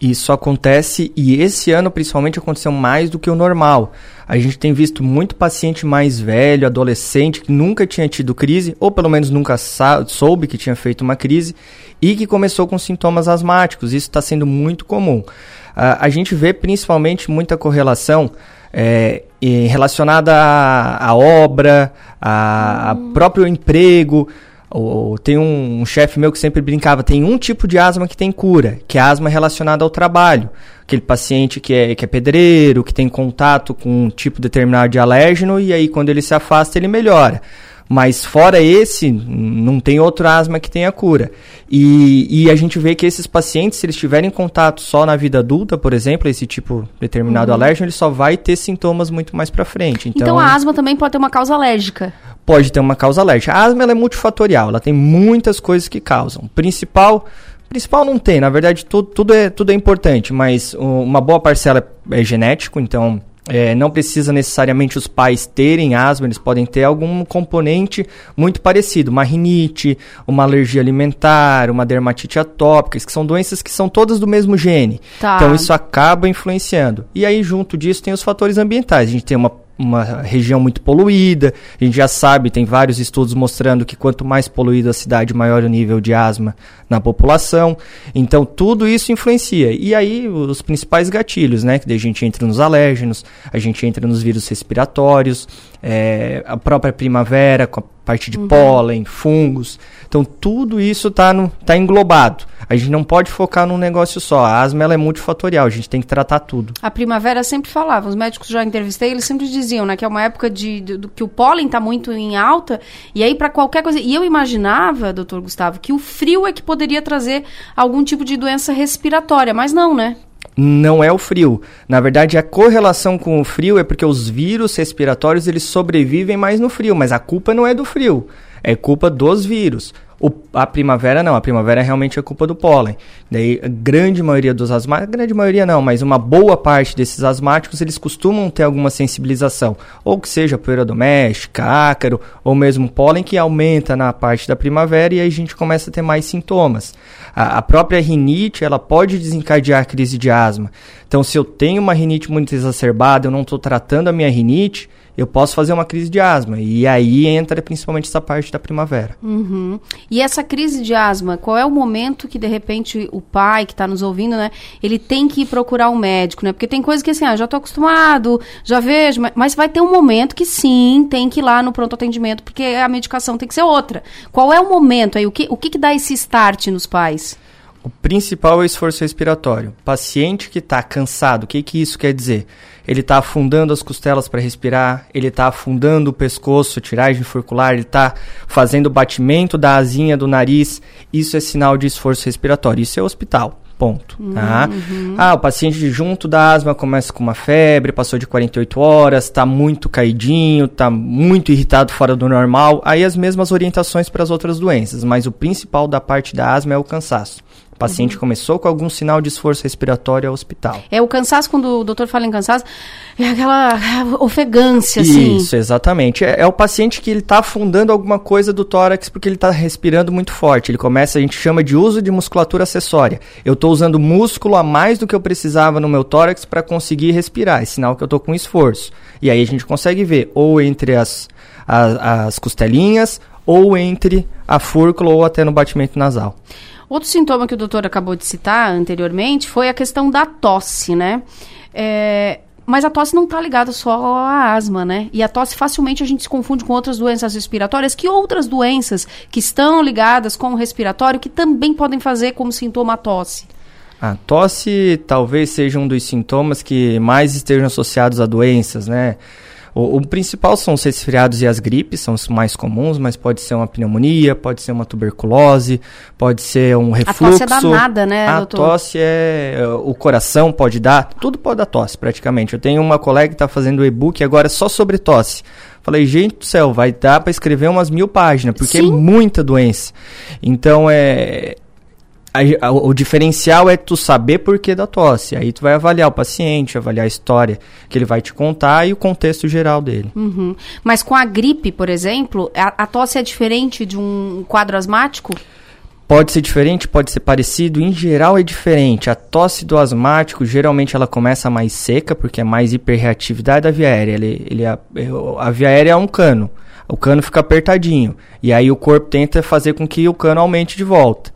Isso 0.00 0.32
acontece 0.32 1.12
e 1.16 1.40
esse 1.40 1.70
ano 1.70 1.90
principalmente 1.90 2.38
aconteceu 2.38 2.72
mais 2.72 3.08
do 3.08 3.18
que 3.18 3.30
o 3.30 3.34
normal. 3.34 3.92
A 4.26 4.36
gente 4.38 4.58
tem 4.58 4.72
visto 4.72 5.02
muito 5.02 5.36
paciente 5.36 5.86
mais 5.86 6.18
velho, 6.18 6.66
adolescente, 6.66 7.40
que 7.40 7.52
nunca 7.52 7.86
tinha 7.86 8.08
tido 8.08 8.34
crise, 8.34 8.76
ou 8.80 8.90
pelo 8.90 9.08
menos 9.08 9.30
nunca 9.30 9.56
soube 9.56 10.46
que 10.46 10.58
tinha 10.58 10.74
feito 10.74 11.02
uma 11.02 11.14
crise, 11.14 11.54
e 12.02 12.16
que 12.16 12.26
começou 12.26 12.66
com 12.66 12.78
sintomas 12.78 13.28
asmáticos. 13.28 13.92
Isso 13.92 14.08
está 14.08 14.20
sendo 14.20 14.44
muito 14.46 14.84
comum. 14.84 15.20
Uh, 15.20 15.96
a 15.98 16.08
gente 16.08 16.34
vê 16.34 16.52
principalmente 16.52 17.30
muita 17.30 17.56
correlação 17.56 18.30
é, 18.72 19.22
relacionada 19.68 20.34
à, 20.34 21.14
obra, 21.14 21.92
a, 22.20 22.90
a 22.90 22.94
próprio 23.14 23.46
emprego. 23.46 24.28
O, 24.76 25.16
tem 25.22 25.38
um, 25.38 25.82
um 25.82 25.86
chefe 25.86 26.18
meu 26.18 26.32
que 26.32 26.38
sempre 26.38 26.60
brincava, 26.60 27.04
tem 27.04 27.22
um 27.22 27.38
tipo 27.38 27.68
de 27.68 27.78
asma 27.78 28.08
que 28.08 28.16
tem 28.16 28.32
cura, 28.32 28.78
que 28.88 28.98
é 28.98 29.00
asma 29.00 29.28
relacionada 29.28 29.84
ao 29.84 29.88
trabalho. 29.88 30.50
Aquele 30.82 31.00
paciente 31.00 31.60
que 31.60 31.72
é, 31.72 31.94
que 31.94 32.04
é 32.04 32.08
pedreiro, 32.08 32.82
que 32.82 32.92
tem 32.92 33.08
contato 33.08 33.72
com 33.72 34.06
um 34.06 34.10
tipo 34.10 34.40
determinado 34.40 34.88
de 34.88 34.98
alérgeno, 34.98 35.60
e 35.60 35.72
aí 35.72 35.86
quando 35.86 36.08
ele 36.08 36.20
se 36.20 36.34
afasta, 36.34 36.76
ele 36.76 36.88
melhora. 36.88 37.40
Mas 37.88 38.24
fora 38.24 38.60
esse, 38.60 39.12
não 39.12 39.78
tem 39.78 40.00
outro 40.00 40.26
asma 40.26 40.58
que 40.58 40.70
tenha 40.70 40.90
cura. 40.90 41.30
E, 41.70 42.44
e 42.44 42.50
a 42.50 42.56
gente 42.56 42.78
vê 42.78 42.94
que 42.94 43.04
esses 43.04 43.26
pacientes, 43.26 43.78
se 43.78 43.86
eles 43.86 43.96
tiverem 43.96 44.30
contato 44.30 44.80
só 44.80 45.04
na 45.04 45.16
vida 45.16 45.40
adulta, 45.40 45.76
por 45.76 45.92
exemplo, 45.92 46.28
esse 46.28 46.46
tipo 46.46 46.88
determinado 46.98 47.50
uhum. 47.50 47.56
alérgeno, 47.56 47.84
ele 47.86 47.92
só 47.92 48.08
vai 48.08 48.36
ter 48.36 48.56
sintomas 48.56 49.10
muito 49.10 49.36
mais 49.36 49.50
para 49.50 49.64
frente. 49.64 50.08
Então, 50.08 50.22
então 50.22 50.38
a 50.38 50.54
asma 50.54 50.72
também 50.72 50.96
pode 50.96 51.12
ter 51.12 51.18
uma 51.18 51.30
causa 51.30 51.54
alérgica 51.54 52.12
pode 52.44 52.70
ter 52.70 52.80
uma 52.80 52.94
causa 52.94 53.20
alérgica. 53.20 53.52
A 53.52 53.64
asma 53.64 53.84
é 53.84 53.94
multifatorial, 53.94 54.68
ela 54.68 54.80
tem 54.80 54.92
muitas 54.92 55.58
coisas 55.58 55.88
que 55.88 56.00
causam. 56.00 56.48
Principal, 56.54 57.26
principal 57.68 58.04
não 58.04 58.18
tem, 58.18 58.40
na 58.40 58.50
verdade 58.50 58.84
tudo, 58.84 59.08
tudo, 59.08 59.34
é, 59.34 59.50
tudo 59.50 59.72
é 59.72 59.74
importante, 59.74 60.32
mas 60.32 60.74
uma 60.74 61.20
boa 61.20 61.40
parcela 61.40 61.86
é 62.10 62.22
genético, 62.22 62.78
então 62.78 63.20
é, 63.48 63.74
não 63.74 63.90
precisa 63.90 64.32
necessariamente 64.32 64.96
os 64.96 65.06
pais 65.06 65.46
terem 65.46 65.94
asma, 65.94 66.26
eles 66.26 66.38
podem 66.38 66.64
ter 66.64 66.84
algum 66.84 67.24
componente 67.24 68.06
muito 68.36 68.60
parecido, 68.60 69.10
uma 69.10 69.22
rinite, 69.22 69.98
uma 70.26 70.42
alergia 70.44 70.80
alimentar, 70.80 71.70
uma 71.70 71.84
dermatite 71.84 72.38
atópica, 72.38 72.98
que 72.98 73.12
são 73.12 73.26
doenças 73.26 73.60
que 73.60 73.70
são 73.70 73.88
todas 73.88 74.18
do 74.18 74.26
mesmo 74.26 74.56
gene. 74.56 75.00
Tá. 75.20 75.36
Então 75.36 75.54
isso 75.54 75.72
acaba 75.72 76.28
influenciando. 76.28 77.04
E 77.14 77.26
aí 77.26 77.42
junto 77.42 77.76
disso 77.76 78.02
tem 78.02 78.14
os 78.14 78.22
fatores 78.22 78.56
ambientais. 78.56 79.08
A 79.08 79.12
gente 79.12 79.24
tem 79.24 79.36
uma 79.36 79.63
uma 79.78 80.04
região 80.22 80.60
muito 80.60 80.80
poluída. 80.80 81.52
A 81.80 81.84
gente 81.84 81.96
já 81.96 82.08
sabe, 82.08 82.50
tem 82.50 82.64
vários 82.64 82.98
estudos 82.98 83.34
mostrando 83.34 83.84
que 83.84 83.96
quanto 83.96 84.24
mais 84.24 84.48
poluída 84.48 84.90
a 84.90 84.92
cidade, 84.92 85.34
maior 85.34 85.64
o 85.64 85.68
nível 85.68 86.00
de 86.00 86.14
asma 86.14 86.54
na 86.88 87.00
população. 87.00 87.76
Então, 88.14 88.44
tudo 88.44 88.86
isso 88.86 89.10
influencia. 89.12 89.72
E 89.72 89.94
aí, 89.94 90.28
os 90.28 90.62
principais 90.62 91.08
gatilhos, 91.08 91.64
né? 91.64 91.78
Que 91.78 91.92
a 91.92 91.98
gente 91.98 92.24
entra 92.24 92.46
nos 92.46 92.60
alérgenos, 92.60 93.24
a 93.52 93.58
gente 93.58 93.84
entra 93.86 94.06
nos 94.06 94.22
vírus 94.22 94.46
respiratórios, 94.48 95.48
é, 95.86 96.42
a 96.46 96.56
própria 96.56 96.94
primavera, 96.94 97.66
com 97.66 97.80
a 97.80 97.82
parte 98.06 98.30
de 98.30 98.38
uhum. 98.38 98.48
pólen, 98.48 99.04
fungos. 99.04 99.78
Então, 100.08 100.24
tudo 100.24 100.80
isso 100.80 101.08
está 101.08 101.34
tá 101.66 101.76
englobado. 101.76 102.44
A 102.66 102.74
gente 102.74 102.90
não 102.90 103.04
pode 103.04 103.30
focar 103.30 103.66
num 103.66 103.76
negócio 103.76 104.18
só. 104.18 104.46
A 104.46 104.62
asma 104.62 104.82
ela 104.82 104.94
é 104.94 104.96
multifatorial, 104.96 105.66
a 105.66 105.70
gente 105.70 105.86
tem 105.86 106.00
que 106.00 106.06
tratar 106.06 106.38
tudo. 106.38 106.72
A 106.80 106.90
primavera 106.90 107.44
sempre 107.44 107.70
falava, 107.70 108.08
os 108.08 108.14
médicos 108.14 108.48
já 108.48 108.64
entrevistei, 108.64 109.10
eles 109.10 109.26
sempre 109.26 109.46
diziam, 109.46 109.84
né, 109.84 109.94
que 109.94 110.06
é 110.06 110.08
uma 110.08 110.22
época 110.22 110.48
de, 110.48 110.80
de, 110.80 110.96
de 110.96 111.08
que 111.08 111.22
o 111.22 111.28
pólen 111.28 111.66
está 111.66 111.78
muito 111.78 112.10
em 112.10 112.34
alta, 112.34 112.80
e 113.14 113.22
aí 113.22 113.34
para 113.34 113.50
qualquer 113.50 113.82
coisa. 113.82 114.00
E 114.00 114.14
eu 114.14 114.24
imaginava, 114.24 115.12
doutor 115.12 115.42
Gustavo, 115.42 115.80
que 115.80 115.92
o 115.92 115.98
frio 115.98 116.46
é 116.46 116.52
que 116.52 116.62
poderia 116.62 117.02
trazer 117.02 117.44
algum 117.76 118.02
tipo 118.02 118.24
de 118.24 118.38
doença 118.38 118.72
respiratória, 118.72 119.52
mas 119.52 119.74
não, 119.74 119.94
né? 119.94 120.16
Não 120.56 121.02
é 121.02 121.12
o 121.12 121.18
frio. 121.18 121.60
Na 121.88 122.00
verdade, 122.00 122.38
a 122.38 122.42
correlação 122.42 123.18
com 123.18 123.40
o 123.40 123.44
frio 123.44 123.78
é 123.78 123.84
porque 123.84 124.04
os 124.04 124.28
vírus 124.28 124.76
respiratórios 124.76 125.48
eles 125.48 125.64
sobrevivem 125.64 126.36
mais 126.36 126.60
no 126.60 126.68
frio, 126.68 126.94
mas 126.94 127.12
a 127.12 127.18
culpa 127.18 127.52
não 127.52 127.66
é 127.66 127.74
do 127.74 127.84
frio, 127.84 128.28
é 128.62 128.76
culpa 128.76 129.10
dos 129.10 129.44
vírus. 129.44 129.92
O, 130.20 130.30
a 130.52 130.66
primavera 130.66 131.22
não, 131.22 131.34
a 131.34 131.40
primavera 131.40 131.82
realmente 131.82 132.18
é 132.18 132.22
culpa 132.22 132.46
do 132.46 132.54
pólen. 132.54 132.96
Daí 133.30 133.60
a 133.62 133.68
grande 133.68 134.22
maioria 134.22 134.54
dos 134.54 134.70
asmáticos, 134.70 135.12
grande 135.12 135.34
maioria 135.34 135.66
não, 135.66 135.82
mas 135.82 136.02
uma 136.02 136.18
boa 136.18 136.56
parte 136.56 136.96
desses 136.96 137.24
asmáticos, 137.24 137.80
eles 137.80 137.98
costumam 137.98 138.50
ter 138.50 138.62
alguma 138.62 138.90
sensibilização, 138.90 139.76
ou 140.04 140.18
que 140.18 140.28
seja 140.28 140.56
poeira 140.56 140.84
doméstica, 140.84 141.64
ácaro, 141.90 142.20
ou 142.42 142.54
mesmo 142.54 142.88
pólen 142.88 143.24
que 143.24 143.36
aumenta 143.36 143.96
na 143.96 144.12
parte 144.12 144.46
da 144.46 144.56
primavera 144.56 145.14
e 145.14 145.20
aí 145.20 145.26
a 145.26 145.30
gente 145.30 145.56
começa 145.56 145.90
a 145.90 145.92
ter 145.92 146.02
mais 146.02 146.24
sintomas. 146.24 146.94
A, 147.34 147.58
a 147.58 147.62
própria 147.62 148.00
rinite, 148.00 148.64
ela 148.64 148.78
pode 148.78 149.18
desencadear 149.18 149.82
a 149.82 149.84
crise 149.84 150.16
de 150.16 150.30
asma. 150.30 150.70
Então 151.08 151.22
se 151.22 151.36
eu 151.36 151.44
tenho 151.44 151.82
uma 151.82 151.94
rinite 151.94 152.30
muito 152.30 152.54
exacerbada, 152.54 153.26
eu 153.26 153.30
não 153.30 153.42
estou 153.42 153.58
tratando 153.58 154.08
a 154.08 154.12
minha 154.12 154.30
rinite, 154.30 154.88
eu 155.16 155.26
posso 155.26 155.54
fazer 155.54 155.72
uma 155.72 155.84
crise 155.84 156.10
de 156.10 156.18
asma. 156.18 156.58
E 156.58 156.86
aí 156.86 157.26
entra 157.26 157.62
principalmente 157.62 158.08
essa 158.08 158.20
parte 158.20 158.50
da 158.50 158.58
primavera. 158.58 159.16
Uhum. 159.22 159.78
E 160.10 160.20
essa 160.20 160.42
crise 160.42 160.82
de 160.82 160.94
asma, 160.94 161.36
qual 161.36 161.56
é 161.56 161.64
o 161.64 161.70
momento 161.70 162.26
que 162.26 162.38
de 162.38 162.46
repente 162.46 163.08
o 163.12 163.20
pai 163.20 163.64
que 163.64 163.72
está 163.72 163.86
nos 163.86 164.02
ouvindo, 164.02 164.36
né, 164.36 164.50
ele 164.82 164.98
tem 164.98 165.28
que 165.28 165.42
ir 165.42 165.46
procurar 165.46 165.90
um 165.90 165.96
médico, 165.96 166.44
né? 166.44 166.52
Porque 166.52 166.66
tem 166.66 166.82
coisa 166.82 167.02
que 167.02 167.10
assim, 167.10 167.24
ah, 167.24 167.36
já 167.36 167.44
estou 167.44 167.58
acostumado, 167.58 168.40
já 168.64 168.80
vejo, 168.80 169.20
mas, 169.34 169.54
vai 169.54 169.68
ter 169.68 169.80
um 169.80 169.90
momento 169.90 170.34
que 170.34 170.44
sim, 170.44 171.06
tem 171.08 171.28
que 171.30 171.40
ir 171.40 171.42
lá 171.42 171.62
no 171.62 171.72
pronto 171.72 171.94
atendimento, 171.94 172.42
porque 172.42 172.62
a 172.62 172.88
medicação 172.88 173.38
tem 173.38 173.46
que 173.46 173.54
ser 173.54 173.62
outra. 173.62 174.02
Qual 174.32 174.52
é 174.52 174.60
o 174.60 174.68
momento 174.68 175.16
aí? 175.16 175.26
O 175.26 175.30
que, 175.30 175.46
o 175.48 175.56
que, 175.56 175.70
que 175.70 175.78
dá 175.78 175.94
esse 175.94 176.12
start 176.14 176.66
nos 176.68 176.86
pais? 176.86 177.38
O 177.84 177.90
principal 177.90 178.54
é 178.54 178.56
o 178.62 178.64
esforço 178.64 179.04
respiratório. 179.04 179.74
Paciente 179.84 180.48
que 180.48 180.58
está 180.58 180.82
cansado, 180.82 181.44
o 181.44 181.46
que, 181.46 181.62
que 181.62 181.80
isso 181.80 181.98
quer 181.98 182.14
dizer? 182.14 182.46
Ele 182.86 183.00
está 183.00 183.18
afundando 183.18 183.72
as 183.72 183.82
costelas 183.82 184.28
para 184.28 184.40
respirar, 184.40 185.06
ele 185.12 185.28
está 185.28 185.46
afundando 185.46 186.10
o 186.10 186.12
pescoço, 186.12 186.80
tiragem 186.80 187.22
furcular, 187.22 187.72
ele 187.72 187.82
está 187.82 188.14
fazendo 188.46 188.90
batimento 188.90 189.56
da 189.56 189.76
asinha 189.76 190.16
do 190.16 190.26
nariz. 190.26 190.82
Isso 191.12 191.36
é 191.36 191.40
sinal 191.40 191.76
de 191.76 191.86
esforço 191.86 192.26
respiratório. 192.26 192.82
Isso 192.82 193.00
é 193.00 193.02
hospital. 193.02 193.60
Ponto. 193.76 194.16
Tá? 194.32 194.68
Uhum. 194.70 195.14
Ah, 195.18 195.34
o 195.34 195.38
paciente 195.38 195.90
junto 195.90 196.28
da 196.28 196.52
asma 196.52 196.74
começa 196.76 197.12
com 197.12 197.22
uma 197.22 197.34
febre, 197.34 197.90
passou 197.90 198.18
de 198.18 198.26
48 198.26 198.78
horas, 198.80 199.24
está 199.24 199.44
muito 199.44 199.88
caidinho, 199.88 200.66
está 200.66 200.88
muito 200.88 201.50
irritado 201.50 201.92
fora 201.92 202.14
do 202.14 202.28
normal. 202.28 202.80
Aí 202.84 203.04
as 203.04 203.16
mesmas 203.16 203.50
orientações 203.50 204.08
para 204.08 204.22
as 204.22 204.30
outras 204.30 204.60
doenças, 204.60 205.02
mas 205.02 205.26
o 205.26 205.32
principal 205.32 205.88
da 205.88 206.00
parte 206.00 206.36
da 206.36 206.54
asma 206.54 206.74
é 206.74 206.78
o 206.78 206.84
cansaço. 206.84 207.43
O 207.74 207.78
paciente 207.78 208.14
uhum. 208.14 208.20
começou 208.20 208.58
com 208.58 208.68
algum 208.68 208.88
sinal 208.88 209.20
de 209.20 209.28
esforço 209.28 209.64
respiratório 209.64 210.28
ao 210.28 210.32
hospital. 210.32 210.80
É 210.90 211.02
o 211.02 211.08
cansaço, 211.08 211.50
quando 211.50 211.80
o 211.80 211.84
doutor 211.84 212.06
fala 212.06 212.24
em 212.24 212.30
cansaço, 212.30 212.64
é 213.18 213.30
aquela 213.30 213.76
ofegância, 214.20 215.02
assim. 215.02 215.36
Isso, 215.36 215.56
exatamente. 215.56 216.24
É, 216.24 216.40
é 216.40 216.46
o 216.46 216.52
paciente 216.52 217.00
que 217.00 217.10
ele 217.10 217.18
está 217.18 217.40
afundando 217.40 217.90
alguma 217.90 218.18
coisa 218.18 218.52
do 218.52 218.64
tórax 218.64 219.08
porque 219.08 219.28
ele 219.28 219.34
está 219.34 219.50
respirando 219.50 220.12
muito 220.12 220.32
forte. 220.32 220.70
Ele 220.70 220.78
começa, 220.78 221.18
a 221.18 221.20
gente 221.20 221.36
chama 221.36 221.64
de 221.64 221.76
uso 221.76 222.00
de 222.00 222.12
musculatura 222.12 222.62
acessória. 222.62 223.20
Eu 223.44 223.54
estou 223.54 223.72
usando 223.72 223.98
músculo 223.98 224.54
a 224.54 224.62
mais 224.62 224.96
do 224.96 225.06
que 225.06 225.14
eu 225.14 225.20
precisava 225.20 225.80
no 225.80 225.88
meu 225.88 226.04
tórax 226.04 226.44
para 226.44 226.62
conseguir 226.62 227.10
respirar. 227.10 227.60
É 227.60 227.64
sinal 227.64 227.96
que 227.96 228.04
eu 228.04 228.06
estou 228.06 228.20
com 228.20 228.32
esforço. 228.32 228.92
E 229.20 229.30
aí 229.30 229.42
a 229.42 229.46
gente 229.46 229.66
consegue 229.66 230.04
ver 230.04 230.30
ou 230.32 230.60
entre 230.60 230.94
as, 230.94 231.28
as, 231.66 231.96
as 232.00 232.38
costelinhas 232.38 233.20
ou 233.44 233.76
entre 233.76 234.28
a 234.46 234.58
fúrcula 234.60 235.10
ou 235.12 235.24
até 235.24 235.42
no 235.42 235.50
batimento 235.50 235.98
nasal. 235.98 236.36
Outro 236.94 237.08
sintoma 237.08 237.44
que 237.48 237.54
o 237.54 237.56
doutor 237.56 237.84
acabou 237.84 238.14
de 238.14 238.24
citar 238.24 238.70
anteriormente 238.70 239.48
foi 239.48 239.68
a 239.68 239.74
questão 239.74 240.08
da 240.08 240.24
tosse, 240.24 240.94
né? 240.94 241.24
É, 241.74 242.38
mas 242.64 242.84
a 242.84 242.88
tosse 242.88 243.16
não 243.16 243.24
está 243.24 243.40
ligada 243.40 243.72
só 243.72 244.14
à 244.14 244.54
asma, 244.54 244.84
né? 244.84 245.08
E 245.12 245.20
a 245.20 245.28
tosse 245.28 245.56
facilmente 245.56 246.04
a 246.04 246.06
gente 246.06 246.22
se 246.22 246.28
confunde 246.28 246.64
com 246.64 246.72
outras 246.72 246.96
doenças 246.96 247.34
respiratórias. 247.34 247.96
Que 247.96 248.08
outras 248.08 248.46
doenças 248.46 249.08
que 249.28 249.40
estão 249.40 249.82
ligadas 249.82 250.36
com 250.36 250.52
o 250.52 250.54
respiratório 250.54 251.18
que 251.18 251.28
também 251.28 251.74
podem 251.74 251.98
fazer 251.98 252.30
como 252.30 252.52
sintoma 252.52 252.92
a 252.92 252.96
tosse? 252.96 253.48
A 254.00 254.14
tosse 254.24 255.02
talvez 255.04 255.50
seja 255.50 255.80
um 255.80 255.88
dos 255.88 256.04
sintomas 256.04 256.62
que 256.62 257.00
mais 257.00 257.34
estejam 257.34 257.66
associados 257.66 258.20
a 258.20 258.26
doenças, 258.26 258.86
né? 258.86 259.16
O, 259.74 259.96
o, 259.96 260.06
principal 260.06 260.56
são 260.56 260.74
os 260.74 260.84
resfriados 260.84 261.42
e 261.42 261.46
as 261.48 261.58
gripes, 261.58 262.00
são 262.00 262.14
os 262.14 262.28
mais 262.28 262.54
comuns, 262.54 262.96
mas 262.96 263.16
pode 263.16 263.40
ser 263.40 263.54
uma 263.54 263.66
pneumonia, 263.66 264.34
pode 264.36 264.62
ser 264.62 264.70
uma 264.70 264.84
tuberculose, 264.84 265.80
pode 266.16 266.42
ser 266.42 266.76
um 266.76 266.92
refluxo. 266.92 267.42
A 267.42 267.46
tosse 267.46 267.66
é 267.66 267.70
danada, 267.70 268.06
né, 268.06 268.28
A 268.28 268.36
doutor? 268.38 268.56
tosse 268.56 268.98
é... 269.00 269.58
O 269.82 269.92
coração 269.92 270.52
pode 270.52 270.78
dar, 270.78 271.10
tudo 271.20 271.38
pode 271.38 271.58
dar 271.58 271.66
tosse, 271.66 271.98
praticamente. 271.98 272.54
Eu 272.54 272.60
tenho 272.60 272.80
uma 272.80 273.00
colega 273.00 273.28
que 273.28 273.34
está 273.34 273.48
fazendo 273.48 273.84
e-book 273.84 274.22
agora 274.22 274.48
só 274.48 274.68
sobre 274.68 274.96
tosse. 274.96 275.42
Falei, 275.82 276.06
gente 276.06 276.36
do 276.36 276.44
céu, 276.44 276.72
vai 276.72 276.92
dar 276.92 277.20
para 277.20 277.30
escrever 277.30 277.68
umas 277.68 277.90
mil 277.90 278.06
páginas, 278.06 278.54
porque 278.56 278.78
é 278.78 278.80
Sim. 278.80 278.88
é 278.88 278.96
muita 278.96 279.42
doença. 279.42 279.92
Então, 280.40 280.88
é, 280.88 281.56
a, 282.34 282.66
a, 282.66 282.72
o 282.72 282.92
diferencial 282.92 283.70
é 283.70 283.76
tu 283.76 283.96
saber 283.96 284.38
por 284.38 284.58
que 284.58 284.74
da 284.74 284.88
tosse. 284.88 285.36
Aí 285.36 285.52
tu 285.52 285.62
vai 285.62 285.74
avaliar 285.74 286.08
o 286.08 286.12
paciente, 286.12 286.76
avaliar 286.76 287.04
a 287.04 287.06
história 287.06 287.60
que 287.88 287.96
ele 287.96 288.04
vai 288.04 288.20
te 288.20 288.34
contar 288.34 288.88
e 288.88 288.92
o 288.92 288.96
contexto 288.96 289.46
geral 289.46 289.80
dele. 289.80 290.10
Uhum. 290.16 290.56
Mas 290.82 291.00
com 291.00 291.14
a 291.14 291.24
gripe, 291.24 291.70
por 291.70 291.88
exemplo, 291.88 292.50
a, 292.52 292.82
a 292.82 292.86
tosse 292.88 293.18
é 293.18 293.22
diferente 293.22 293.86
de 293.86 293.96
um 293.96 294.44
quadro 294.48 294.76
asmático? 294.76 295.32
Pode 296.08 296.32
ser 296.32 296.40
diferente, 296.40 296.86
pode 296.88 297.10
ser 297.10 297.20
parecido, 297.20 297.80
em 297.80 297.92
geral 297.92 298.36
é 298.36 298.42
diferente. 298.42 299.08
A 299.08 299.14
tosse 299.14 299.64
do 299.64 299.78
asmático, 299.78 300.44
geralmente 300.44 300.96
ela 300.96 301.06
começa 301.06 301.48
mais 301.48 301.72
seca, 301.72 302.14
porque 302.14 302.40
é 302.40 302.44
mais 302.44 302.72
hiperreatividade 302.72 303.62
da 303.62 303.70
via 303.70 303.88
aérea. 303.88 304.12
Ele, 304.12 304.46
ele, 304.50 304.66
a, 304.66 304.78
a 305.38 305.50
via 305.50 305.68
aérea 305.68 305.92
é 305.92 305.96
um 305.96 306.06
cano, 306.06 306.50
o 306.86 306.96
cano 306.96 307.22
fica 307.22 307.40
apertadinho, 307.40 308.14
e 308.42 308.52
aí 308.52 308.70
o 308.70 308.76
corpo 308.76 309.08
tenta 309.08 309.42
fazer 309.42 309.72
com 309.72 309.88
que 309.88 310.06
o 310.06 310.12
cano 310.12 310.42
aumente 310.42 310.76
de 310.76 310.84
volta. 310.84 311.32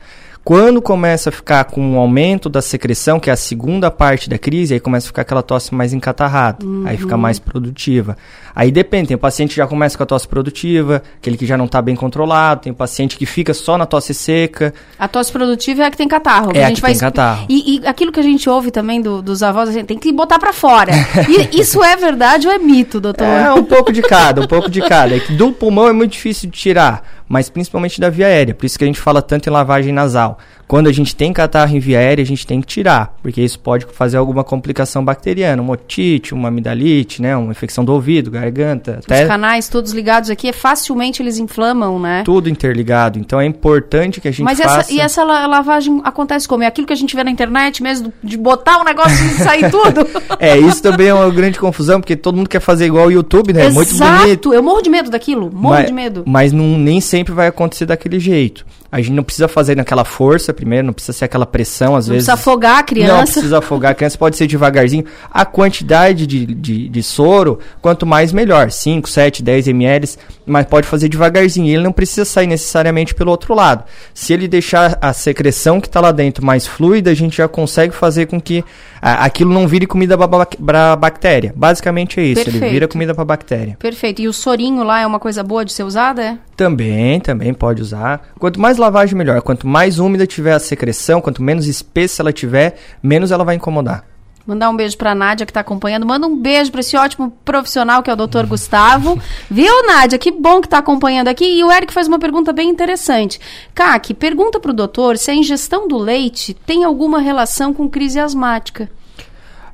Quando 0.49 0.81
começa 0.81 1.29
a 1.29 1.33
ficar 1.33 1.65
com 1.65 1.79
um 1.79 1.99
aumento 1.99 2.49
da 2.49 2.63
secreção, 2.63 3.21
que 3.21 3.29
é 3.29 3.33
a 3.35 3.37
segunda 3.37 3.91
parte 3.91 4.31
da 4.31 4.39
crise, 4.39 4.73
aí 4.73 4.81
começa 4.81 5.07
a 5.07 5.09
ficar 5.09 5.21
aquela 5.21 5.43
tosse 5.43 5.75
mais 5.75 5.93
encatarrada, 5.93 6.65
uhum. 6.65 6.85
aí 6.87 6.97
fica 6.97 7.19
mais 7.19 7.39
produtiva. 7.39 8.17
Aí 8.57 8.73
depende, 8.73 9.09
tem 9.09 9.15
o 9.15 9.19
paciente 9.19 9.51
que 9.51 9.57
já 9.57 9.67
começa 9.67 9.99
com 9.99 10.05
a 10.05 10.07
tosse 10.07 10.27
produtiva, 10.27 11.03
aquele 11.19 11.37
que 11.37 11.45
já 11.45 11.55
não 11.59 11.67
está 11.67 11.83
bem 11.83 11.95
controlado, 11.95 12.63
tem 12.63 12.73
o 12.73 12.75
paciente 12.75 13.19
que 13.19 13.27
fica 13.27 13.53
só 13.53 13.77
na 13.77 13.85
tosse 13.85 14.15
seca. 14.15 14.73
A 14.99 15.07
tosse 15.07 15.31
produtiva 15.31 15.83
é 15.83 15.87
a 15.87 15.91
que 15.91 15.99
tem 15.99 16.09
catarro. 16.09 16.51
É 16.55 16.65
a, 16.65 16.69
a 16.69 16.73
que 16.73 16.81
vai 16.81 16.93
tem 16.93 17.01
catarro. 17.01 17.45
E, 17.47 17.77
e, 17.77 17.87
aquilo 17.87 18.11
que 18.11 18.19
a 18.19 18.23
gente 18.23 18.49
ouve 18.49 18.71
também 18.71 19.03
do, 19.03 19.21
dos 19.21 19.43
avós, 19.43 19.69
a 19.69 19.73
gente 19.73 19.85
tem 19.85 19.99
que 19.99 20.11
botar 20.11 20.39
para 20.39 20.55
fora. 20.55 20.93
e 21.29 21.53
isso 21.61 21.85
é 21.85 21.95
verdade 21.95 22.49
ou 22.49 22.55
é 22.55 22.59
mito, 22.59 22.99
doutor? 22.99 23.27
É 23.27 23.53
um 23.53 23.65
pouco 23.65 23.93
de 23.93 24.01
cada, 24.01 24.41
um 24.41 24.47
pouco 24.47 24.71
de 24.71 24.81
cada. 24.81 25.15
É 25.19 25.33
do 25.33 25.53
pulmão 25.53 25.89
é 25.89 25.93
muito 25.93 26.13
difícil 26.13 26.49
de 26.49 26.59
tirar 26.59 27.18
mas 27.29 27.51
principalmente 27.51 28.01
da 28.01 28.09
via 28.09 28.27
aérea. 28.27 28.55
Por 28.55 28.67
isso 28.67 28.79
que 28.79 28.85
a 28.85 28.87
gente 28.87 29.01
fala 29.01 29.21
tanto 29.21 29.49
em 29.49 29.53
lavagem 29.53 29.93
nasal. 29.93 30.39
Quando 30.69 30.87
a 30.87 30.93
gente 30.93 31.17
tem 31.17 31.33
catarro 31.33 31.75
em 31.75 31.81
via 31.81 31.99
aérea, 31.99 32.23
a 32.23 32.27
gente 32.27 32.47
tem 32.47 32.61
que 32.61 32.67
tirar, 32.67 33.17
porque 33.23 33.41
isso 33.41 33.59
pode 33.59 33.87
fazer 33.87 34.19
alguma 34.19 34.45
complicação 34.45 35.03
bacteriana, 35.03 35.63
uma 35.63 35.73
otite, 35.73 36.35
uma 36.35 36.49
amidalite, 36.49 37.23
né, 37.23 37.35
uma 37.35 37.51
infecção 37.51 37.83
do 37.83 37.93
ouvido, 37.95 38.31
garganta. 38.31 39.01
Os 39.01 39.27
canais 39.27 39.67
todos 39.71 39.93
ligados 39.93 40.29
aqui, 40.29 40.47
é 40.49 40.53
facilmente 40.53 41.23
eles 41.23 41.39
inflamam, 41.39 41.99
né? 41.99 42.23
Tudo 42.23 42.51
interligado. 42.51 43.19
Então 43.19 43.41
é 43.41 43.47
importante 43.47 44.21
que 44.21 44.29
a 44.29 44.31
gente 44.31 44.45
Mas 44.45 44.61
faça... 44.61 44.81
Essa, 44.81 44.93
e 44.93 45.01
essa 45.01 45.25
lavagem 45.25 46.03
acontece 46.05 46.47
como? 46.47 46.63
É 46.63 46.67
aquilo 46.67 46.87
que 46.87 46.93
a 46.93 46.97
gente 46.97 47.17
vê 47.17 47.25
na 47.25 47.31
internet 47.31 47.83
mesmo, 47.83 48.13
de 48.23 48.37
botar 48.37 48.79
um 48.79 48.85
negócio 48.85 49.25
e 49.25 49.31
sair 49.43 49.71
tudo? 49.73 50.07
é, 50.39 50.59
isso 50.59 50.83
também 50.83 51.09
é 51.09 51.15
uma 51.15 51.31
grande 51.31 51.59
confusão, 51.59 51.99
porque 51.99 52.15
todo 52.15 52.37
mundo 52.37 52.49
quer 52.49 52.61
fazer 52.61 52.85
igual 52.85 53.07
o 53.07 53.11
YouTube, 53.11 53.55
né? 53.55 53.69
Exato. 53.69 53.75
Muito 53.75 53.97
bonito. 53.97 54.53
Eu 54.53 54.63
morro 54.63 54.83
de 54.83 54.91
medo 54.91 55.11
daquilo, 55.11 55.51
morro 55.51 55.77
mas, 55.77 55.87
de 55.87 55.93
medo. 55.95 56.25
Mas 56.27 56.53
não, 56.53 56.77
nem 56.77 57.01
sempre 57.01 57.33
vai 57.33 57.47
acontecer 57.47 57.87
daquele 57.87 58.21
jeito. 58.21 58.67
A 58.91 58.99
gente 59.01 59.13
não 59.13 59.23
precisa 59.23 59.47
fazer 59.47 59.77
naquela 59.77 60.05
força 60.05 60.53
primeiro, 60.55 60.87
não 60.87 60.95
precisa 60.95 61.13
ser 61.13 61.27
aquela 61.27 61.45
pressão, 61.45 61.95
às 61.95 62.07
não 62.07 62.15
vezes. 62.15 62.27
Não 62.27 62.35
precisa 62.35 62.51
afogar 62.51 62.79
a 62.79 62.83
criança. 62.83 63.15
Não 63.15 63.25
precisa 63.25 63.59
afogar 63.59 63.93
a 63.93 63.95
criança, 63.95 64.17
pode 64.17 64.37
ser 64.37 64.47
devagarzinho. 64.47 65.05
A 65.31 65.45
quantidade 65.45 66.27
de, 66.27 66.47
de, 66.47 66.89
de 66.89 67.03
soro, 67.03 67.59
quanto 67.83 68.07
mais 68.07 68.33
melhor. 68.33 68.71
5, 68.71 69.09
7, 69.09 69.43
10 69.43 69.69
ml, 69.69 70.09
mas 70.47 70.65
pode 70.67 70.87
fazer 70.87 71.09
devagarzinho. 71.11 71.69
Ele 71.69 71.83
não 71.83 71.93
precisa 71.93 72.25
sair 72.25 72.47
necessariamente 72.47 73.15
pelo 73.15 73.31
outro 73.31 73.55
lado. 73.55 73.85
Se 74.15 74.33
ele 74.33 74.49
deixar 74.49 74.97
a 75.03 75.13
secreção 75.13 75.81
que 75.81 75.87
está 75.87 76.01
lá 76.01 76.11
dentro 76.11 76.45
mais 76.45 76.67
fluida, 76.67 77.11
a 77.11 77.15
gente 77.15 77.37
já 77.37 77.47
consegue 77.47 77.95
fazer 77.95 78.27
com 78.27 78.41
que 78.41 78.65
aquilo 79.01 79.53
não 79.53 79.67
vire 79.67 79.87
comida 79.87 80.17
para 80.17 80.97
bactéria. 80.97 81.53
Basicamente 81.57 82.21
é 82.21 82.25
isso, 82.25 82.45
Perfeito. 82.45 82.65
ele 82.65 82.73
vira 82.73 82.89
comida 82.89 83.15
para 83.15 83.25
bactéria. 83.25 83.77
Perfeito. 83.79 84.23
E 84.23 84.29
o 84.29 84.33
sorinho 84.33 84.83
lá 84.83 85.01
é 85.01 85.07
uma 85.07 85.19
coisa 85.19 85.43
boa 85.43 85.65
de 85.65 85.73
ser 85.73 85.83
usada, 85.85 86.23
é? 86.23 86.39
Também, 86.57 87.21
também 87.21 87.55
pode 87.55 87.83
usar. 87.83 88.29
Quanto 88.39 88.61
mais 88.61 88.79
lavagem, 88.79 89.17
melhor. 89.17 89.41
Quanto 89.43 89.67
mais 89.67 89.99
úmida 89.99 90.27
tiver 90.27 90.53
a 90.53 90.59
secreção, 90.59 91.21
quanto 91.21 91.43
menos 91.43 91.67
espessa 91.67 92.23
ela 92.23 92.33
tiver, 92.33 92.77
menos 93.03 93.31
ela 93.31 93.45
vai 93.45 93.55
incomodar. 93.55 94.05
Mandar 94.49 94.71
um 94.71 94.77
beijo 94.77 94.97
pra 94.97 95.15
Nádia 95.15 95.45
que 95.45 95.53
tá 95.53 95.61
acompanhando. 95.61 96.07
Manda 96.07 96.27
um 96.27 96.35
beijo 96.35 96.71
pra 96.71 96.81
esse 96.81 96.97
ótimo 96.97 97.31
profissional 97.45 98.03
que 98.03 98.09
é 98.09 98.15
o 98.15 98.17
Dr. 98.17 98.47
Gustavo. 98.47 99.21
Viu, 99.51 99.87
Nádia? 99.87 100.19
Que 100.19 100.33
bom 100.33 100.63
que 100.63 100.69
tá 100.69 100.79
acompanhando 100.79 101.29
aqui. 101.29 101.45
E 101.45 101.63
o 101.63 101.71
Eric 101.71 101.93
faz 101.93 102.09
uma 102.09 102.19
pergunta 102.19 102.51
bem 102.51 102.71
interessante. 102.71 103.39
Cac, 103.75 104.15
pergunta 104.15 104.59
pro 104.59 104.73
doutor 104.73 105.19
se 105.19 105.31
a 105.31 105.35
ingestão 105.35 105.87
do 105.87 105.99
leite 105.99 106.55
tem 106.55 106.83
alguma 106.83 107.21
relação 107.21 107.75
com 107.75 107.91
crise 107.91 108.19
asmática. 108.19 108.91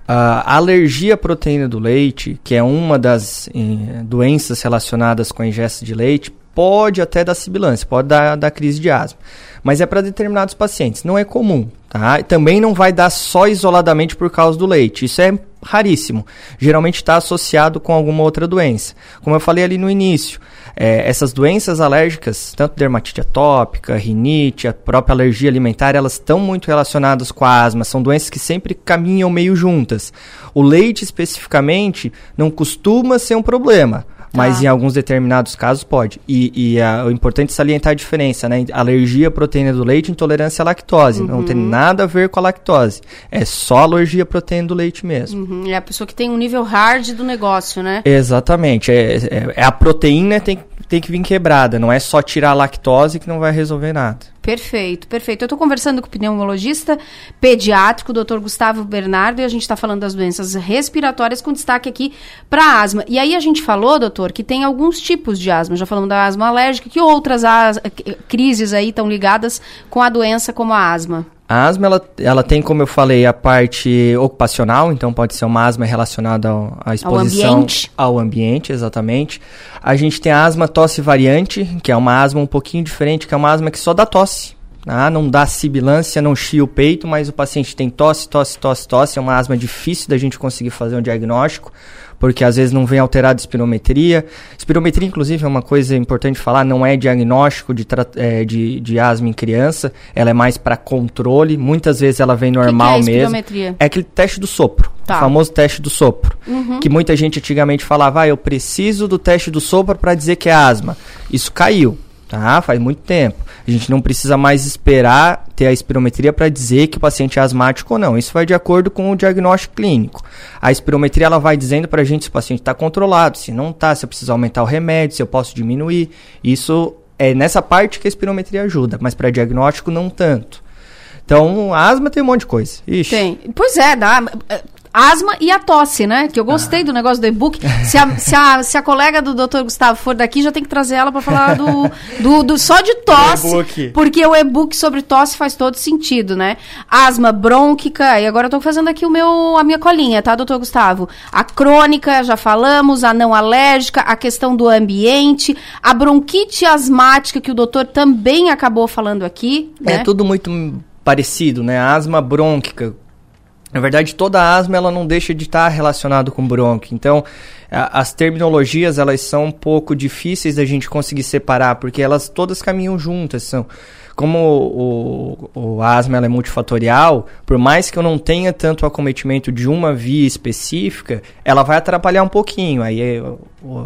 A 0.08 0.56
alergia 0.56 1.14
à 1.14 1.16
proteína 1.16 1.68
do 1.68 1.78
leite, 1.78 2.40
que 2.42 2.56
é 2.56 2.62
uma 2.62 2.98
das 2.98 3.48
eh, 3.54 4.02
doenças 4.02 4.60
relacionadas 4.60 5.30
com 5.30 5.42
a 5.42 5.46
ingesta 5.46 5.84
de 5.84 5.94
leite, 5.94 6.32
pode 6.52 7.00
até 7.00 7.22
dar 7.22 7.36
sibilância, 7.36 7.86
pode 7.86 8.08
dar, 8.08 8.36
dar 8.36 8.50
crise 8.50 8.80
de 8.80 8.90
asma. 8.90 9.20
Mas 9.64 9.80
é 9.80 9.86
para 9.86 10.02
determinados 10.02 10.52
pacientes, 10.54 11.02
não 11.02 11.16
é 11.18 11.24
comum. 11.24 11.68
Tá? 11.88 12.22
Também 12.22 12.60
não 12.60 12.74
vai 12.74 12.92
dar 12.92 13.08
só 13.08 13.46
isoladamente 13.46 14.14
por 14.14 14.28
causa 14.28 14.58
do 14.58 14.66
leite. 14.66 15.06
Isso 15.06 15.22
é 15.22 15.38
raríssimo. 15.62 16.26
Geralmente 16.58 16.96
está 16.96 17.16
associado 17.16 17.80
com 17.80 17.92
alguma 17.92 18.22
outra 18.22 18.46
doença. 18.46 18.94
Como 19.22 19.34
eu 19.34 19.40
falei 19.40 19.64
ali 19.64 19.78
no 19.78 19.88
início, 19.88 20.38
é, 20.76 21.08
essas 21.08 21.32
doenças 21.32 21.80
alérgicas, 21.80 22.52
tanto 22.54 22.76
dermatite 22.76 23.20
atópica, 23.20 23.96
rinite, 23.96 24.68
a 24.68 24.74
própria 24.74 25.14
alergia 25.14 25.48
alimentar, 25.48 25.94
elas 25.94 26.14
estão 26.14 26.38
muito 26.38 26.66
relacionadas 26.66 27.32
com 27.32 27.44
a 27.44 27.62
asma. 27.62 27.84
São 27.84 28.02
doenças 28.02 28.28
que 28.28 28.38
sempre 28.38 28.74
caminham 28.74 29.30
meio 29.30 29.56
juntas. 29.56 30.12
O 30.52 30.62
leite, 30.62 31.04
especificamente, 31.04 32.12
não 32.36 32.50
costuma 32.50 33.18
ser 33.18 33.36
um 33.36 33.42
problema. 33.42 34.04
Mas 34.34 34.58
Tá. 34.58 34.64
em 34.64 34.66
alguns 34.66 34.94
determinados 34.94 35.54
casos 35.54 35.84
pode. 35.84 36.20
E, 36.28 36.52
e 36.74 36.80
a- 36.80 37.04
o 37.06 37.10
importante 37.10 37.50
é 37.50 37.52
salientar 37.52 37.92
a 37.92 37.94
diferença, 37.94 38.48
né? 38.48 38.64
Alergia 38.72 39.28
à 39.28 39.30
proteína 39.30 39.72
do 39.72 39.84
leite 39.84 40.08
e 40.08 40.12
intolerância 40.12 40.62
à 40.62 40.64
lactose. 40.64 41.22
Não 41.22 41.36
Uhum. 41.38 41.44
tem 41.44 41.54
nada 41.56 42.02
a 42.02 42.06
ver 42.06 42.28
com 42.28 42.40
a 42.40 42.42
lactose. 42.42 43.00
É 43.30 43.44
só 43.44 43.78
alergia 43.78 44.24
à 44.24 44.26
proteína 44.26 44.68
do 44.68 44.74
leite 44.74 45.06
mesmo. 45.06 45.44
Uhum, 45.44 45.70
É 45.70 45.76
a 45.76 45.80
pessoa 45.82 46.06
que 46.06 46.14
tem 46.14 46.28
um 46.30 46.36
nível 46.36 46.62
hard 46.62 47.10
do 47.12 47.22
negócio, 47.24 47.82
né? 47.82 48.02
Exatamente. 48.04 48.90
É, 48.90 49.16
é- 49.16 49.52
é 49.56 49.64
a 49.64 49.70
proteína 49.72 50.40
tem, 50.40 50.58
tem 50.94 51.00
que 51.00 51.10
vir 51.10 51.20
quebrada. 51.22 51.78
Não 51.78 51.90
é 51.90 51.98
só 51.98 52.22
tirar 52.22 52.50
a 52.50 52.54
lactose 52.54 53.18
que 53.18 53.28
não 53.28 53.40
vai 53.40 53.50
resolver 53.50 53.92
nada. 53.92 54.18
Perfeito, 54.40 55.08
perfeito. 55.08 55.42
Eu 55.42 55.46
estou 55.46 55.58
conversando 55.58 56.00
com 56.00 56.06
o 56.06 56.10
pneumologista 56.10 56.98
pediátrico, 57.40 58.12
o 58.12 58.14
Dr. 58.24 58.38
Gustavo 58.38 58.84
Bernardo, 58.84 59.40
e 59.40 59.44
a 59.44 59.48
gente 59.48 59.62
está 59.62 59.74
falando 59.74 60.00
das 60.02 60.14
doenças 60.14 60.54
respiratórias 60.54 61.40
com 61.40 61.52
destaque 61.52 61.88
aqui 61.88 62.12
para 62.48 62.80
asma. 62.82 63.04
E 63.08 63.18
aí 63.18 63.34
a 63.34 63.40
gente 63.40 63.62
falou, 63.62 63.98
doutor, 63.98 64.30
que 64.32 64.44
tem 64.44 64.62
alguns 64.62 65.00
tipos 65.00 65.38
de 65.38 65.50
asma. 65.50 65.74
Já 65.76 65.86
falamos 65.86 66.08
da 66.08 66.26
asma 66.26 66.46
alérgica, 66.48 66.88
que 66.88 67.00
outras 67.00 67.42
as- 67.42 67.80
crises 68.28 68.72
aí 68.72 68.90
estão 68.90 69.08
ligadas 69.08 69.60
com 69.90 70.00
a 70.00 70.08
doença 70.08 70.52
como 70.52 70.72
a 70.72 70.92
asma? 70.92 71.26
A 71.46 71.66
asma, 71.66 71.86
ela, 71.86 72.02
ela 72.18 72.42
tem, 72.42 72.62
como 72.62 72.80
eu 72.80 72.86
falei, 72.86 73.26
a 73.26 73.32
parte 73.32 74.16
ocupacional, 74.16 74.90
então 74.90 75.12
pode 75.12 75.34
ser 75.34 75.44
uma 75.44 75.66
asma 75.66 75.84
relacionada 75.84 76.48
ao, 76.48 76.78
à 76.84 76.94
exposição 76.94 77.54
ambiente. 77.54 77.92
ao 77.96 78.18
ambiente, 78.18 78.72
exatamente. 78.72 79.40
A 79.82 79.94
gente 79.94 80.20
tem 80.20 80.32
a 80.32 80.44
asma 80.44 80.66
tosse 80.66 81.02
variante, 81.02 81.64
que 81.82 81.92
é 81.92 81.96
uma 81.96 82.22
asma 82.22 82.40
um 82.40 82.46
pouquinho 82.46 82.82
diferente, 82.82 83.26
que 83.26 83.34
é 83.34 83.36
uma 83.36 83.50
asma 83.50 83.70
que 83.70 83.78
só 83.78 83.92
dá 83.92 84.06
tosse. 84.06 84.54
Ah, 84.86 85.08
não 85.10 85.28
dá 85.28 85.46
sibilância, 85.46 86.20
não 86.20 86.36
chia 86.36 86.62
o 86.62 86.68
peito, 86.68 87.06
mas 87.06 87.28
o 87.28 87.32
paciente 87.32 87.74
tem 87.74 87.88
tosse, 87.88 88.28
tosse, 88.28 88.58
tosse, 88.58 88.86
tosse. 88.86 89.18
É 89.18 89.22
uma 89.22 89.36
asma 89.36 89.56
difícil 89.56 90.08
da 90.08 90.18
gente 90.18 90.38
conseguir 90.38 90.70
fazer 90.70 90.96
um 90.96 91.02
diagnóstico, 91.02 91.72
porque 92.18 92.44
às 92.44 92.56
vezes 92.56 92.72
não 92.72 92.86
vem 92.86 92.98
alterada 92.98 93.38
a 93.38 93.42
espirometria. 93.42 94.24
Espirometria, 94.56 95.06
inclusive, 95.06 95.44
é 95.44 95.48
uma 95.48 95.62
coisa 95.62 95.96
importante 95.96 96.38
falar, 96.38 96.64
não 96.64 96.84
é 96.84 96.96
diagnóstico 96.96 97.74
de, 97.74 97.86
eh, 98.16 98.44
de, 98.44 98.80
de 98.80 98.98
asma 98.98 99.28
em 99.28 99.32
criança, 99.32 99.92
ela 100.14 100.30
é 100.30 100.32
mais 100.32 100.56
para 100.56 100.76
controle. 100.76 101.56
Muitas 101.56 102.00
vezes 102.00 102.20
ela 102.20 102.34
vem 102.34 102.50
normal 102.50 102.94
é 102.94 102.98
mesmo. 102.98 103.10
espirometria? 103.10 103.76
É 103.78 103.84
aquele 103.86 104.04
teste 104.04 104.40
do 104.40 104.46
sopro, 104.46 104.90
Tá. 105.04 105.16
o 105.16 105.20
famoso 105.20 105.52
teste 105.52 105.82
do 105.82 105.90
sopro. 105.90 106.36
Uhum. 106.46 106.80
Que 106.80 106.88
muita 106.88 107.14
gente 107.16 107.38
antigamente 107.38 107.84
falava, 107.84 108.22
ah, 108.22 108.28
eu 108.28 108.36
preciso 108.36 109.06
do 109.06 109.18
teste 109.18 109.50
do 109.50 109.60
sopro 109.60 109.96
para 109.98 110.14
dizer 110.14 110.36
que 110.36 110.48
é 110.48 110.54
asma. 110.54 110.96
Isso 111.30 111.52
caiu, 111.52 111.98
tá? 112.28 112.60
Faz 112.60 112.78
muito 112.78 113.02
tempo. 113.02 113.36
A 113.66 113.70
gente 113.70 113.90
não 113.90 114.00
precisa 114.00 114.36
mais 114.36 114.66
esperar 114.66 115.46
ter 115.56 115.66
a 115.66 115.72
espirometria 115.72 116.32
para 116.32 116.48
dizer 116.48 116.88
que 116.88 116.98
o 116.98 117.00
paciente 117.00 117.38
é 117.38 117.42
asmático 117.42 117.94
ou 117.94 117.98
não. 117.98 118.18
Isso 118.18 118.32
vai 118.32 118.44
de 118.44 118.52
acordo 118.52 118.90
com 118.90 119.10
o 119.10 119.16
diagnóstico 119.16 119.76
clínico. 119.76 120.22
A 120.60 120.70
espirometria 120.70 121.26
ela 121.26 121.38
vai 121.38 121.56
dizendo 121.56 121.88
para 121.88 122.02
a 122.02 122.04
gente 122.04 122.24
se 122.24 122.28
o 122.28 122.32
paciente 122.32 122.60
está 122.60 122.74
controlado, 122.74 123.38
se 123.38 123.52
não 123.52 123.70
está, 123.70 123.94
se 123.94 124.04
eu 124.04 124.08
preciso 124.08 124.32
aumentar 124.32 124.62
o 124.62 124.66
remédio, 124.66 125.16
se 125.16 125.22
eu 125.22 125.26
posso 125.26 125.54
diminuir. 125.54 126.10
Isso 126.42 126.94
é 127.18 127.34
nessa 127.34 127.62
parte 127.62 127.98
que 127.98 128.06
a 128.06 128.10
espirometria 128.10 128.62
ajuda, 128.62 128.98
mas 129.00 129.14
para 129.14 129.30
diagnóstico 129.30 129.90
não 129.90 130.10
tanto. 130.10 130.62
Então, 131.24 131.72
asma 131.72 132.10
tem 132.10 132.22
um 132.22 132.26
monte 132.26 132.40
de 132.40 132.46
coisa. 132.46 132.80
Ixi. 132.86 133.10
Tem. 133.10 133.38
Pois 133.54 133.76
é, 133.78 133.96
dá. 133.96 134.22
Asma 134.96 135.36
e 135.40 135.50
a 135.50 135.58
tosse, 135.58 136.06
né? 136.06 136.28
Que 136.28 136.38
eu 136.38 136.44
gostei 136.44 136.82
Ah. 136.82 136.84
do 136.84 136.92
negócio 136.92 137.20
do 137.20 137.26
e-book. 137.26 137.58
Se 137.84 137.98
a, 137.98 138.08
se, 138.16 138.34
a, 138.36 138.62
se 138.62 138.78
a 138.78 138.82
colega 138.82 139.20
do 139.20 139.34
Dr. 139.34 139.62
Gustavo 139.64 139.98
for 139.98 140.14
daqui, 140.14 140.40
já 140.40 140.52
tem 140.52 140.62
que 140.62 140.68
trazer 140.68 140.94
ela 140.94 141.10
para 141.10 141.20
falar 141.20 141.56
do, 141.56 141.90
do, 142.20 142.42
do- 142.44 142.56
só 142.58 142.80
de 142.80 142.94
tosse. 143.04 143.48
e-book. 143.48 143.90
Porque 143.92 144.24
o 144.24 144.36
e-book 144.36 144.76
sobre 144.76 145.02
tosse 145.02 145.36
faz 145.36 145.56
todo 145.56 145.74
sentido, 145.74 146.36
né? 146.36 146.56
Asma 146.88 147.32
brônquica, 147.32 148.20
e 148.20 148.26
agora 148.26 148.46
eu 148.46 148.50
tô 148.50 148.60
fazendo 148.60 148.88
aqui 148.88 149.04
o 149.04 149.10
meu, 149.10 149.56
a 149.58 149.64
minha 149.64 149.78
colinha, 149.80 150.22
tá, 150.22 150.36
doutor 150.36 150.58
Gustavo? 150.60 151.08
A 151.32 151.42
crônica, 151.42 152.22
já 152.22 152.36
falamos, 152.36 153.02
a 153.02 153.12
não 153.12 153.34
alérgica, 153.34 154.00
a 154.02 154.14
questão 154.14 154.54
do 154.54 154.68
ambiente, 154.68 155.56
a 155.82 155.92
bronquite 155.92 156.64
asmática, 156.64 157.40
que 157.40 157.50
o 157.50 157.54
doutor 157.54 157.84
também 157.86 158.50
acabou 158.50 158.86
falando 158.86 159.24
aqui, 159.24 159.72
né? 159.80 159.94
É 159.94 159.98
tudo 159.98 160.24
muito 160.24 160.50
parecido, 161.02 161.62
né? 161.64 161.78
A 161.78 161.94
asma 161.96 162.20
brônquica. 162.22 162.94
Na 163.74 163.80
verdade, 163.80 164.14
toda 164.14 164.40
a 164.40 164.56
asma 164.56 164.76
ela 164.76 164.90
não 164.92 165.04
deixa 165.04 165.34
de 165.34 165.44
estar 165.44 165.68
relacionado 165.68 166.30
com 166.30 166.46
bronquio. 166.46 166.94
Então, 166.94 167.24
a- 167.70 167.98
as 168.00 168.14
terminologias 168.14 168.98
elas 169.00 169.20
são 169.20 169.46
um 169.46 169.50
pouco 169.50 169.96
difíceis 169.96 170.54
da 170.54 170.64
gente 170.64 170.88
conseguir 170.88 171.24
separar, 171.24 171.74
porque 171.74 172.00
elas 172.00 172.28
todas 172.28 172.62
caminham 172.62 172.96
juntas. 172.96 173.42
São 173.42 173.66
como 174.14 174.38
o, 174.38 175.50
o, 175.56 175.60
o 175.78 175.82
asma 175.82 176.18
é 176.24 176.28
multifatorial, 176.28 177.26
por 177.44 177.58
mais 177.58 177.90
que 177.90 177.98
eu 177.98 178.02
não 178.04 178.16
tenha 178.16 178.52
tanto 178.52 178.86
acometimento 178.86 179.50
de 179.50 179.68
uma 179.68 179.92
via 179.92 180.24
específica, 180.24 181.20
ela 181.44 181.64
vai 181.64 181.76
atrapalhar 181.78 182.22
um 182.22 182.28
pouquinho. 182.28 182.80
Aí 182.80 183.00
é, 183.00 183.20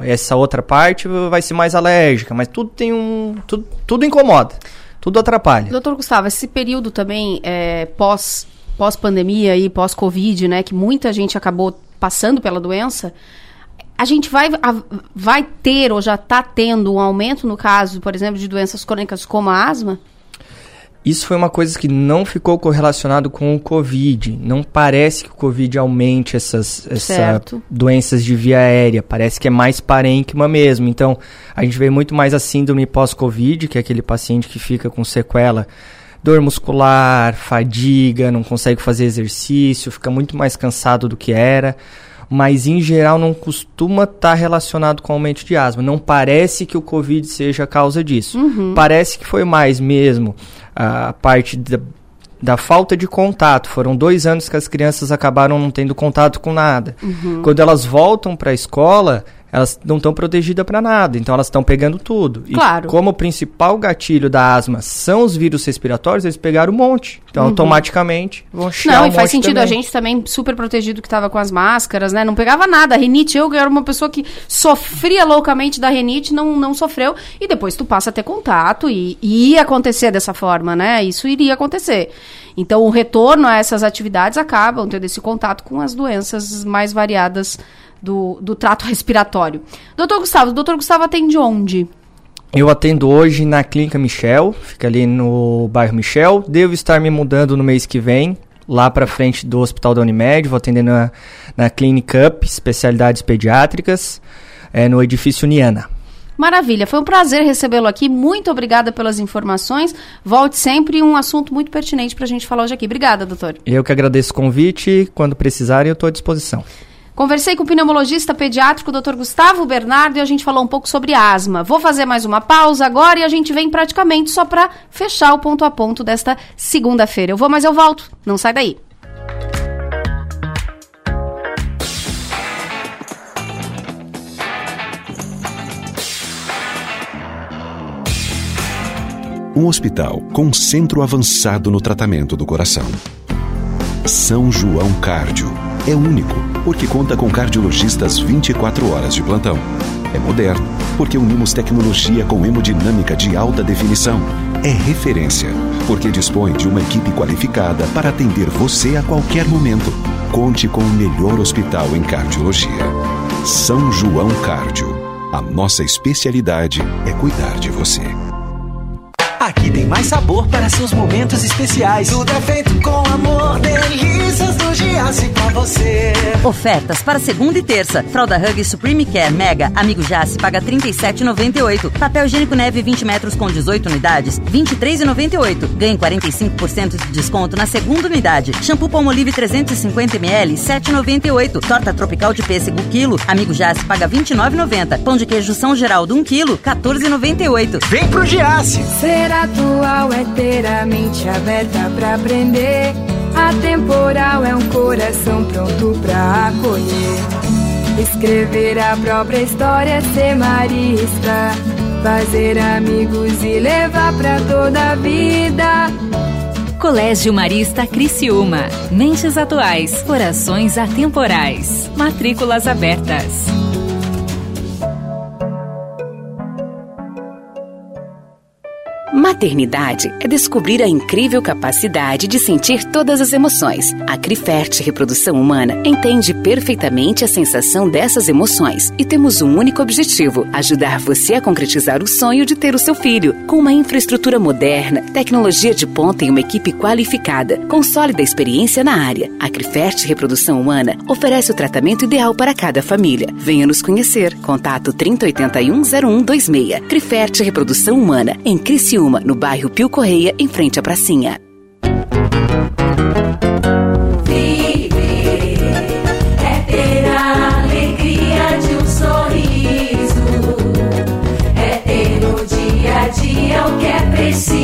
essa 0.03 0.37
outra 0.37 0.61
parte 0.63 1.09
vai 1.09 1.41
ser 1.41 1.55
mais 1.55 1.75
alérgica, 1.75 2.35
mas 2.35 2.47
tudo 2.47 2.69
tem 2.69 2.93
um, 2.93 3.37
tudo, 3.47 3.65
tudo 3.87 4.05
incomoda, 4.05 4.55
tudo 5.01 5.19
atrapalha. 5.19 5.71
Doutor 5.71 5.95
Gustavo, 5.97 6.29
esse 6.29 6.47
período 6.47 6.91
também 6.91 7.41
é, 7.43 7.87
pós, 7.87 8.47
pós-pandemia 8.79 9.57
e 9.57 9.69
pós-Covid, 9.69 10.49
né, 10.49 10.63
que 10.63 10.73
muita 10.75 11.13
gente 11.13 11.37
acabou 11.37 11.79
passando 12.01 12.41
pela 12.41 12.61
doença, 12.61 13.13
a 13.99 14.05
gente 14.05 14.31
vai, 14.31 14.49
a- 14.63 14.83
vai 15.15 15.43
ter 15.63 15.93
ou 15.93 16.01
já 16.01 16.15
está 16.15 16.43
tendo 16.43 16.95
um 16.95 17.01
aumento 17.01 17.47
no 17.47 17.57
caso, 17.57 18.01
por 18.01 18.15
exemplo, 18.15 18.39
de 18.39 18.47
doenças 18.47 18.85
crônicas 18.85 19.27
como 19.27 19.51
a 19.51 19.67
asma? 19.67 19.99
Isso 21.05 21.27
foi 21.27 21.37
uma 21.37 21.49
coisa 21.49 21.79
que 21.79 21.89
não 21.89 22.25
ficou 22.25 22.59
correlacionado 22.59 23.31
com 23.31 23.55
o 23.55 23.61
Covid. 23.61 24.39
Não 24.43 24.63
parece 24.63 25.25
que 25.25 25.31
o 25.31 25.35
Covid 25.35 25.79
aumente 25.79 26.37
essas, 26.37 26.87
doenças 27.71 28.23
de 28.25 28.35
via 28.37 28.59
aérea. 28.59 29.03
Parece 29.03 29.41
que 29.41 29.49
é 29.49 29.51
mais 29.51 29.81
parênquima 29.81 30.47
mesmo. 30.49 30.87
Então, 30.87 31.17
a 31.57 31.65
gente 31.65 31.79
vê 31.79 31.89
muito 31.89 32.15
mais 32.15 32.35
a 32.35 32.39
síndrome 32.39 32.85
pós-Covid, 32.85 33.69
que 33.69 33.79
é 33.79 33.81
aquele 33.81 34.03
paciente 34.03 34.49
que 34.49 34.59
fica 34.59 34.91
com 34.91 35.03
sequela 35.05 35.67
dor 36.29 36.43
muscular, 36.43 37.35
fadiga, 37.35 38.31
não 38.31 38.43
consegue 38.43 38.83
fazer 38.83 39.07
exercício, 39.07 39.91
fica 39.91 40.11
muito 40.11 40.37
mais 40.37 40.57
cansado 40.57 41.09
do 41.09 41.17
que 41.17 41.33
era. 41.33 41.75
Mas 42.29 42.67
em 42.67 42.83
geral 42.83 43.19
não 43.19 43.33
costuma 43.33 44.05
estar 44.05 44.35
relacionado 44.35 45.03
com 45.03 45.15
aumento 45.15 45.43
de 45.47 45.57
asma. 45.57 45.83
Não 45.83 45.97
parece 45.97 46.67
que 46.67 46.77
o 46.77 46.83
Covid 46.83 47.27
seja 47.27 47.65
a 47.65 47.67
causa 47.67 48.05
disso. 48.05 48.39
Uhum. 48.39 48.75
Parece 48.75 49.19
que 49.19 49.27
foi 49.27 49.45
mais 49.45 49.81
mesmo 49.81 50.37
a 50.77 51.15
parte 51.15 51.57
da, 51.57 51.81
da 52.43 52.59
falta 52.59 52.95
de 52.95 53.09
contato. 53.09 53.71
Foram 53.71 53.97
dois 53.97 54.27
anos 54.27 54.47
que 54.47 54.57
as 54.59 54.69
crianças 54.69 55.11
acabaram 55.11 55.59
não 55.59 55.71
tendo 55.71 55.95
contato 55.95 56.39
com 56.39 56.53
nada. 56.53 56.95
Uhum. 57.03 57.41
Quando 57.43 57.61
elas 57.61 57.87
voltam 57.87 58.37
para 58.37 58.51
a 58.51 58.55
escola, 58.55 59.25
elas 59.51 59.79
não 59.85 59.97
estão 59.97 60.13
protegidas 60.13 60.65
para 60.65 60.81
nada, 60.83 61.17
então 61.17 61.35
elas 61.35 61.47
estão 61.47 61.63
pegando 61.63 61.99
tudo. 61.99 62.45
Claro. 62.53 62.87
E 62.87 62.89
como 62.91 63.11
o 63.11 63.13
principal 63.15 63.79
gatilho 63.79 64.29
da 64.29 64.55
asma 64.55 64.83
são 64.83 65.23
os 65.23 65.37
vírus 65.37 65.65
respiratórios, 65.65 66.25
eles 66.25 66.37
pegaram 66.37 66.73
um 66.73 66.77
monte. 66.77 67.23
Então, 67.31 67.45
Uhum. 67.45 67.51
automaticamente 67.51 68.45
vão 68.53 68.71
chiar 68.71 68.97
Não, 69.01 69.05
um 69.05 69.09
e 69.09 69.13
faz 69.13 69.31
sentido 69.31 69.55
também. 69.55 69.63
a 69.63 69.67
gente 69.67 69.93
também 69.93 70.23
super 70.27 70.55
protegido 70.57 71.01
que 71.01 71.09
tava 71.09 71.31
com 71.31 71.39
as 71.39 71.51
máscaras, 71.51 72.13
né? 72.13 72.25
Não 72.25 72.35
pegava 72.35 72.67
nada. 72.67 72.95
A 72.95 72.99
rinite, 72.99 73.37
eu 73.39 73.53
era 73.55 73.69
uma 73.69 73.83
pessoa 73.83 74.11
que 74.11 74.25
sofria 74.47 75.25
loucamente 75.25 75.81
da 75.81 75.89
rinite, 75.89 76.33
não, 76.35 76.57
não 76.57 76.75
sofreu. 76.75 77.15
E 77.41 77.47
depois 77.47 77.77
tu 77.77 77.85
passa 77.85 78.11
a 78.11 78.13
ter 78.13 78.23
contato 78.23 78.89
e, 78.89 79.17
e 79.23 79.51
ia 79.53 79.63
acontecer 79.63 80.11
dessa 80.11 80.35
forma, 80.35 80.75
né? 80.75 81.03
Isso 81.05 81.29
iria 81.29 81.55
acontecer. 81.55 82.11
Então, 82.57 82.83
o 82.83 82.91
retorno 82.91 83.47
a 83.47 83.57
essas 83.57 83.83
atividades 83.85 84.37
acabam 84.37 84.89
tendo 84.89 85.05
esse 85.05 85.21
contato 85.21 85.63
com 85.63 85.81
as 85.81 85.95
doenças 85.95 86.65
mais 86.65 86.93
variadas 86.93 87.57
do, 88.03 88.39
do 88.41 88.55
trato 88.55 88.85
respiratório. 88.85 89.63
Doutor 89.97 90.19
Gustavo, 90.19 90.51
o 90.51 90.55
doutor 90.55 90.77
Gustavo 90.77 91.05
atende 91.05 91.37
onde? 91.37 91.87
Eu 92.53 92.71
atendo 92.71 93.09
hoje 93.09 93.45
na 93.45 93.63
Clínica 93.63 93.99
Michel, 93.99 94.55
fica 94.55 94.87
ali 94.87 95.07
no 95.07 95.69
bairro 95.69 95.95
Michel. 95.95 96.43
Devo 96.49 96.73
estar 96.73 96.99
me 96.99 97.11
mudando 97.11 97.57
no 97.57 97.63
mês 97.63 97.85
que 97.85 98.01
vem, 98.01 98.39
lá 98.67 98.91
para 98.91 99.07
frente 99.07 99.47
do 99.47 99.59
Hospital 99.59 99.95
da 99.95 100.01
Unimed. 100.01 100.49
Vou 100.49 100.57
atender 100.57 100.83
na, 100.83 101.11
na 101.55 101.69
Clinic 101.69 102.17
Up, 102.17 102.47
especialidades 102.47 103.21
pediátricas, 103.21 104.21
é, 104.73 104.89
no 104.89 105.03
edifício 105.03 105.47
Niana. 105.47 105.91
Maravilha, 106.39 106.87
foi 106.87 107.01
um 107.01 107.05
prazer 107.05 107.43
recebê-lo 107.43 107.89
aqui. 107.89 108.09
Muito 108.09 108.51
obrigada 108.51 108.93
pelas 108.93 109.19
informações. 109.19 109.95
Volte 110.25 110.57
sempre 110.57 111.03
um 111.03 111.17
assunto 111.17 111.53
muito 111.53 111.69
pertinente 111.69 112.15
para 112.15 112.25
a 112.25 112.29
gente 112.29 112.47
falar 112.47 112.63
hoje 112.63 112.75
aqui. 112.75 112.87
Obrigada, 112.87 113.27
doutor. 113.27 113.57
Eu 113.67 113.83
que 113.83 113.91
agradeço 113.91 114.31
o 114.31 114.35
convite. 114.35 115.11
Quando 115.15 115.35
precisarem, 115.35 115.91
eu 115.91 115.95
estou 115.95 116.07
à 116.07 116.11
disposição. 116.11 116.65
Conversei 117.19 117.57
com 117.57 117.65
o 117.65 117.67
pneumologista 117.67 118.33
pediátrico, 118.33 118.93
Dr. 118.93 119.17
Gustavo 119.17 119.67
Bernardo, 119.67 120.19
e 120.19 120.21
a 120.21 120.25
gente 120.25 120.45
falou 120.45 120.63
um 120.63 120.69
pouco 120.69 120.89
sobre 120.89 121.15
asma. 121.15 121.65
Vou 121.65 121.81
fazer 121.81 122.05
mais 122.05 122.25
uma 122.25 122.41
pausa 122.41 122.87
agora 122.87 123.19
e 123.19 123.25
a 123.25 123.29
gente 123.29 123.53
vem 123.53 123.69
praticamente 123.69 124.31
só 124.31 124.45
para 124.45 124.71
fechar 124.89 125.35
o 125.35 125.41
ponto 125.41 125.65
a 125.65 125.71
ponto 125.71 126.05
desta 126.05 126.39
segunda-feira. 126.57 127.33
Eu 127.33 127.37
vou, 127.37 127.49
mas 127.49 127.65
eu 127.65 127.73
volto. 127.73 128.09
Não 128.25 128.39
sai 128.39 128.53
daí. 128.53 128.79
Um 139.57 139.67
hospital 139.67 140.21
com 140.33 140.53
centro 140.53 141.03
avançado 141.03 141.69
no 141.69 141.81
tratamento 141.81 142.37
do 142.37 142.47
coração. 142.47 142.87
São 144.07 144.53
João 144.53 144.93
Cárdio. 145.01 145.68
É 145.87 145.95
único, 145.95 146.35
porque 146.65 146.87
conta 146.87 147.17
com 147.17 147.31
cardiologistas 147.31 148.19
24 148.19 148.91
horas 148.91 149.15
de 149.15 149.23
plantão. 149.23 149.59
É 150.15 150.19
moderno, 150.19 150.67
porque 150.97 151.19
unimos 151.19 151.53
tecnologia 151.53 152.25
com 152.25 152.45
hemodinâmica 152.45 153.15
de 153.15 153.37
alta 153.37 153.63
definição. 153.63 154.21
É 154.63 154.71
referência, 154.71 155.51
porque 155.87 156.11
dispõe 156.11 156.53
de 156.53 156.69
uma 156.69 156.81
equipe 156.81 157.11
qualificada 157.13 157.87
para 157.95 158.09
atender 158.09 158.49
você 158.51 158.97
a 158.97 159.03
qualquer 159.03 159.47
momento. 159.47 159.93
Conte 160.33 160.69
com 160.69 160.81
o 160.81 160.91
melhor 160.91 161.39
hospital 161.39 161.95
em 161.95 162.03
cardiologia. 162.03 162.69
São 163.45 163.91
João 163.93 164.29
Cárdio. 164.43 164.95
A 165.33 165.41
nossa 165.41 165.85
especialidade 165.85 166.81
é 167.07 167.13
cuidar 167.13 167.59
de 167.59 167.71
você. 167.71 168.28
Aqui 169.41 169.71
tem 169.71 169.87
mais 169.87 170.07
sabor 170.07 170.49
para 170.49 170.69
seus 170.69 170.93
momentos 170.93 171.45
especiais. 171.45 172.09
Tudo 172.09 172.31
é 172.33 172.41
feito 172.41 172.75
com 172.81 173.05
amor, 173.09 173.61
delícias 173.61 174.57
do 174.57 174.75
Giasse 174.75 175.29
pra 175.29 175.49
você. 175.51 176.13
Ofertas 176.43 177.03
para 177.03 177.21
segunda 177.21 177.57
e 177.59 177.63
terça. 177.63 178.03
Fralda 178.03 178.37
Hug 178.37 178.65
Supreme 178.65 179.05
Care 179.05 179.33
Mega 179.33 179.71
Amigo 179.77 180.03
Jace 180.03 180.37
paga 180.39 180.59
R$ 180.59 180.67
37,98. 180.67 181.91
Papel 181.99 182.27
higiênico 182.27 182.57
neve 182.57 182.83
20 182.83 183.05
metros 183.05 183.37
com 183.37 183.49
18 183.49 183.89
unidades, 183.89 184.39
R$ 184.39 184.45
23,98. 184.51 185.67
Ganhe 185.77 185.97
45% 185.97 186.97
de 186.97 187.13
desconto 187.13 187.57
na 187.57 187.67
segunda 187.67 188.09
unidade. 188.09 188.53
Shampoo 188.65 188.89
Palmolive 188.89 189.33
350 189.33 190.17
ml, 190.17 190.55
R$ 190.55 190.61
7,98. 190.61 191.61
Torta 191.67 191.95
tropical 191.95 192.35
de 192.35 192.43
pêssego 192.43 192.83
quilo. 192.91 193.21
Amigo 193.29 193.55
Jace 193.55 193.85
paga 193.85 194.07
R$ 194.07 194.19
29,90. 194.19 195.03
Pão 195.05 195.17
de 195.17 195.25
queijo 195.25 195.55
São 195.55 195.77
Geraldo 195.77 196.15
1 196.17 196.25
quilo, 196.25 196.55
R$ 196.55 196.75
14,98. 196.75 197.87
Vem 197.87 198.09
pro 198.09 198.27
Giasse. 198.27 198.83
Atual 199.31 200.13
é 200.13 200.25
aberta 201.29 201.91
pra 201.97 202.15
aprender. 202.15 202.93
Atemporal 203.35 204.45
é 204.45 204.55
um 204.55 204.69
coração 204.69 205.45
pronto 205.45 205.99
pra 206.03 206.49
acolher. 206.49 208.01
Escrever 208.01 208.79
a 208.79 208.97
própria 208.97 209.43
história, 209.43 210.01
ser 210.15 210.35
marista. 210.35 211.53
Fazer 212.03 212.59
amigos 212.59 213.43
e 213.43 213.59
levar 213.59 214.13
pra 214.17 214.41
toda 214.41 214.93
a 214.93 214.95
vida. 214.95 215.89
Colégio 216.79 217.33
Marista 217.33 217.87
Criciúma. 217.87 218.69
Mentes 218.91 219.37
atuais, 219.37 220.01
corações 220.03 220.79
atemporais. 220.79 221.91
Matrículas 221.97 222.67
abertas. 222.69 223.68
Maternidade 229.29 230.11
é 230.21 230.27
descobrir 230.27 230.83
a 230.83 230.89
incrível 230.89 231.43
capacidade 231.43 232.27
de 232.27 232.41
sentir 232.41 232.83
todas 232.85 233.21
as 233.21 233.35
emoções. 233.35 233.93
A 234.07 234.17
Crifert 234.17 234.81
Reprodução 234.81 235.39
Humana 235.39 235.83
entende 235.85 236.33
perfeitamente 236.33 237.27
a 237.27 237.29
sensação 237.29 237.91
dessas 237.91 238.27
emoções 238.27 238.91
e 238.97 239.05
temos 239.05 239.43
um 239.43 239.59
único 239.59 239.83
objetivo: 239.83 240.47
ajudar 240.51 240.99
você 240.99 241.35
a 241.35 241.43
concretizar 241.43 242.03
o 242.03 242.07
sonho 242.07 242.47
de 242.47 242.57
ter 242.57 242.75
o 242.75 242.79
seu 242.79 242.95
filho. 242.95 243.35
Com 243.47 243.59
uma 243.59 243.71
infraestrutura 243.71 244.39
moderna, 244.39 245.03
tecnologia 245.13 245.75
de 245.75 245.87
ponta 245.87 246.25
e 246.25 246.31
uma 246.31 246.41
equipe 246.41 246.73
qualificada, 246.73 247.59
com 247.69 247.83
sólida 247.83 248.23
experiência 248.23 248.83
na 248.83 248.95
área, 248.95 249.31
a 249.39 249.51
Crifert 249.51 250.07
Reprodução 250.07 250.59
Humana 250.59 250.97
oferece 251.07 251.53
o 251.53 251.55
tratamento 251.55 252.07
ideal 252.07 252.35
para 252.35 252.55
cada 252.55 252.81
família. 252.81 253.29
Venha 253.35 253.67
nos 253.67 253.83
conhecer. 253.83 254.35
Contato 254.39 254.91
3081 254.91 255.83
0126. 255.85 256.81
Crifert 256.89 257.41
Reprodução 257.41 258.01
Humana, 258.01 258.35
em 258.43 258.57
Criciúma, 258.57 259.18
no 259.25 259.35
bairro 259.35 259.71
Pio 259.71 259.89
Correia, 259.89 260.35
em 260.39 260.49
frente 260.49 260.79
à 260.79 260.83
pracinha. 260.83 261.41
Viver 274.29 274.58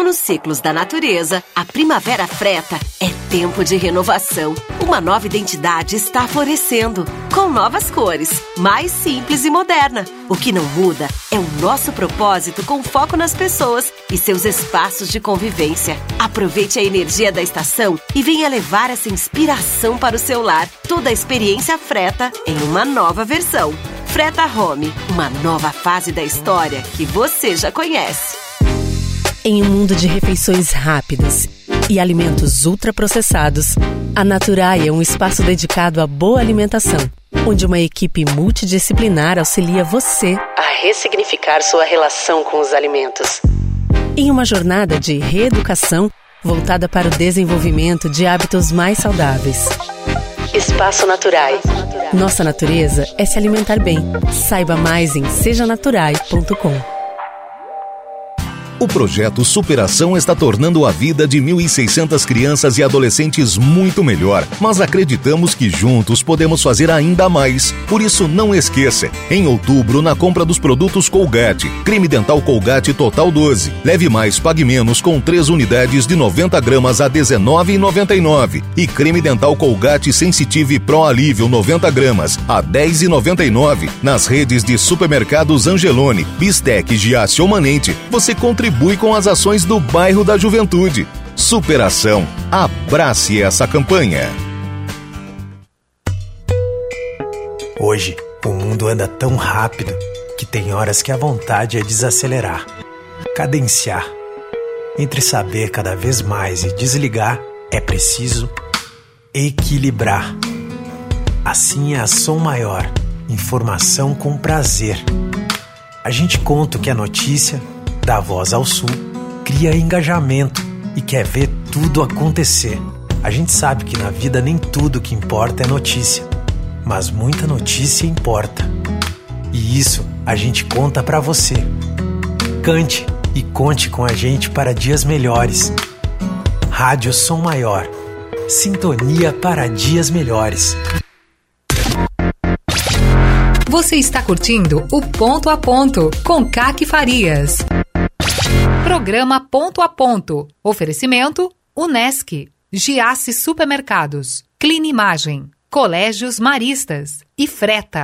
como 0.00 0.08
nos 0.08 0.16
ciclos 0.16 0.62
da 0.62 0.72
natureza, 0.72 1.44
a 1.54 1.62
primavera 1.62 2.26
freta 2.26 2.80
é 2.98 3.10
tempo 3.28 3.62
de 3.62 3.76
renovação. 3.76 4.54
Uma 4.82 4.98
nova 4.98 5.26
identidade 5.26 5.94
está 5.94 6.26
florescendo, 6.26 7.04
com 7.34 7.50
novas 7.50 7.90
cores, 7.90 8.30
mais 8.56 8.90
simples 8.90 9.44
e 9.44 9.50
moderna. 9.50 10.06
O 10.26 10.34
que 10.34 10.52
não 10.52 10.64
muda 10.64 11.06
é 11.30 11.38
o 11.38 11.46
nosso 11.60 11.92
propósito 11.92 12.64
com 12.64 12.82
foco 12.82 13.14
nas 13.14 13.34
pessoas 13.34 13.92
e 14.10 14.16
seus 14.16 14.46
espaços 14.46 15.10
de 15.10 15.20
convivência. 15.20 15.98
Aproveite 16.18 16.78
a 16.78 16.82
energia 16.82 17.30
da 17.30 17.42
estação 17.42 18.00
e 18.14 18.22
venha 18.22 18.48
levar 18.48 18.88
essa 18.88 19.10
inspiração 19.10 19.98
para 19.98 20.16
o 20.16 20.18
seu 20.18 20.40
lar. 20.40 20.66
Toda 20.88 21.10
a 21.10 21.12
experiência 21.12 21.76
freta 21.76 22.32
em 22.46 22.56
uma 22.62 22.86
nova 22.86 23.22
versão. 23.22 23.74
Freta 24.06 24.46
Home, 24.46 24.90
uma 25.10 25.28
nova 25.28 25.70
fase 25.70 26.10
da 26.10 26.22
história 26.22 26.82
que 26.96 27.04
você 27.04 27.54
já 27.54 27.70
conhece. 27.70 28.49
Em 29.50 29.64
um 29.64 29.66
mundo 29.68 29.96
de 29.96 30.06
refeições 30.06 30.70
rápidas 30.70 31.48
e 31.90 31.98
alimentos 31.98 32.66
ultraprocessados, 32.66 33.74
a 34.14 34.22
Naturai 34.22 34.86
é 34.86 34.92
um 34.92 35.02
espaço 35.02 35.42
dedicado 35.42 36.00
à 36.00 36.06
boa 36.06 36.38
alimentação, 36.38 37.00
onde 37.48 37.66
uma 37.66 37.80
equipe 37.80 38.24
multidisciplinar 38.24 39.40
auxilia 39.40 39.82
você 39.82 40.38
a 40.56 40.82
ressignificar 40.84 41.62
sua 41.62 41.82
relação 41.82 42.44
com 42.44 42.60
os 42.60 42.72
alimentos. 42.72 43.42
Em 44.16 44.30
uma 44.30 44.44
jornada 44.44 45.00
de 45.00 45.18
reeducação 45.18 46.08
voltada 46.44 46.88
para 46.88 47.08
o 47.08 47.10
desenvolvimento 47.10 48.08
de 48.08 48.28
hábitos 48.28 48.70
mais 48.70 48.98
saudáveis. 48.98 49.68
Espaço 50.54 51.08
Naturais. 51.08 51.60
Nossa 52.12 52.44
natureza 52.44 53.04
é 53.18 53.24
se 53.24 53.36
alimentar 53.36 53.80
bem. 53.80 53.98
Saiba 54.30 54.76
mais 54.76 55.16
em 55.16 55.28
sejanaturai.com. 55.28 56.99
O 58.80 58.88
projeto 58.88 59.44
Superação 59.44 60.16
está 60.16 60.34
tornando 60.34 60.86
a 60.86 60.90
vida 60.90 61.28
de 61.28 61.38
1.600 61.38 62.24
crianças 62.24 62.78
e 62.78 62.82
adolescentes 62.82 63.58
muito 63.58 64.02
melhor, 64.02 64.48
mas 64.58 64.80
acreditamos 64.80 65.54
que 65.54 65.68
juntos 65.68 66.22
podemos 66.22 66.62
fazer 66.62 66.90
ainda 66.90 67.28
mais. 67.28 67.74
Por 67.86 68.00
isso, 68.00 68.26
não 68.26 68.54
esqueça: 68.54 69.10
em 69.30 69.46
outubro, 69.46 70.00
na 70.00 70.16
compra 70.16 70.46
dos 70.46 70.58
produtos 70.58 71.10
Colgate, 71.10 71.68
creme 71.84 72.08
dental 72.08 72.40
Colgate 72.40 72.94
Total 72.94 73.30
12, 73.30 73.70
leve 73.84 74.08
mais, 74.08 74.38
pague 74.38 74.64
menos 74.64 75.02
com 75.02 75.20
3 75.20 75.50
unidades 75.50 76.06
de 76.06 76.16
90 76.16 76.58
gramas 76.62 77.02
a 77.02 77.04
R$ 77.04 77.10
19,99 77.10 78.62
e 78.78 78.86
creme 78.86 79.20
dental 79.20 79.54
Colgate 79.56 80.10
Sensitive 80.10 80.78
Pro 80.78 81.04
Alívio 81.04 81.50
90 81.50 81.90
gramas 81.90 82.38
a 82.48 82.60
R$ 82.60 82.68
10,99 82.68 83.90
nas 84.02 84.26
redes 84.26 84.64
de 84.64 84.78
supermercados 84.78 85.66
Angelone, 85.66 86.26
Bistec, 86.38 86.96
Giasse 86.96 87.42
ou 87.42 87.48
Manente. 87.48 87.94
Você 88.10 88.34
contribui 88.34 88.69
contribui 88.70 88.96
com 88.96 89.14
as 89.14 89.26
ações 89.26 89.64
do 89.64 89.80
bairro 89.80 90.22
da 90.22 90.38
Juventude. 90.38 91.06
Superação. 91.34 92.26
Abrace 92.50 93.42
essa 93.42 93.66
campanha. 93.66 94.28
Hoje, 97.80 98.16
o 98.44 98.50
mundo 98.50 98.86
anda 98.86 99.08
tão 99.08 99.34
rápido 99.34 99.92
que 100.38 100.46
tem 100.46 100.72
horas 100.72 101.02
que 101.02 101.10
a 101.10 101.16
vontade 101.16 101.78
é 101.78 101.82
desacelerar, 101.82 102.64
cadenciar. 103.34 104.06
Entre 104.96 105.20
saber 105.20 105.70
cada 105.70 105.96
vez 105.96 106.22
mais 106.22 106.62
e 106.62 106.72
desligar, 106.74 107.40
é 107.72 107.80
preciso 107.80 108.48
equilibrar. 109.34 110.36
Assim 111.44 111.94
é 111.94 112.00
a 112.00 112.06
Som 112.06 112.38
Maior, 112.38 112.88
informação 113.28 114.14
com 114.14 114.36
prazer. 114.38 115.02
A 116.04 116.10
gente 116.10 116.38
conta 116.38 116.78
o 116.78 116.80
que 116.80 116.90
é 116.90 116.94
notícia 116.94 117.60
dá 118.10 118.18
voz 118.18 118.52
ao 118.52 118.64
Sul, 118.64 118.88
cria 119.44 119.76
engajamento 119.76 120.60
e 120.96 121.00
quer 121.00 121.24
ver 121.24 121.48
tudo 121.70 122.02
acontecer. 122.02 122.76
A 123.22 123.30
gente 123.30 123.52
sabe 123.52 123.84
que 123.84 123.96
na 123.96 124.10
vida 124.10 124.42
nem 124.42 124.58
tudo 124.58 125.00
que 125.00 125.14
importa 125.14 125.62
é 125.62 125.66
notícia, 125.68 126.24
mas 126.84 127.08
muita 127.08 127.46
notícia 127.46 128.08
importa. 128.08 128.68
E 129.52 129.78
isso 129.78 130.04
a 130.26 130.34
gente 130.34 130.64
conta 130.64 131.04
para 131.04 131.20
você. 131.20 131.54
Cante 132.64 133.06
e 133.32 133.44
conte 133.44 133.88
com 133.88 134.04
a 134.04 134.12
gente 134.12 134.50
para 134.50 134.74
dias 134.74 135.04
melhores. 135.04 135.72
Rádio 136.68 137.12
Som 137.12 137.42
Maior. 137.42 137.88
Sintonia 138.48 139.32
para 139.32 139.68
dias 139.68 140.10
melhores. 140.10 140.76
Você 143.68 143.94
está 143.94 144.20
curtindo 144.20 144.84
o 144.90 145.00
Ponto 145.00 145.48
a 145.48 145.56
Ponto 145.56 146.10
com 146.24 146.44
Caque 146.44 146.84
Farias. 146.84 147.64
Programa 148.90 149.38
Ponto 149.48 149.80
a 149.80 149.88
Ponto. 149.88 150.48
Oferecimento 150.64 151.48
Unesc, 151.76 152.48
Giasse 152.72 153.32
Supermercados, 153.32 154.42
Clinimagem, 154.58 155.48
Colégios 155.70 156.40
Maristas 156.40 157.20
e 157.38 157.46
Freta. 157.46 158.02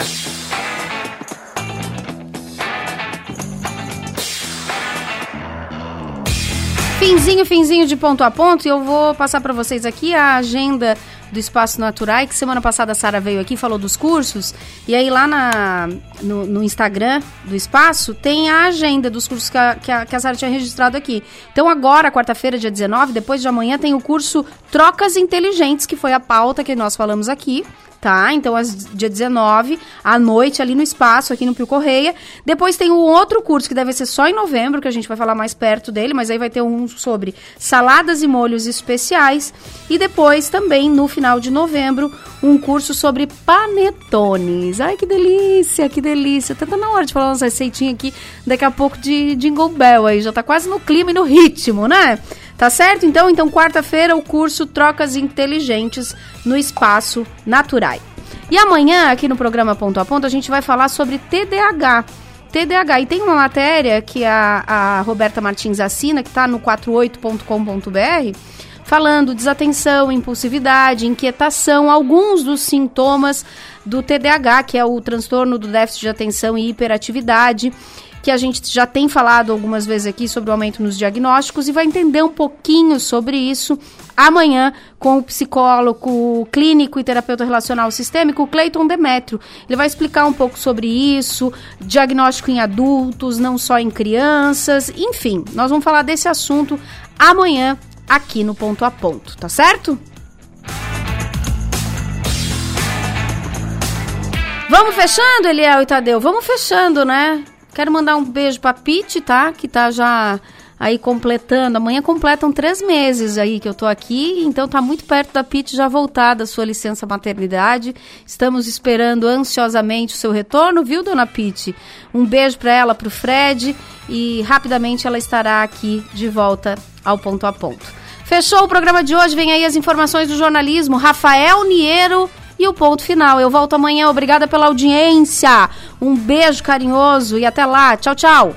Finzinho, 7.01 7.45
finzinho 7.45 7.87
de 7.89 7.97
ponto 7.97 8.23
a 8.23 8.31
ponto, 8.31 8.65
e 8.65 8.69
eu 8.69 8.85
vou 8.85 9.13
passar 9.13 9.41
para 9.41 9.53
vocês 9.53 9.85
aqui 9.85 10.15
a 10.15 10.37
agenda 10.37 10.97
do 11.37 11.41
Espaço 11.41 11.79
Natural, 11.79 12.27
que 12.27 12.35
semana 12.35 12.63
passada 12.63 12.93
a 12.93 12.95
Sara 12.95 13.21
veio 13.21 13.41
aqui 13.41 13.57
falou 13.57 13.79
dos 13.79 13.95
cursos, 13.95 14.55
e 14.89 14.95
aí 14.95 15.11
lá 15.11 15.27
na, 15.27 15.89
no, 16.23 16.47
no 16.47 16.63
Instagram 16.63 17.21
do 17.45 17.55
Espaço 17.55 18.15
tem 18.15 18.49
a 18.49 18.65
agenda 18.65 19.11
dos 19.11 19.29
cursos 19.29 19.51
que 19.51 19.59
a, 19.59 19.75
que 19.75 19.93
a, 19.93 20.07
que 20.07 20.17
a 20.17 20.21
Sara 20.21 20.35
tinha 20.35 20.51
registrado 20.51 20.97
aqui. 20.97 21.23
Então 21.53 21.69
agora, 21.69 22.11
quarta-feira, 22.11 22.59
dia 22.59 22.71
19, 22.71 23.13
depois 23.13 23.43
de 23.43 23.49
amanhã, 23.49 23.79
tem 23.79 23.93
o 23.93 24.01
curso 24.01 24.47
Trocas 24.71 25.15
Inteligentes, 25.15 25.85
que 25.85 25.95
foi 25.95 26.15
a 26.15 26.21
pauta 26.21 26.65
que 26.65 26.75
nós 26.75 26.97
falamos 26.97 27.29
aqui 27.29 27.65
tá? 28.07 28.33
Então, 28.33 28.55
às, 28.55 28.87
dia 28.95 29.11
19, 29.11 29.81
à 30.05 30.17
noite, 30.17 30.63
ali 30.63 30.77
no 30.77 30.83
espaço, 30.83 31.33
aqui 31.33 31.45
no 31.45 31.53
Pio 31.53 31.67
Correia. 31.67 32.15
Depois 32.45 32.77
tem 32.77 32.89
um 32.89 32.99
outro 32.99 33.43
curso 33.43 33.67
que 33.69 33.75
deve 33.75 33.93
ser 33.93 34.07
só 34.07 34.29
em 34.29 34.33
novembro, 34.33 34.81
que 34.81 34.87
a 34.87 34.93
gente 34.93 35.09
vai 35.09 35.17
falar 35.17 35.35
mais 35.35 35.55
perto 35.55 35.91
dele, 35.91 36.15
mas 36.15 36.31
aí 36.31 36.39
vai 36.39 36.49
ter 36.49 36.63
um 36.63 36.87
sobre 36.87 37.35
saladas 37.59 38.23
e 38.23 38.29
molhos 38.29 38.69
especiais. 38.69 39.53
E 39.91 39.99
depois, 39.99 40.49
também, 40.49 40.89
no 40.89 41.09
final 41.09 41.41
de 41.41 41.51
novembro, 41.51 42.13
um 42.41 42.57
curso 42.57 42.95
sobre 42.95 43.27
panetones. 43.45 44.81
Ai, 44.81 44.97
que 44.97 45.05
delícia, 45.05 45.89
que 45.89 46.01
delícia. 46.01 46.55
Tá 46.55 46.65
na 46.77 46.91
hora 46.91 47.07
de 47.07 47.13
falar 47.13 47.31
umas 47.31 47.41
receitinhas 47.41 47.95
aqui, 47.95 48.15
daqui 48.47 48.65
a 48.65 48.71
pouco 48.71 48.97
de 48.99 49.35
Jingle 49.35 49.71
Bell 49.71 50.07
aí. 50.07 50.21
Já 50.21 50.33
tá 50.33 50.45
quase 50.45 50.69
no 50.69 50.79
clima 50.79 51.11
e 51.11 51.15
no 51.15 51.25
ritmo, 51.25 51.89
né? 51.89 52.21
Tá 52.57 52.71
certo? 52.71 53.05
Então, 53.05 53.29
então 53.29 53.51
quarta-feira 53.51 54.17
o 54.17 54.23
curso 54.23 54.67
Trocas 54.67 55.15
Inteligentes 55.15 56.15
no 56.45 56.57
Espaço 56.57 57.27
Naturai. 57.45 58.01
E 58.51 58.57
amanhã, 58.57 59.11
aqui 59.11 59.29
no 59.29 59.37
programa 59.37 59.75
Ponto 59.75 60.01
a 60.01 60.05
Ponto, 60.05 60.25
a 60.25 60.31
gente 60.31 60.51
vai 60.51 60.63
falar 60.63 60.89
sobre 60.89 61.19
TDAH. 61.19 62.05
TDAH. 62.51 63.01
E 63.01 63.07
tem 63.07 63.21
uma 63.21 63.35
matéria 63.35 64.01
que 64.01 64.25
a, 64.25 64.65
a 64.67 65.01
Roberta 65.03 65.41
Martins 65.41 65.81
assina, 65.81 66.23
que 66.23 66.29
está 66.29 66.47
no 66.47 66.59
48.com.br, 66.61 68.39
falando 68.85 69.35
desatenção, 69.35 70.11
impulsividade, 70.11 71.07
inquietação, 71.07 71.91
alguns 71.91 72.43
dos 72.43 72.61
sintomas 72.61 73.45
do 73.85 74.03
TDAH, 74.03 74.63
que 74.63 74.79
é 74.79 74.85
o 74.85 75.01
transtorno 75.01 75.59
do 75.59 75.69
déficit 75.69 76.03
de 76.03 76.09
atenção 76.09 76.57
e 76.57 76.71
hiperatividade 76.71 77.73
que 78.27 78.31
a 78.33 78.37
gente 78.37 78.61
já 78.69 78.89
tem 78.89 79.09
falado 79.09 79.53
algumas 79.53 79.87
vezes 79.87 80.05
aqui 80.05 80.27
sobre 80.27 80.51
o 80.51 80.53
aumento 80.53 80.83
nos 80.83 80.99
diagnósticos 80.99 81.69
e 81.69 81.73
vai 81.73 81.85
entender 81.85 82.25
um 82.25 82.29
pouquinho 82.29 82.99
sobre 82.99 83.37
isso 83.37 83.79
amanhã 84.17 84.73
com 84.99 85.19
o 85.19 85.23
psicólogo 85.23 86.45
clínico 86.51 86.99
e 86.99 87.05
terapeuta 87.05 87.45
relacional 87.45 87.89
sistêmico 87.93 88.45
Cleiton 88.49 88.85
Demetrio. 88.85 89.41
Ele 89.69 89.77
vai 89.77 89.87
explicar 89.87 90.27
um 90.27 90.33
pouco 90.33 90.59
sobre 90.59 90.89
isso, 90.89 91.53
diagnóstico 91.81 92.51
em 92.51 92.59
adultos, 92.59 93.39
não 93.39 93.57
só 93.57 93.79
em 93.79 93.93
crianças, 93.93 94.89
enfim, 94.89 95.45
nós 95.53 95.71
vamos 95.71 95.85
falar 95.85 96.03
desse 96.03 96.27
assunto 96.27 96.81
amanhã 97.17 97.79
aqui 98.09 98.43
no 98.43 98.57
Ponto 98.57 98.85
a 98.85 98.91
Ponto, 98.91 99.37
tá 99.37 99.49
certo? 99.49 99.97
Vamos 104.69 104.97
fechando, 104.97 105.47
Eliel 105.47 105.83
e 105.83 105.87
Tadeu? 105.87 106.19
Vamos 106.19 106.45
fechando, 106.45 107.05
né? 107.05 107.45
Quero 107.77 107.93
mandar 107.93 108.17
um 108.17 108.25
beijo 108.25 108.59
pra 108.59 108.73
Pete, 108.73 109.21
tá? 109.21 109.53
Que 109.53 109.69
tá 109.69 109.91
já 109.91 110.41
aí 110.81 110.99
completando. 110.99 111.77
Amanhã 111.77 112.01
completam 112.01 112.51
três 112.51 112.81
meses 112.81 113.37
aí 113.37 113.61
que 113.61 113.69
eu 113.69 113.75
tô 113.75 113.85
aqui, 113.85 114.43
então 114.47 114.67
tá 114.67 114.81
muito 114.81 115.05
perto 115.05 115.35
da 115.35 115.45
Pete 115.45 115.77
já 115.77 115.87
voltar 115.87 116.33
da 116.33 116.47
sua 116.47 116.65
licença 116.65 117.05
maternidade. 117.05 117.95
Estamos 118.25 118.67
esperando 118.67 119.27
ansiosamente 119.27 120.15
o 120.15 120.17
seu 120.17 120.33
retorno, 120.33 120.83
viu, 120.83 121.03
dona 121.03 121.27
Pete? 121.27 121.77
Um 122.15 122.25
beijo 122.25 122.57
para 122.57 122.73
ela, 122.73 122.95
pro 122.95 123.11
Fred 123.11 123.77
e 124.09 124.41
rapidamente 124.41 125.07
ela 125.07 125.19
estará 125.19 125.63
aqui 125.63 126.03
de 126.15 126.31
volta 126.31 126.77
ao 127.05 127.19
ponto 127.19 127.47
a 127.47 127.53
ponto. 127.53 127.85
Fechou 128.25 128.65
o 128.65 128.69
programa 128.69 129.05
de 129.05 129.15
hoje, 129.15 129.37
vem 129.37 129.53
aí 129.53 129.67
as 129.67 129.77
informações 129.77 130.29
do 130.29 130.37
jornalismo. 130.39 130.97
Rafael 130.97 131.63
Niero 131.65 132.31
e 132.59 132.67
o 132.67 132.75
ponto 132.75 133.03
final. 133.03 133.41
Eu 133.41 133.51
volto 133.51 133.75
amanhã. 133.75 134.09
Obrigada 134.09 134.47
pela 134.47 134.67
audiência. 134.67 135.71
Um 136.01 136.15
beijo 136.15 136.63
carinhoso 136.63 137.39
e 137.39 137.45
até 137.45 137.65
lá. 137.65 137.97
Tchau, 137.97 138.15
tchau. 138.15 138.55